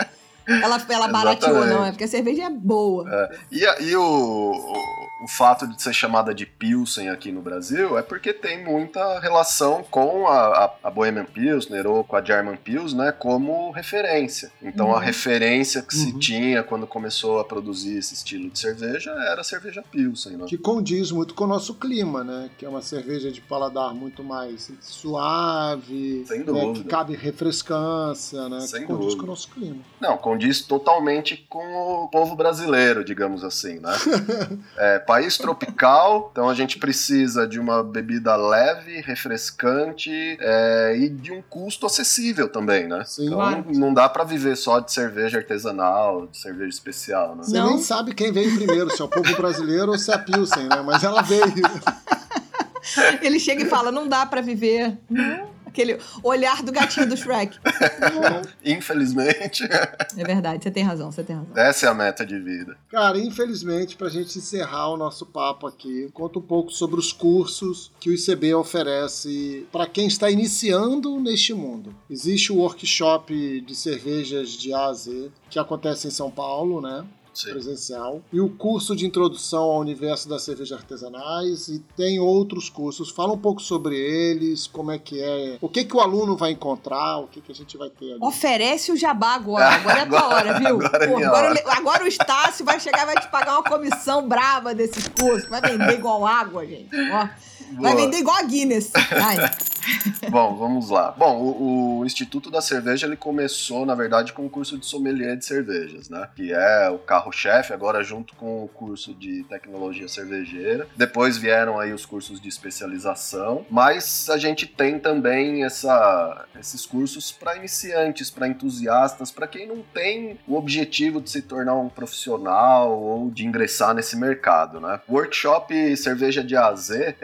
Ela, 0.63 0.81
ela 0.89 1.07
barateou, 1.07 1.65
não. 1.65 1.85
É 1.85 1.91
porque 1.91 2.03
a 2.03 2.07
cerveja 2.07 2.43
é 2.43 2.49
boa. 2.49 3.29
E, 3.51 3.65
a- 3.65 3.79
e 3.79 3.95
o, 3.95 5.00
o, 5.23 5.27
fato 5.27 5.67
de 5.67 5.81
ser 5.81 5.93
chamada 5.93 6.33
de 6.33 6.45
Pilsen 6.45 7.09
aqui 7.09 7.31
no 7.31 7.41
Brasil 7.41 7.97
é 7.97 8.01
porque 8.01 8.33
tem 8.33 8.63
muita 8.63 9.19
relação 9.19 9.83
com 9.89 10.27
a, 10.27 10.65
a, 10.65 10.73
a 10.83 10.89
Bohemian 10.91 11.25
Pilsner 11.25 11.85
ou 11.87 12.03
com 12.03 12.15
a 12.15 12.23
German 12.23 12.57
Pils, 12.57 12.93
né, 12.93 13.11
como 13.11 13.71
referência. 13.71 14.51
Então 14.61 14.87
Uhum. 14.89 14.95
a 14.95 14.99
referência 15.01 15.81
que 15.81 15.95
se 15.95 16.11
Uhum. 16.11 16.19
tinha 16.19 16.63
quando 16.63 16.85
começou 16.87 17.39
a 17.39 17.45
produzir 17.45 17.97
esse 17.97 18.13
estilo 18.13 18.49
de 18.49 18.57
cerveja 18.59 19.11
era 19.11 19.41
a 19.41 19.43
cerveja 19.43 19.83
Pilsen, 19.91 20.37
né? 20.37 20.45
Que 20.47 20.57
condiz 20.57 21.11
muito 21.11 21.33
com 21.33 21.43
o 21.43 21.47
nosso 21.47 21.75
clima, 21.75 22.23
né? 22.23 22.49
Que 22.57 22.65
é 22.65 22.69
uma 22.69 22.81
cerveja 22.81 23.31
de 23.31 23.41
paladar 23.41 23.93
muito 23.93 24.23
mais 24.23 24.71
suave, 24.81 26.23
Sem 26.27 26.39
né? 26.39 26.43
dúvida. 26.45 26.73
que 26.73 26.83
cabe 26.85 27.15
refrescância, 27.15 28.47
né? 28.49 28.59
Sem 28.61 28.81
que 28.81 28.87
condiz 28.87 28.99
dúvida. 29.05 29.19
com 29.19 29.23
o 29.25 29.29
nosso 29.29 29.49
clima. 29.49 29.77
Não, 29.99 30.17
condiz 30.17 30.61
totalmente 30.61 31.45
com 31.49 32.03
o 32.03 32.07
povo 32.09 32.35
brasileiro, 32.35 33.03
digamos 33.03 33.43
assim, 33.43 33.79
né? 33.79 33.91
É, 34.77 34.99
país 35.11 35.37
tropical, 35.37 36.29
então 36.31 36.47
a 36.49 36.53
gente 36.53 36.79
precisa 36.79 37.45
de 37.45 37.59
uma 37.59 37.83
bebida 37.83 38.33
leve, 38.37 39.01
refrescante 39.01 40.09
é, 40.39 40.95
e 40.97 41.09
de 41.09 41.33
um 41.33 41.41
custo 41.41 41.85
acessível 41.85 42.47
também, 42.47 42.87
né? 42.87 43.03
Sim. 43.05 43.25
Então 43.25 43.37
Claro. 43.37 43.65
não 43.75 43.93
dá 43.93 44.07
pra 44.07 44.23
viver 44.23 44.55
só 44.55 44.79
de 44.79 44.93
cerveja 44.93 45.39
artesanal, 45.39 46.27
de 46.27 46.37
cerveja 46.37 46.69
especial, 46.69 47.35
né? 47.35 47.43
Você 47.43 47.57
Não. 47.57 47.71
nem 47.71 47.79
sabe 47.79 48.13
quem 48.13 48.31
veio 48.31 48.55
primeiro, 48.55 48.89
se 48.95 49.01
é 49.01 49.05
o 49.05 49.09
povo 49.09 49.35
brasileiro 49.35 49.91
ou 49.91 49.97
se 49.97 50.09
é 50.11 50.15
a 50.15 50.19
Pilsen, 50.19 50.67
né? 50.69 50.81
Mas 50.85 51.03
ela 51.03 51.21
veio. 51.21 51.43
Ele 53.21 53.39
chega 53.39 53.63
e 53.63 53.65
fala: 53.65 53.91
não 53.91 54.07
dá 54.07 54.25
pra 54.25 54.39
viver. 54.41 54.97
Não. 55.09 55.51
Aquele 55.71 55.97
olhar 56.21 56.61
do 56.61 56.71
gatinho 56.71 57.07
do 57.07 57.15
Shrek. 57.15 57.57
Infelizmente, 58.63 59.63
É 59.63 60.23
verdade, 60.23 60.63
você 60.63 60.69
tem 60.69 60.83
razão, 60.83 61.11
você 61.11 61.23
tem 61.23 61.35
razão. 61.35 61.51
essa 61.55 61.85
é 61.85 61.89
a 61.89 61.93
meta 61.93 62.25
de 62.25 62.37
vida. 62.37 62.75
Cara, 62.89 63.17
infelizmente, 63.17 63.95
pra 63.95 64.09
gente 64.09 64.37
encerrar 64.37 64.89
o 64.89 64.97
nosso 64.97 65.25
papo 65.25 65.65
aqui, 65.65 66.09
conta 66.13 66.39
um 66.39 66.41
pouco 66.41 66.71
sobre 66.71 66.99
os 66.99 67.13
cursos 67.13 67.91
que 67.99 68.09
o 68.09 68.13
ICB 68.13 68.53
oferece 68.53 69.65
para 69.71 69.87
quem 69.87 70.07
está 70.07 70.29
iniciando 70.29 71.19
neste 71.19 71.53
mundo. 71.53 71.95
Existe 72.09 72.51
o 72.51 72.57
workshop 72.57 73.61
de 73.61 73.75
cervejas 73.75 74.49
de 74.51 74.73
A 74.73 74.87
a 74.87 74.93
Z, 74.93 75.31
que 75.49 75.57
acontece 75.57 76.07
em 76.07 76.11
São 76.11 76.29
Paulo, 76.29 76.81
né? 76.81 77.05
Sim. 77.33 77.51
presencial 77.51 78.21
e 78.31 78.39
o 78.39 78.49
curso 78.49 78.95
de 78.95 79.05
introdução 79.05 79.63
ao 79.63 79.79
universo 79.79 80.27
das 80.27 80.43
cervejas 80.43 80.79
artesanais 80.79 81.67
e 81.67 81.79
tem 81.95 82.19
outros 82.19 82.69
cursos. 82.69 83.09
Fala 83.09 83.33
um 83.33 83.37
pouco 83.37 83.61
sobre 83.61 83.95
eles, 83.97 84.67
como 84.67 84.91
é 84.91 84.99
que 84.99 85.21
é, 85.21 85.57
o 85.61 85.69
que 85.69 85.83
que 85.85 85.95
o 85.95 85.99
aluno 85.99 86.35
vai 86.35 86.51
encontrar, 86.51 87.19
o 87.19 87.27
que 87.27 87.41
que 87.41 87.51
a 87.51 87.55
gente 87.55 87.77
vai 87.77 87.89
ter 87.89 88.11
ali. 88.13 88.19
Oferece 88.21 88.91
o 88.91 88.97
jabá 88.97 89.35
agora. 89.35 89.69
Agora 89.81 89.99
é 89.99 90.01
a 90.01 90.07
tua 90.07 90.27
hora, 90.27 90.59
viu? 90.59 90.85
Agora 90.85 91.03
é 91.05 91.07
Pô, 91.07 91.15
minha 91.15 91.27
agora, 91.27 91.49
hora. 91.49 91.63
o 91.65 91.69
agora 91.71 92.03
o 92.03 92.07
Estácio 92.07 92.65
vai 92.65 92.79
chegar 92.79 93.03
e 93.03 93.05
vai 93.05 93.15
te 93.15 93.27
pagar 93.29 93.53
uma 93.53 93.63
comissão 93.63 94.27
brava 94.27 94.73
desses 94.75 95.07
cursos. 95.07 95.49
Vai 95.49 95.61
vender 95.61 95.93
igual 95.93 96.25
água, 96.25 96.65
gente. 96.65 96.89
Ó, 97.11 97.27
vai 97.73 97.93
Boa. 97.93 97.95
vender 97.95 98.17
igual 98.17 98.37
a 98.37 98.43
Guinness. 98.43 98.91
Vai. 98.91 99.37
Bom, 100.29 100.55
vamos 100.55 100.89
lá. 100.89 101.11
Bom, 101.11 101.37
o, 101.37 101.99
o 101.99 102.05
Instituto 102.05 102.51
da 102.51 102.61
Cerveja 102.61 103.07
ele 103.07 103.15
começou, 103.15 103.85
na 103.85 103.95
verdade, 103.95 104.33
com 104.33 104.45
o 104.45 104.49
curso 104.49 104.77
de 104.77 104.85
sommelier 104.85 105.35
de 105.35 105.45
cervejas, 105.45 106.09
né? 106.09 106.27
Que 106.35 106.53
é 106.53 106.89
o 106.89 106.99
carro-chefe, 106.99 107.73
agora 107.73 108.03
junto 108.03 108.35
com 108.35 108.63
o 108.63 108.67
curso 108.67 109.13
de 109.13 109.43
tecnologia 109.45 110.07
cervejeira. 110.07 110.87
Depois 110.95 111.37
vieram 111.37 111.79
aí 111.79 111.91
os 111.93 112.05
cursos 112.05 112.39
de 112.39 112.47
especialização, 112.47 113.65
mas 113.69 114.29
a 114.29 114.37
gente 114.37 114.67
tem 114.67 114.99
também 114.99 115.63
essa, 115.63 116.45
esses 116.59 116.85
cursos 116.85 117.31
para 117.31 117.55
iniciantes, 117.57 118.29
para 118.29 118.47
entusiastas, 118.47 119.31
para 119.31 119.47
quem 119.47 119.67
não 119.67 119.83
tem 119.93 120.39
o 120.47 120.55
objetivo 120.55 121.19
de 121.19 121.29
se 121.29 121.41
tornar 121.41 121.75
um 121.75 121.89
profissional 121.89 122.99
ou 122.99 123.29
de 123.29 123.45
ingressar 123.45 123.93
nesse 123.93 124.15
mercado, 124.15 124.79
né? 124.79 124.99
O 125.07 125.15
Workshop 125.15 125.97
Cerveja 125.97 126.43
de 126.43 126.55
A 126.55 126.67
a 126.67 126.75
Z 126.75 127.15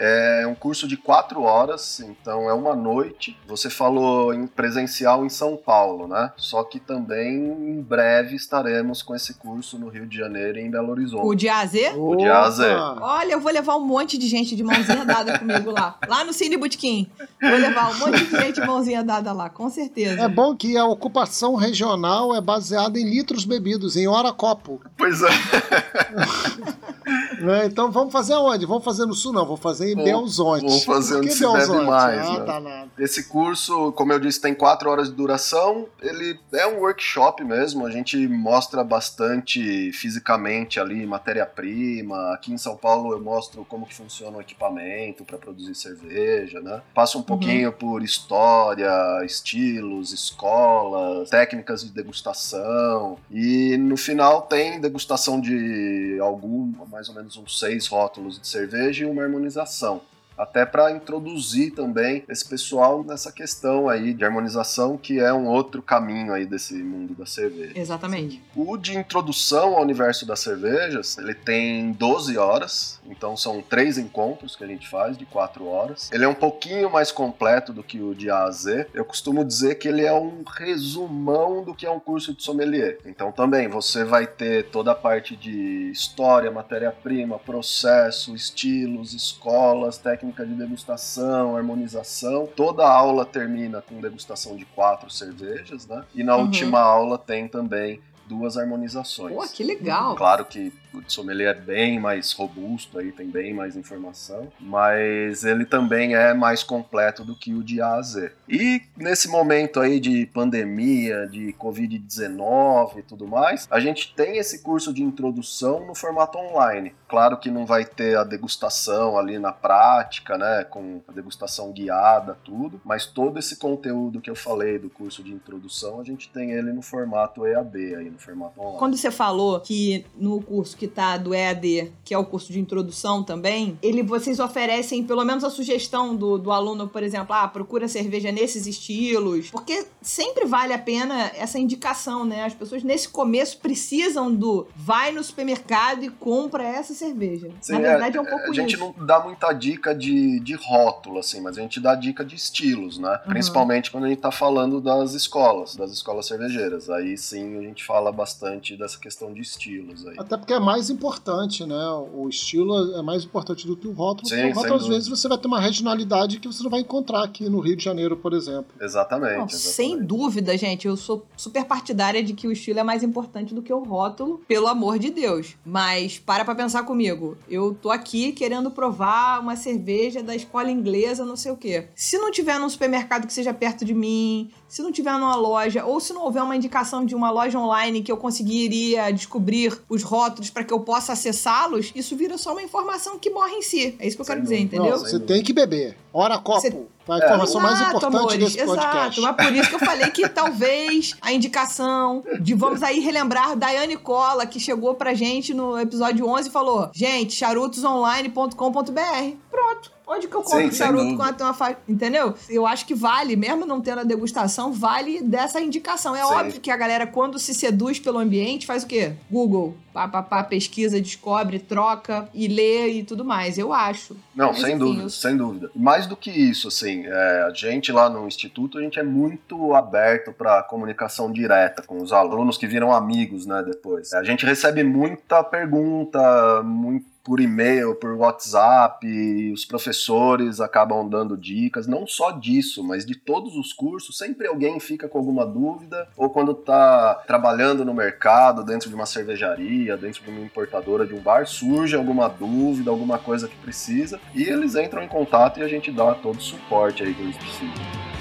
é 0.42 0.48
um 0.48 0.56
curso 0.56 0.88
de 0.88 0.98
quatro 0.98 1.42
horas, 1.42 2.00
então 2.00 2.50
é 2.50 2.54
uma 2.54 2.76
noite. 2.76 3.38
Você 3.48 3.70
falou 3.70 4.34
em 4.34 4.48
presencial 4.48 5.26
em 5.26 5.30
São 5.30 5.58
Paulo, 5.58 6.08
né? 6.08 6.32
Só 6.38 6.64
que 6.64 6.80
também 6.80 7.36
em 7.36 7.82
breve 7.82 8.36
estaremos 8.36 9.02
com 9.02 9.16
esse 9.16 9.34
curso 9.36 9.78
no 9.78 9.90
Rio 9.90 10.06
de 10.06 10.18
Janeiro 10.18 10.58
e 10.58 10.62
em 10.62 10.70
Belo 10.70 10.92
Horizonte. 10.92 11.26
O 11.26 11.36
de 11.36 11.50
A 11.50 11.60
a 11.60 11.66
Z? 11.66 11.94
O 11.96 12.16
de 12.16 12.26
A 12.26 12.42
a 12.42 12.50
Z. 12.50 12.64
Olha, 13.02 13.34
eu 13.34 13.40
vou 13.40 13.52
levar 13.52 13.76
um 13.76 13.86
monte 13.86 14.18
de 14.18 14.28
gente 14.28 14.56
de 14.56 14.64
mãozinha 14.64 15.06
dada 15.06 15.40
comigo 15.40 15.72
lá. 15.72 15.98
Lá 16.08 16.24
no 16.24 16.34
Cine 16.34 16.58
Botequim. 16.58 17.10
Vou 17.42 17.58
levar 17.58 17.92
um 17.92 17.98
monte 17.98 18.26
de 18.26 18.38
gente 18.38 18.60
de 18.60 18.68
mãozinha 18.68 19.04
dada 19.04 19.32
lá, 19.34 19.50
com 19.50 19.70
certeza. 19.70 20.22
É 20.22 20.28
bom 20.28 20.56
que 20.56 20.78
a 20.78 20.86
ocupação 20.86 21.56
regional 21.56 22.36
é 22.36 22.42
baseada 22.42 23.00
em 23.00 23.10
litros 23.10 23.46
bebidos, 23.46 23.96
em 23.96 24.08
hora 24.08 24.32
copo. 24.32 24.82
Pois 24.98 25.22
é. 25.22 25.28
né? 27.42 27.66
Então 27.66 27.92
vamos 27.92 28.12
fazer 28.12 28.34
aonde? 28.34 28.66
Vamos 28.66 28.84
fazer 28.84 29.06
no 29.06 29.14
sul? 29.14 29.34
Não, 29.34 29.46
vou 29.46 29.58
fazer 29.58 29.92
em 29.92 29.96
Vou- 29.96 30.04
Belzonte. 30.04 30.66
vou 30.66 30.80
fazer 30.82 31.18
onde 31.18 31.32
se 31.34 31.42
bebe 31.46 31.54
Belzonte? 31.58 31.86
mais, 31.86 32.28
Ah, 32.28 32.40
né? 32.40 32.46
tá 32.46 32.60
nada. 32.60 32.88
Esse 32.98 33.28
curso, 33.28 33.92
como 33.94 34.14
eu 34.14 34.20
disse, 34.20 34.42
tem 34.42 34.54
quatro 34.54 34.90
horas 34.90 35.10
de 35.10 35.16
duração. 35.16 35.88
Ele 36.02 36.40
é 36.54 36.68
um 36.68 36.80
workshop 36.80 37.44
mesmo. 37.44 37.86
A 37.86 37.92
gente 37.92 38.28
mostra 38.28 38.84
bastante 38.84 39.92
fisicamente 39.94 40.80
ali 40.80 41.06
matéria-prima. 41.06 42.34
Aqui 42.34 42.52
em 42.54 42.58
São 42.58 42.76
Paulo 42.76 43.14
eu 43.14 43.22
mostro 43.22 43.66
como 43.66 43.86
que 43.86 43.94
funciona 43.96 44.38
o 44.38 44.42
equipamento 44.42 45.24
para 45.24 45.38
produzir 45.38 45.76
cerveja, 45.76 46.60
né? 46.62 46.82
Passo 46.94 47.20
um 47.20 47.24
pouquinho 47.24 47.72
por 47.72 48.04
história, 48.04 48.90
estilos, 49.26 50.12
escolas, 50.12 51.30
técnicas 51.30 51.84
de 51.84 51.92
degustação. 51.92 53.18
E 53.32 53.78
no 53.78 53.98
final 53.98 54.42
tem 54.44 54.80
degustação 54.80 55.40
de 55.40 56.18
algum, 56.22 56.72
mais 56.90 57.10
ou 57.10 57.16
menos 57.16 57.27
uns 57.36 57.60
seis 57.60 57.88
rótulos 57.88 58.40
de 58.40 58.48
cerveja 58.48 59.04
e 59.04 59.08
uma 59.08 59.24
harmonização 59.24 60.02
até 60.38 60.66
para 60.66 60.92
introduzir 60.92 61.74
também 61.74 62.24
esse 62.30 62.48
pessoal 62.48 63.04
nessa 63.04 63.32
questão 63.32 63.90
aí 63.90 64.14
de 64.14 64.24
harmonização, 64.24 64.98
que 64.98 65.20
é 65.20 65.34
um 65.34 65.48
outro 65.48 65.82
caminho 65.82 66.34
aí 66.34 66.46
desse 66.46 66.76
mundo 66.76 67.14
da 67.16 67.26
cerveja. 67.26 67.74
Exatamente. 67.76 68.42
O 68.56 68.78
de 68.78 68.96
introdução 68.96 69.76
ao 69.76 69.82
universo 69.82 70.26
das 70.26 70.40
cervejas, 70.40 71.18
ele 71.18 71.34
tem 71.34 71.92
12 71.92 72.38
horas, 72.38 73.00
então 73.06 73.36
são 73.36 73.62
três 73.62 73.98
encontros 73.98 74.56
que 74.56 74.64
a 74.64 74.68
gente 74.68 74.88
faz 74.88 75.18
de 75.18 75.26
4 75.26 75.66
horas. 75.66 76.10
Ele 76.12 76.26
é 76.26 76.28
um 76.28 76.34
pouquinho 76.34 76.90
mais 76.90 77.12
completo 77.12 77.74
do 77.74 77.84
que 77.84 78.02
o 78.02 78.14
de 78.14 78.30
A 78.30 78.44
a 78.44 78.52
Z. 78.52 78.88
Eu 78.94 79.06
costumo 79.06 79.44
dizer 79.44 79.76
que 79.76 79.88
ele 79.88 80.06
é 80.06 80.14
um 80.14 80.44
resumão 80.44 81.64
do 81.64 81.74
que 81.74 81.86
é 81.86 81.92
um 81.92 82.00
curso 82.00 82.34
de 82.34 82.44
sommelier. 82.44 83.00
Então 83.06 83.32
também 83.32 83.68
você 83.68 84.04
vai 84.04 84.28
ter 84.28 84.70
toda 84.70 84.92
a 84.92 84.96
parte 84.96 85.36
de 85.36 85.90
história, 85.92 86.52
matéria-prima, 86.52 87.40
processo, 87.40 88.36
estilos, 88.36 89.14
escolas, 89.14 89.98
técnica 90.28 90.46
de 90.46 90.54
degustação, 90.54 91.56
harmonização. 91.56 92.48
Toda 92.48 92.84
a 92.84 92.92
aula 92.92 93.26
termina 93.26 93.82
com 93.82 94.00
degustação 94.00 94.56
de 94.56 94.66
quatro 94.66 95.10
cervejas, 95.10 95.88
né? 95.88 96.04
E 96.14 96.24
na 96.24 96.36
Uhum. 96.36 96.44
última 96.44 96.80
aula 96.80 97.18
tem 97.18 97.48
também 97.48 98.00
duas 98.26 98.58
harmonizações. 98.58 99.34
Pô, 99.34 99.48
que 99.48 99.64
legal. 99.64 100.16
Claro 100.16 100.46
que 100.46 100.74
o 100.98 101.02
de 101.02 101.14
sommelier 101.14 101.56
é 101.56 101.60
bem 101.60 102.00
mais 102.00 102.32
robusto, 102.34 103.00
aí 103.00 103.12
tem 103.12 103.28
bem 103.30 103.54
mais 103.54 103.76
informação, 103.76 104.52
mas 104.60 105.44
ele 105.44 105.66
também 105.66 106.16
é 106.16 106.34
mais 106.34 106.64
completo 106.64 107.24
do 107.24 107.36
que 107.36 107.54
o 107.54 107.64
de 107.64 107.82
A 107.82 107.96
a 107.96 108.02
Z. 108.02 108.32
E 108.50 108.82
nesse 108.96 109.28
momento 109.30 109.80
aí 109.80 110.00
de 110.00 110.26
pandemia, 110.28 111.28
de 111.28 111.54
Covid-19 111.54 112.98
e 112.98 113.02
tudo 113.02 113.28
mais, 113.28 113.68
a 113.70 113.80
gente 113.80 114.14
tem 114.16 114.38
esse 114.38 114.60
curso 114.60 114.94
de 114.94 115.04
introdução 115.04 115.86
no 115.86 115.96
formato 115.96 116.38
online. 116.38 116.94
Claro 117.08 117.38
que 117.38 117.50
não 117.50 117.66
vai 117.66 117.86
ter 117.86 118.18
a 118.18 118.24
degustação 118.24 119.18
ali 119.18 119.40
na 119.40 119.52
prática, 119.52 120.38
né, 120.38 120.64
com 120.64 121.02
a 121.08 121.12
degustação 121.12 121.72
guiada, 121.72 122.38
tudo, 122.44 122.82
mas 122.84 123.06
todo 123.06 123.40
esse 123.40 123.58
conteúdo 123.58 124.22
que 124.22 124.30
eu 124.30 124.36
falei 124.36 124.78
do 124.80 124.90
curso 124.90 125.24
de 125.24 125.32
introdução, 125.32 126.00
a 126.00 126.04
gente 126.04 126.30
tem 126.30 126.52
ele 126.52 126.72
no 126.72 126.82
formato 126.82 127.46
EAD 127.46 127.96
aí, 127.96 128.10
no 128.10 128.20
formato 128.20 128.60
online. 128.60 128.80
Quando 128.80 128.98
você 128.98 129.12
falou 129.12 129.60
que 129.60 130.06
no 130.16 130.42
curso 130.42 130.76
que 130.76 130.87
tá 130.88 131.18
do 131.18 131.34
EAD, 131.34 131.92
que 132.04 132.14
é 132.14 132.18
o 132.18 132.26
curso 132.26 132.52
de 132.52 132.60
introdução 132.60 133.24
também, 133.24 133.78
ele 133.82 134.04
vocês 134.04 134.40
oferecem 134.40 135.04
pelo 135.04 135.24
menos 135.24 135.44
a 135.44 135.50
sugestão 135.50 136.16
do, 136.16 136.38
do 136.38 136.52
aluno, 136.52 136.88
por 136.88 137.04
exemplo, 137.04 137.34
ah, 137.34 137.48
procura 137.48 137.88
cerveja 137.88 138.32
nesses 138.32 138.66
estilos, 138.68 139.50
porque 139.50 139.86
sempre 140.02 140.46
vale 140.46 140.74
a 140.74 140.80
pena 140.80 141.32
essa 141.36 141.60
indicação, 141.60 142.26
né? 142.26 142.46
As 142.46 142.54
pessoas 142.54 142.84
nesse 142.84 143.10
começo 143.10 143.58
precisam 143.60 144.34
do 144.34 144.68
vai 144.76 145.12
no 145.12 145.24
supermercado 145.24 146.04
e 146.04 146.10
compra 146.10 146.64
essa 146.64 146.94
cerveja. 146.94 147.50
Sim, 147.62 147.74
Na 147.74 147.80
verdade 147.80 148.18
é, 148.18 148.22
um 148.22 148.26
pouco 148.26 148.52
A 148.52 148.54
gente 148.54 148.76
isso. 148.76 148.94
não 148.98 149.06
dá 149.06 149.20
muita 149.20 149.52
dica 149.54 149.94
de, 149.94 150.40
de 150.40 150.56
rótulo, 150.56 151.20
assim, 151.20 151.42
mas 151.42 151.58
a 151.58 151.62
gente 151.62 151.80
dá 151.80 151.96
dica 151.96 152.24
de 152.24 152.36
estilos, 152.36 152.98
né? 152.98 153.20
Uhum. 153.26 153.32
Principalmente 153.32 153.92
quando 153.92 154.06
a 154.06 154.10
gente 154.10 154.22
tá 154.22 154.32
falando 154.32 154.80
das 154.80 155.14
escolas, 155.14 155.76
das 155.76 155.92
escolas 155.92 156.26
cervejeiras. 156.28 156.90
Aí 156.90 157.18
sim 157.18 157.58
a 157.58 157.62
gente 157.62 157.84
fala 157.84 158.12
bastante 158.12 158.78
dessa 158.78 159.00
questão 159.00 159.34
de 159.34 159.42
estilos 159.42 160.06
aí. 160.06 160.16
Até 160.18 160.38
porque 160.38 160.54
é 160.54 160.60
mais 160.60 160.77
importante, 160.90 161.66
né? 161.66 161.90
O 162.14 162.28
estilo 162.30 162.98
é 162.98 163.02
mais 163.02 163.24
importante 163.24 163.66
do 163.68 163.76
que 163.76 163.88
o 163.88 163.92
rótulo. 163.92 164.28
Sim, 164.28 164.36
porque 164.36 164.52
o 164.52 164.56
rótulo, 164.56 164.76
às 164.76 164.82
dúvida. 164.82 164.96
vezes, 164.96 165.10
você 165.10 165.28
vai 165.28 165.38
ter 165.38 165.48
uma 165.48 165.60
regionalidade 165.60 166.40
que 166.40 166.48
você 166.48 166.64
não 166.64 166.70
vai 166.70 166.82
encontrar 166.82 167.24
aqui 167.24 167.50
no 167.50 167.60
Rio 167.60 167.76
de 167.76 167.84
Janeiro, 167.84 168.16
por 168.18 168.34
exemplo. 168.34 168.68
Exatamente. 168.80 169.38
Não, 169.38 169.46
exatamente. 169.46 169.58
sem 169.58 170.04
dúvida, 170.04 170.58
gente. 170.58 170.88
Eu 170.88 170.96
sou 170.96 171.26
super 171.36 171.66
partidária 171.66 172.24
de 172.24 172.34
que 172.34 172.48
o 172.48 172.52
estilo 172.52 172.80
é 172.80 172.84
mais 172.84 173.04
importante 173.04 173.54
do 173.54 173.62
que 173.62 173.74
o 173.74 173.84
rótulo, 173.84 174.42
pelo 174.48 174.68
amor 174.68 175.00
de 175.00 175.10
Deus. 175.10 175.56
Mas 175.66 176.20
para 176.20 176.46
pra 176.46 176.56
pensar 176.56 176.84
comigo. 176.84 177.38
Eu 177.50 177.78
tô 177.82 177.90
aqui 177.90 178.32
querendo 178.32 178.72
provar 178.72 179.40
uma 179.42 179.56
cerveja 179.56 180.22
da 180.22 180.36
escola 180.36 180.72
inglesa, 180.72 181.26
não 181.26 181.36
sei 181.36 181.52
o 181.52 181.58
quê. 181.58 181.88
Se 181.96 182.18
não 182.18 182.32
tiver 182.32 182.60
num 182.60 182.70
supermercado 182.70 183.26
que 183.26 183.34
seja 183.34 183.54
perto 183.54 183.84
de 183.84 183.94
mim, 183.94 184.50
se 184.68 184.82
não 184.82 184.92
tiver 184.92 185.14
numa 185.14 185.36
loja, 185.36 185.86
ou 185.86 186.00
se 186.00 186.14
não 186.14 186.24
houver 186.24 186.44
uma 186.44 186.56
indicação 186.56 187.06
de 187.06 187.16
uma 187.16 187.32
loja 187.32 187.60
online 187.60 188.02
que 188.02 188.12
eu 188.12 188.18
conseguiria 188.18 189.12
descobrir 189.12 189.80
os 189.90 190.04
rótulos 190.04 190.50
para 190.58 190.64
que 190.64 190.74
eu 190.74 190.80
possa 190.80 191.14
acessá-los, 191.14 191.92
isso 191.94 192.16
vira 192.16 192.36
só 192.36 192.52
uma 192.52 192.64
informação 192.64 193.20
que 193.20 193.30
morre 193.30 193.54
em 193.58 193.62
si. 193.62 193.96
É 194.00 194.08
isso 194.08 194.18
que 194.18 194.22
eu 194.22 194.26
Sem 194.26 194.34
quero 194.34 194.42
dizer, 194.42 194.58
entendeu? 194.60 194.90
Não, 194.90 194.98
você 194.98 195.20
tem 195.20 195.44
que 195.44 195.54
beber. 195.54 195.96
Hora 196.12 196.40
copo. 196.40 196.62
Você- 196.62 196.76
A 197.10 197.18
informação 197.20 197.62
mais 197.62 197.76
Exato, 197.80 197.96
importante 197.98 198.16
amores, 198.18 198.38
desse 198.40 198.58
podcast. 198.66 199.20
Exato, 199.20 199.22
mas 199.22 199.36
por 199.46 199.56
isso 199.56 199.70
que 199.70 199.76
eu 199.76 199.80
falei 199.80 200.10
que 200.10 200.28
talvez 200.28 201.16
a 201.22 201.32
indicação 201.32 202.22
de 202.42 202.54
vamos 202.56 202.82
aí 202.84 203.00
relembrar 203.00 203.56
Daiane 203.56 203.96
Cola, 203.98 204.46
que 204.48 204.60
chegou 204.60 204.94
pra 204.96 205.14
gente 205.14 205.54
no 205.54 205.80
episódio 205.80 206.28
11 206.28 206.50
e 206.50 206.52
falou: 206.52 206.90
gente, 206.94 207.34
charutosonline.com.br. 207.36 209.36
Pronto. 209.50 209.97
Onde 210.08 210.28
que 210.28 210.36
eu 210.36 210.42
compro 210.42 210.72
Sim, 210.72 210.78
charuto 210.78 211.18
com 211.18 211.24
até 211.24 211.44
uma 211.44 211.54
faixa? 211.54 211.78
Entendeu? 211.88 212.34
Eu 212.50 212.66
acho 212.66 212.86
que 212.86 212.96
vale, 212.96 213.36
mesmo 213.36 213.66
não 213.66 213.82
tendo 213.82 214.00
a 214.00 214.04
degustação, 214.04 214.72
vale 214.72 215.22
dessa 215.22 215.60
indicação. 215.60 216.16
É 216.16 216.24
Sim. 216.24 216.34
óbvio 216.34 216.62
que 216.62 216.72
a 216.72 216.78
galera, 216.78 217.06
quando 217.06 217.38
se 217.38 217.54
seduz 217.54 218.00
pelo 218.00 218.18
ambiente, 218.18 218.66
faz 218.66 218.84
o 218.84 218.88
quê? 218.88 219.14
Google, 219.30 219.76
pá, 219.94 220.08
pá, 220.08 220.24
pá, 220.24 220.44
pesquisa, 220.44 221.02
descobre, 221.02 221.60
troca 221.60 222.30
e 222.34 222.48
lê 222.48 222.88
e 223.00 223.04
tudo 223.04 223.26
mais. 223.26 223.58
Eu 223.58 223.74
acho. 223.74 224.16
Não, 224.34 224.48
Mas, 224.48 224.62
sem 224.62 224.70
enfim, 224.70 224.78
dúvida, 224.80 225.04
eu- 225.04 225.10
sem 225.10 225.36
dúvida. 225.36 225.72
Mais 225.76 226.08
do 226.08 226.16
que 226.16 226.32
isso, 226.32 226.70
assim, 226.70 227.06
é, 227.06 227.44
a 227.46 227.52
gente 227.54 227.92
lá 227.92 228.10
no 228.10 228.28
Instituto, 228.28 228.78
a 228.78 228.82
gente 228.82 228.98
é 229.00 229.04
muito 229.04 229.74
aberto 229.74 230.32
para 230.32 230.64
comunicação 230.64 231.32
direta 231.32 231.82
com 231.82 232.02
os 232.02 232.14
alunos 232.14 232.58
que 232.58 232.66
viram 232.68 232.94
amigos, 232.94 233.46
né, 233.46 233.62
depois. 233.66 234.14
A 234.14 234.24
gente 234.24 234.46
recebe 234.46 234.84
muita 234.84 235.44
pergunta, 235.44 236.62
muito 236.64 237.06
por 237.28 237.42
e-mail, 237.42 237.94
por 237.94 238.14
WhatsApp, 238.14 239.52
os 239.52 239.66
professores 239.66 240.62
acabam 240.62 241.10
dando 241.10 241.36
dicas, 241.36 241.86
não 241.86 242.08
só 242.08 242.32
disso, 242.32 242.82
mas 242.82 243.06
de 243.06 243.16
todos 243.16 243.58
os 243.58 243.74
cursos, 243.74 244.18
sempre 244.18 244.48
alguém 244.48 244.80
fica 244.80 245.10
com 245.10 245.18
alguma 245.18 245.46
dúvida, 245.46 246.08
ou 246.16 246.30
quando 246.30 246.54
tá 246.54 247.16
trabalhando 247.28 247.84
no 247.84 247.94
mercado, 247.94 248.64
dentro 248.64 248.88
de 248.88 248.96
uma 248.96 249.06
cervejaria, 249.06 249.98
dentro 249.98 250.24
de 250.24 250.30
uma 250.30 250.40
importadora 250.40 251.06
de 251.06 251.14
um 251.14 251.20
bar, 251.20 251.46
surge 251.46 251.98
alguma 251.98 252.30
dúvida, 252.30 252.90
alguma 252.90 253.20
coisa 253.20 253.50
que 253.50 253.58
precisa, 253.58 254.18
e 254.34 254.44
eles 254.44 254.76
entram 254.76 255.04
em 255.04 255.10
contato 255.10 255.60
e 255.60 255.64
a 255.64 255.68
gente 255.68 255.92
dá 255.92 256.14
todo 256.14 256.38
o 256.38 256.42
suporte 256.42 257.04
aí 257.04 257.14
que 257.14 257.22
eles 257.22 257.36
precisam. 257.36 258.17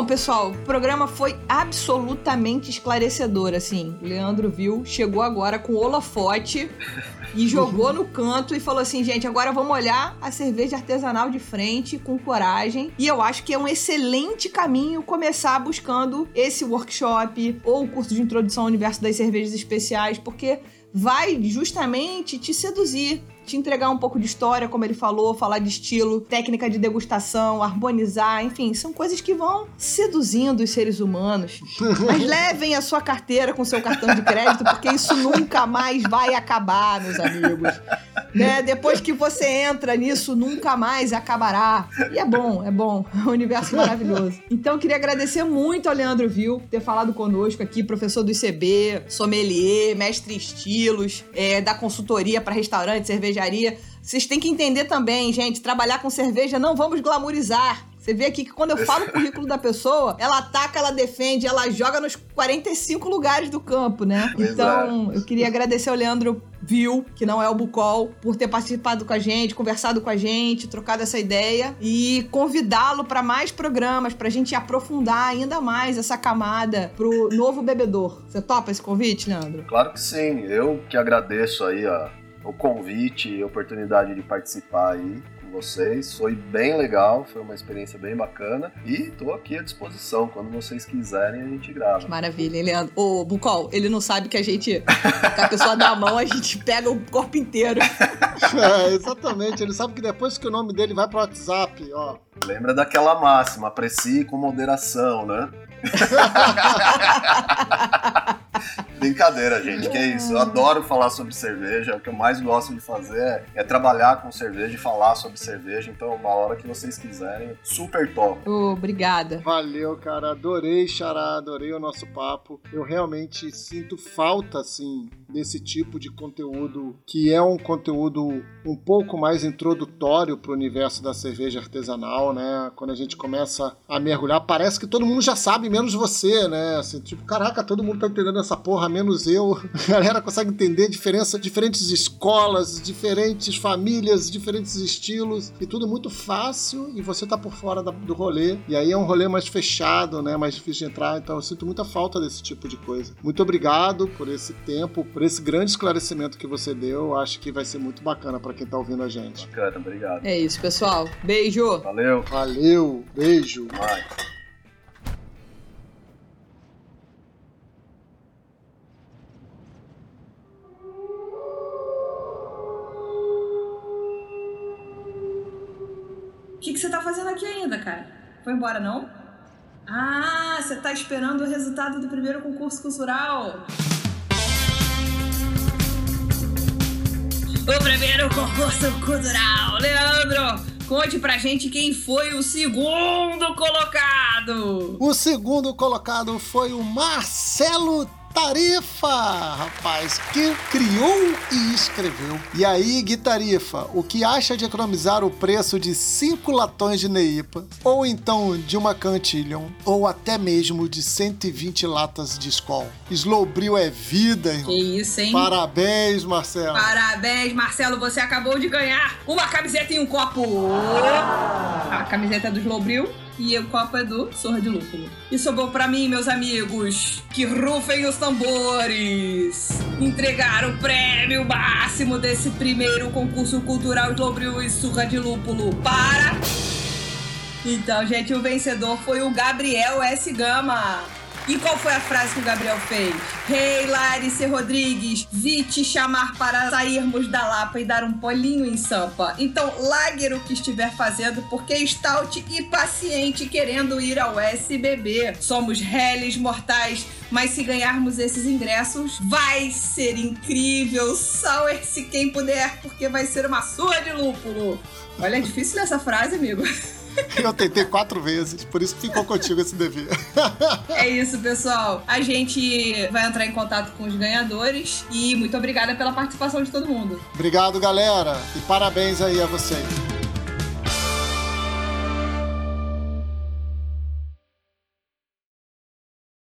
Bom, 0.00 0.06
pessoal, 0.06 0.52
o 0.52 0.64
programa 0.64 1.06
foi 1.06 1.36
absolutamente 1.46 2.70
esclarecedor, 2.70 3.52
assim. 3.52 3.94
Leandro 4.00 4.48
viu, 4.48 4.82
chegou 4.82 5.20
agora 5.20 5.58
com 5.58 5.74
o 5.74 5.76
holofote 5.76 6.70
e 7.34 7.46
jogou 7.46 7.92
no 7.92 8.06
canto 8.06 8.54
e 8.54 8.60
falou 8.60 8.80
assim, 8.80 9.04
gente, 9.04 9.26
agora 9.26 9.52
vamos 9.52 9.70
olhar 9.70 10.16
a 10.18 10.30
cerveja 10.30 10.76
artesanal 10.76 11.28
de 11.28 11.38
frente 11.38 11.98
com 11.98 12.18
coragem. 12.18 12.90
E 12.98 13.06
eu 13.06 13.20
acho 13.20 13.44
que 13.44 13.52
é 13.52 13.58
um 13.58 13.68
excelente 13.68 14.48
caminho 14.48 15.02
começar 15.02 15.58
buscando 15.58 16.26
esse 16.34 16.64
workshop 16.64 17.60
ou 17.62 17.84
o 17.84 17.88
curso 17.88 18.14
de 18.14 18.22
introdução 18.22 18.62
ao 18.62 18.68
universo 18.68 19.02
das 19.02 19.16
cervejas 19.16 19.52
especiais, 19.52 20.16
porque 20.16 20.60
vai 20.94 21.38
justamente 21.42 22.38
te 22.38 22.54
seduzir, 22.54 23.22
te 23.50 23.56
entregar 23.56 23.90
um 23.90 23.98
pouco 23.98 24.18
de 24.18 24.26
história, 24.26 24.68
como 24.68 24.84
ele 24.84 24.94
falou, 24.94 25.34
falar 25.34 25.58
de 25.58 25.68
estilo, 25.68 26.20
técnica 26.20 26.70
de 26.70 26.78
degustação, 26.78 27.62
harmonizar, 27.62 28.44
enfim, 28.44 28.72
são 28.74 28.92
coisas 28.92 29.20
que 29.20 29.34
vão 29.34 29.66
seduzindo 29.76 30.62
os 30.62 30.70
seres 30.70 31.00
humanos. 31.00 31.60
Mas 32.06 32.22
levem 32.22 32.76
a 32.76 32.80
sua 32.80 33.00
carteira 33.00 33.52
com 33.52 33.64
seu 33.64 33.82
cartão 33.82 34.14
de 34.14 34.22
crédito, 34.22 34.62
porque 34.62 34.88
isso 34.88 35.16
nunca 35.16 35.66
mais 35.66 36.02
vai 36.04 36.34
acabar, 36.34 37.00
meus 37.00 37.18
amigos. 37.18 37.80
Né? 38.32 38.62
Depois 38.62 39.00
que 39.00 39.12
você 39.12 39.46
entra 39.46 39.96
nisso, 39.96 40.36
nunca 40.36 40.76
mais 40.76 41.12
acabará. 41.12 41.88
E 42.12 42.18
é 42.18 42.24
bom, 42.24 42.64
é 42.64 42.70
bom. 42.70 43.04
É 43.12 43.28
um 43.28 43.32
universo 43.32 43.74
maravilhoso. 43.74 44.40
Então, 44.48 44.78
queria 44.78 44.96
agradecer 44.96 45.42
muito 45.42 45.88
ao 45.88 45.94
Leandro 45.94 46.28
Vil 46.28 46.60
por 46.60 46.68
ter 46.68 46.80
falado 46.80 47.12
conosco 47.12 47.62
aqui, 47.62 47.82
professor 47.82 48.22
do 48.22 48.30
ICB, 48.30 49.02
sommelier, 49.08 49.96
mestre 49.96 50.34
em 50.34 50.36
estilos, 50.36 51.24
é, 51.34 51.60
da 51.60 51.74
consultoria 51.74 52.40
para 52.40 52.54
restaurante, 52.54 53.06
cervejaria. 53.40 53.78
Vocês 54.02 54.26
têm 54.26 54.40
que 54.40 54.48
entender 54.48 54.84
também, 54.84 55.32
gente, 55.32 55.60
trabalhar 55.60 56.00
com 56.00 56.10
cerveja 56.10 56.58
não 56.58 56.74
vamos 56.74 57.00
glamorizar. 57.00 57.86
Você 57.98 58.14
vê 58.14 58.24
aqui 58.24 58.44
que 58.46 58.50
quando 58.50 58.70
eu 58.70 58.78
falo 58.78 59.04
o 59.04 59.12
currículo 59.12 59.46
da 59.46 59.58
pessoa, 59.58 60.16
ela 60.18 60.38
ataca, 60.38 60.78
ela 60.78 60.90
defende, 60.90 61.46
ela 61.46 61.68
joga 61.70 62.00
nos 62.00 62.16
45 62.16 63.06
lugares 63.10 63.50
do 63.50 63.60
campo, 63.60 64.06
né? 64.06 64.32
Pois 64.34 64.52
então, 64.52 65.12
eu 65.12 65.22
queria 65.22 65.46
agradecer 65.46 65.90
ao 65.90 65.96
Leandro 65.96 66.42
Viu, 66.62 67.04
que 67.14 67.26
não 67.26 67.42
é 67.42 67.48
o 67.48 67.54
Bucol, 67.54 68.08
por 68.22 68.36
ter 68.36 68.48
participado 68.48 69.04
com 69.04 69.12
a 69.12 69.18
gente, 69.18 69.54
conversado 69.54 70.00
com 70.00 70.08
a 70.08 70.16
gente, 70.16 70.66
trocado 70.66 71.02
essa 71.02 71.18
ideia 71.18 71.76
e 71.78 72.26
convidá-lo 72.30 73.04
para 73.04 73.22
mais 73.22 73.52
programas, 73.52 74.14
pra 74.14 74.30
gente 74.30 74.54
aprofundar 74.54 75.28
ainda 75.28 75.60
mais 75.60 75.98
essa 75.98 76.16
camada 76.16 76.90
pro 76.96 77.28
novo 77.36 77.62
bebedor. 77.62 78.22
Você 78.28 78.40
topa 78.40 78.70
esse 78.70 78.80
convite, 78.80 79.28
Leandro? 79.28 79.62
Claro 79.68 79.92
que 79.92 80.00
sim, 80.00 80.40
eu 80.46 80.82
que 80.88 80.96
agradeço 80.96 81.64
aí 81.64 81.86
a- 81.86 82.10
o 82.44 82.52
convite 82.52 83.36
e 83.36 83.42
a 83.42 83.46
oportunidade 83.46 84.14
de 84.14 84.22
participar 84.22 84.94
aí 84.94 85.22
com 85.42 85.50
vocês. 85.50 86.16
Foi 86.16 86.34
bem 86.34 86.76
legal, 86.76 87.24
foi 87.24 87.42
uma 87.42 87.54
experiência 87.54 87.98
bem 87.98 88.16
bacana 88.16 88.72
e 88.84 89.10
tô 89.10 89.32
aqui 89.32 89.58
à 89.58 89.62
disposição. 89.62 90.28
Quando 90.28 90.50
vocês 90.50 90.84
quiserem, 90.84 91.42
a 91.42 91.46
gente 91.46 91.72
grava. 91.72 92.08
Maravilha, 92.08 92.56
hein, 92.56 92.62
Leandro? 92.62 92.92
Ô, 92.96 93.24
Bucol, 93.24 93.68
ele 93.72 93.88
não 93.88 94.00
sabe 94.00 94.28
que 94.28 94.36
a 94.36 94.42
gente, 94.42 94.80
que 94.80 95.40
a 95.40 95.48
pessoa 95.48 95.76
dá 95.76 95.90
a 95.90 95.96
mão, 95.96 96.16
a 96.16 96.24
gente 96.24 96.58
pega 96.58 96.90
o 96.90 97.00
corpo 97.06 97.36
inteiro. 97.36 97.80
É, 98.40 98.94
exatamente. 98.94 99.62
Ele 99.62 99.72
sabe 99.72 99.92
que 99.92 100.00
depois 100.00 100.38
que 100.38 100.48
o 100.48 100.50
nome 100.50 100.72
dele 100.72 100.94
vai 100.94 101.06
pro 101.06 101.18
WhatsApp, 101.18 101.86
ó. 101.92 102.16
Lembra 102.46 102.72
daquela 102.72 103.20
máxima, 103.20 103.68
aprecie 103.68 104.24
com 104.24 104.38
moderação, 104.38 105.26
né? 105.26 105.50
Brincadeira, 109.00 109.62
gente, 109.62 109.88
que 109.88 109.96
é 109.96 110.14
isso. 110.14 110.32
Eu 110.32 110.38
adoro 110.38 110.82
falar 110.82 111.08
sobre 111.08 111.34
cerveja. 111.34 111.96
O 111.96 112.00
que 112.00 112.10
eu 112.10 112.12
mais 112.12 112.38
gosto 112.38 112.74
de 112.74 112.80
fazer 112.80 113.44
é, 113.54 113.64
trabalhar 113.64 114.20
com 114.20 114.30
cerveja 114.30 114.74
e 114.74 114.78
falar 114.78 115.14
sobre 115.14 115.38
cerveja. 115.38 115.90
Então, 115.90 116.14
uma 116.14 116.28
hora 116.28 116.54
que 116.54 116.66
vocês 116.66 116.98
quiserem, 116.98 117.56
super 117.62 118.12
top. 118.12 118.46
Ô, 118.48 118.72
obrigada. 118.72 119.38
Valeu, 119.38 119.96
cara. 119.96 120.32
Adorei, 120.32 120.86
Xará. 120.86 121.38
Adorei 121.38 121.72
o 121.72 121.80
nosso 121.80 122.06
papo. 122.08 122.60
Eu 122.70 122.82
realmente 122.82 123.50
sinto 123.50 123.96
falta, 123.96 124.60
assim, 124.60 125.08
desse 125.32 125.58
tipo 125.58 125.98
de 125.98 126.10
conteúdo 126.10 126.96
que 127.06 127.32
é 127.32 127.40
um 127.40 127.56
conteúdo 127.56 128.44
um 128.66 128.76
pouco 128.76 129.16
mais 129.16 129.44
introdutório 129.44 130.36
para 130.36 130.50
o 130.50 130.54
universo 130.54 131.02
da 131.02 131.14
cerveja 131.14 131.60
artesanal, 131.60 132.34
né? 132.34 132.70
Quando 132.76 132.90
a 132.90 132.94
gente 132.94 133.16
começa 133.16 133.74
a 133.88 133.98
mergulhar, 133.98 134.40
parece 134.42 134.78
que 134.78 134.86
todo 134.86 135.06
mundo 135.06 135.22
já 135.22 135.34
sabe, 135.34 135.70
menos 135.70 135.94
você, 135.94 136.46
né? 136.48 136.76
Assim, 136.76 137.00
tipo, 137.00 137.24
caraca, 137.24 137.64
todo 137.64 137.82
mundo 137.82 138.00
tá 138.00 138.06
entendendo 138.08 138.38
essa 138.38 138.56
porra, 138.56 138.88
menos 138.90 139.26
eu. 139.26 139.56
A 139.88 139.90
galera 139.90 140.20
consegue 140.20 140.50
entender 140.50 140.88
diferença, 140.88 141.38
diferentes 141.38 141.90
escolas, 141.90 142.80
diferentes 142.82 143.56
famílias, 143.56 144.30
diferentes 144.30 144.76
estilos, 144.76 145.52
e 145.60 145.66
tudo 145.66 145.86
muito 145.88 146.10
fácil, 146.10 146.90
e 146.94 147.02
você 147.02 147.26
tá 147.26 147.36
por 147.38 147.52
fora 147.52 147.82
da- 147.82 147.90
do 147.90 148.14
rolê. 148.14 148.58
E 148.68 148.76
aí 148.76 148.92
é 148.92 148.96
um 148.96 149.04
rolê 149.04 149.28
mais 149.28 149.46
fechado, 149.48 150.22
né? 150.22 150.36
Mais 150.36 150.54
difícil 150.54 150.86
de 150.86 150.92
entrar, 150.92 151.18
então 151.18 151.36
eu 151.36 151.42
sinto 151.42 151.64
muita 151.66 151.84
falta 151.84 152.20
desse 152.20 152.42
tipo 152.42 152.68
de 152.68 152.76
coisa. 152.76 153.12
Muito 153.22 153.42
obrigado 153.42 154.08
por 154.08 154.28
esse 154.28 154.52
tempo, 154.66 155.04
por 155.04 155.22
esse 155.22 155.40
grande 155.40 155.70
esclarecimento 155.70 156.36
que 156.38 156.46
você 156.46 156.74
deu. 156.74 157.16
Acho 157.16 157.38
que 157.40 157.50
vai 157.52 157.64
ser 157.64 157.78
muito 157.78 158.02
bacana 158.02 158.38
para 158.40 158.52
quem 158.54 158.66
tá 158.66 158.76
ouvindo 158.78 159.02
a 159.02 159.08
gente. 159.08 159.46
Bacana, 159.46 159.76
obrigado. 159.78 160.24
É 160.26 160.38
isso, 160.38 160.60
pessoal. 160.60 161.08
Beijo. 161.24 161.78
Valeu. 161.80 162.22
Valeu, 162.22 163.04
beijo. 163.14 163.66
Mais. 163.78 164.39
Aqui 177.30 177.46
ainda, 177.46 177.78
cara? 177.78 178.06
Foi 178.42 178.52
embora, 178.52 178.80
não? 178.80 179.08
Ah, 179.86 180.58
você 180.60 180.76
tá 180.76 180.92
esperando 180.92 181.42
o 181.42 181.48
resultado 181.48 182.00
do 182.00 182.08
primeiro 182.08 182.40
concurso 182.42 182.82
cultural. 182.82 183.66
O 187.62 187.82
primeiro 187.82 188.28
concurso 188.34 188.90
cultural. 189.04 189.78
Leandro, 189.80 190.64
conte 190.88 191.18
pra 191.18 191.38
gente 191.38 191.68
quem 191.68 191.92
foi 191.92 192.34
o 192.34 192.42
segundo 192.42 193.54
colocado. 193.54 194.96
O 194.98 195.14
segundo 195.14 195.74
colocado 195.74 196.38
foi 196.38 196.72
o 196.72 196.82
Marcelo 196.82 198.08
Tarifa, 198.32 199.54
rapaz, 199.56 200.18
que 200.32 200.54
criou 200.70 201.34
e 201.50 201.74
escreveu. 201.74 202.40
E 202.54 202.64
aí, 202.64 203.02
Gui 203.02 203.16
Tarifa, 203.16 203.88
o 203.92 204.02
que 204.02 204.22
acha 204.22 204.56
de 204.56 204.64
economizar 204.64 205.24
o 205.24 205.30
preço 205.30 205.80
de 205.80 205.94
cinco 205.94 206.52
latões 206.52 207.00
de 207.00 207.08
Neipa, 207.08 207.66
ou 207.82 208.06
então 208.06 208.56
de 208.56 208.76
uma 208.76 208.94
Cantillon, 208.94 209.66
ou 209.84 210.06
até 210.06 210.38
mesmo 210.38 210.88
de 210.88 211.02
120 211.02 211.86
latas 211.86 212.38
de 212.38 212.48
Skol? 212.48 212.86
Slowbril 213.10 213.76
é 213.76 213.90
vida, 213.90 214.52
irmão. 214.52 214.66
Que 214.66 215.00
isso, 215.00 215.20
hein? 215.20 215.32
Parabéns, 215.32 216.24
Marcelo. 216.24 216.72
Parabéns, 216.72 217.52
Marcelo, 217.52 217.98
você 217.98 218.20
acabou 218.20 218.58
de 218.58 218.68
ganhar 218.68 219.18
uma 219.26 219.48
camiseta 219.48 219.92
e 219.92 219.98
um 219.98 220.06
copo. 220.06 220.68
A 221.90 222.04
camiseta 222.08 222.48
é 222.48 222.50
do 222.50 222.60
Slowbril 222.60 223.08
e 223.40 223.58
o 223.58 223.64
copo 223.68 223.96
é 223.96 224.04
do 224.04 224.30
Sorra 224.32 224.60
de 224.60 224.68
Lúpulo. 224.68 225.08
E 225.32 225.38
sobrou 225.38 225.68
pra 225.70 225.88
mim, 225.88 226.08
meus 226.08 226.28
amigos, 226.28 227.22
que 227.32 227.44
rufem 227.46 228.06
os 228.06 228.16
tambores. 228.16 229.70
Entregar 229.98 230.68
o 230.68 230.76
prêmio 230.76 231.44
máximo 231.44 232.18
desse 232.18 232.50
primeiro 232.50 233.10
concurso 233.10 233.60
cultural 233.62 234.12
Slowbril 234.12 234.62
e 234.62 234.70
Surra 234.70 235.06
de 235.06 235.18
Lúpulo 235.18 235.74
para... 235.76 236.38
Então, 237.64 238.06
gente, 238.06 238.32
o 238.32 238.40
vencedor 238.40 238.98
foi 238.98 239.20
o 239.20 239.30
Gabriel 239.30 240.02
S. 240.02 240.32
Gama. 240.32 241.19
E 241.48 241.58
qual 241.58 241.76
foi 241.78 241.92
a 241.92 242.00
frase 242.00 242.34
que 242.34 242.40
o 242.40 242.44
Gabriel 242.44 242.78
fez? 242.80 243.14
Rei 243.48 243.80
hey, 243.80 243.86
Larice 243.86 244.46
Rodrigues, 244.46 245.26
vi 245.32 245.64
te 245.64 245.82
chamar 245.82 246.36
para 246.36 246.70
sairmos 246.70 247.28
da 247.28 247.46
Lapa 247.46 247.80
e 247.80 247.84
dar 247.84 248.04
um 248.04 248.12
polinho 248.12 248.64
em 248.64 248.76
Sampa. 248.76 249.34
Então, 249.38 249.72
lague 249.80 250.32
o 250.34 250.40
que 250.40 250.52
estiver 250.52 250.94
fazendo, 250.94 251.42
porque 251.48 251.84
stout 251.86 252.44
e 252.50 252.62
paciente 252.64 253.46
querendo 253.46 254.00
ir 254.00 254.18
ao 254.18 254.38
SBB. 254.38 255.34
Somos 255.40 255.80
réis 255.80 256.36
mortais, 256.36 257.06
mas 257.30 257.50
se 257.50 257.64
ganharmos 257.64 258.18
esses 258.18 258.46
ingressos, 258.46 259.18
vai 259.22 259.70
ser 259.70 260.16
incrível. 260.18 261.16
Sour-se 261.16 262.04
quem 262.04 262.30
puder, 262.30 262.80
porque 262.82 263.08
vai 263.08 263.26
ser 263.26 263.46
uma 263.46 263.62
surra 263.62 264.00
de 264.02 264.12
lúpulo. 264.12 264.80
Olha, 265.18 265.36
é 265.36 265.40
difícil 265.40 265.80
essa 265.80 265.98
frase, 265.98 266.36
amigo. 266.36 266.62
Eu 267.42 267.52
tentei 267.52 267.84
quatro 267.84 268.20
vezes, 268.20 268.64
por 268.64 268.82
isso 268.82 268.96
ficou 268.96 269.24
contigo 269.24 269.60
esse 269.60 269.74
dever. 269.74 270.08
É 270.88 271.08
isso, 271.08 271.38
pessoal. 271.38 272.02
A 272.06 272.20
gente 272.20 273.08
vai 273.10 273.26
entrar 273.26 273.46
em 273.46 273.52
contato 273.52 273.92
com 273.96 274.04
os 274.04 274.14
ganhadores 274.14 275.04
e 275.10 275.34
muito 275.36 275.56
obrigada 275.56 275.94
pela 275.94 276.12
participação 276.12 276.62
de 276.62 276.70
todo 276.70 276.86
mundo. 276.86 277.20
Obrigado, 277.34 277.80
galera, 277.80 278.36
e 278.56 278.60
parabéns 278.60 279.22
aí 279.22 279.40
a 279.40 279.46
vocês. 279.46 280.19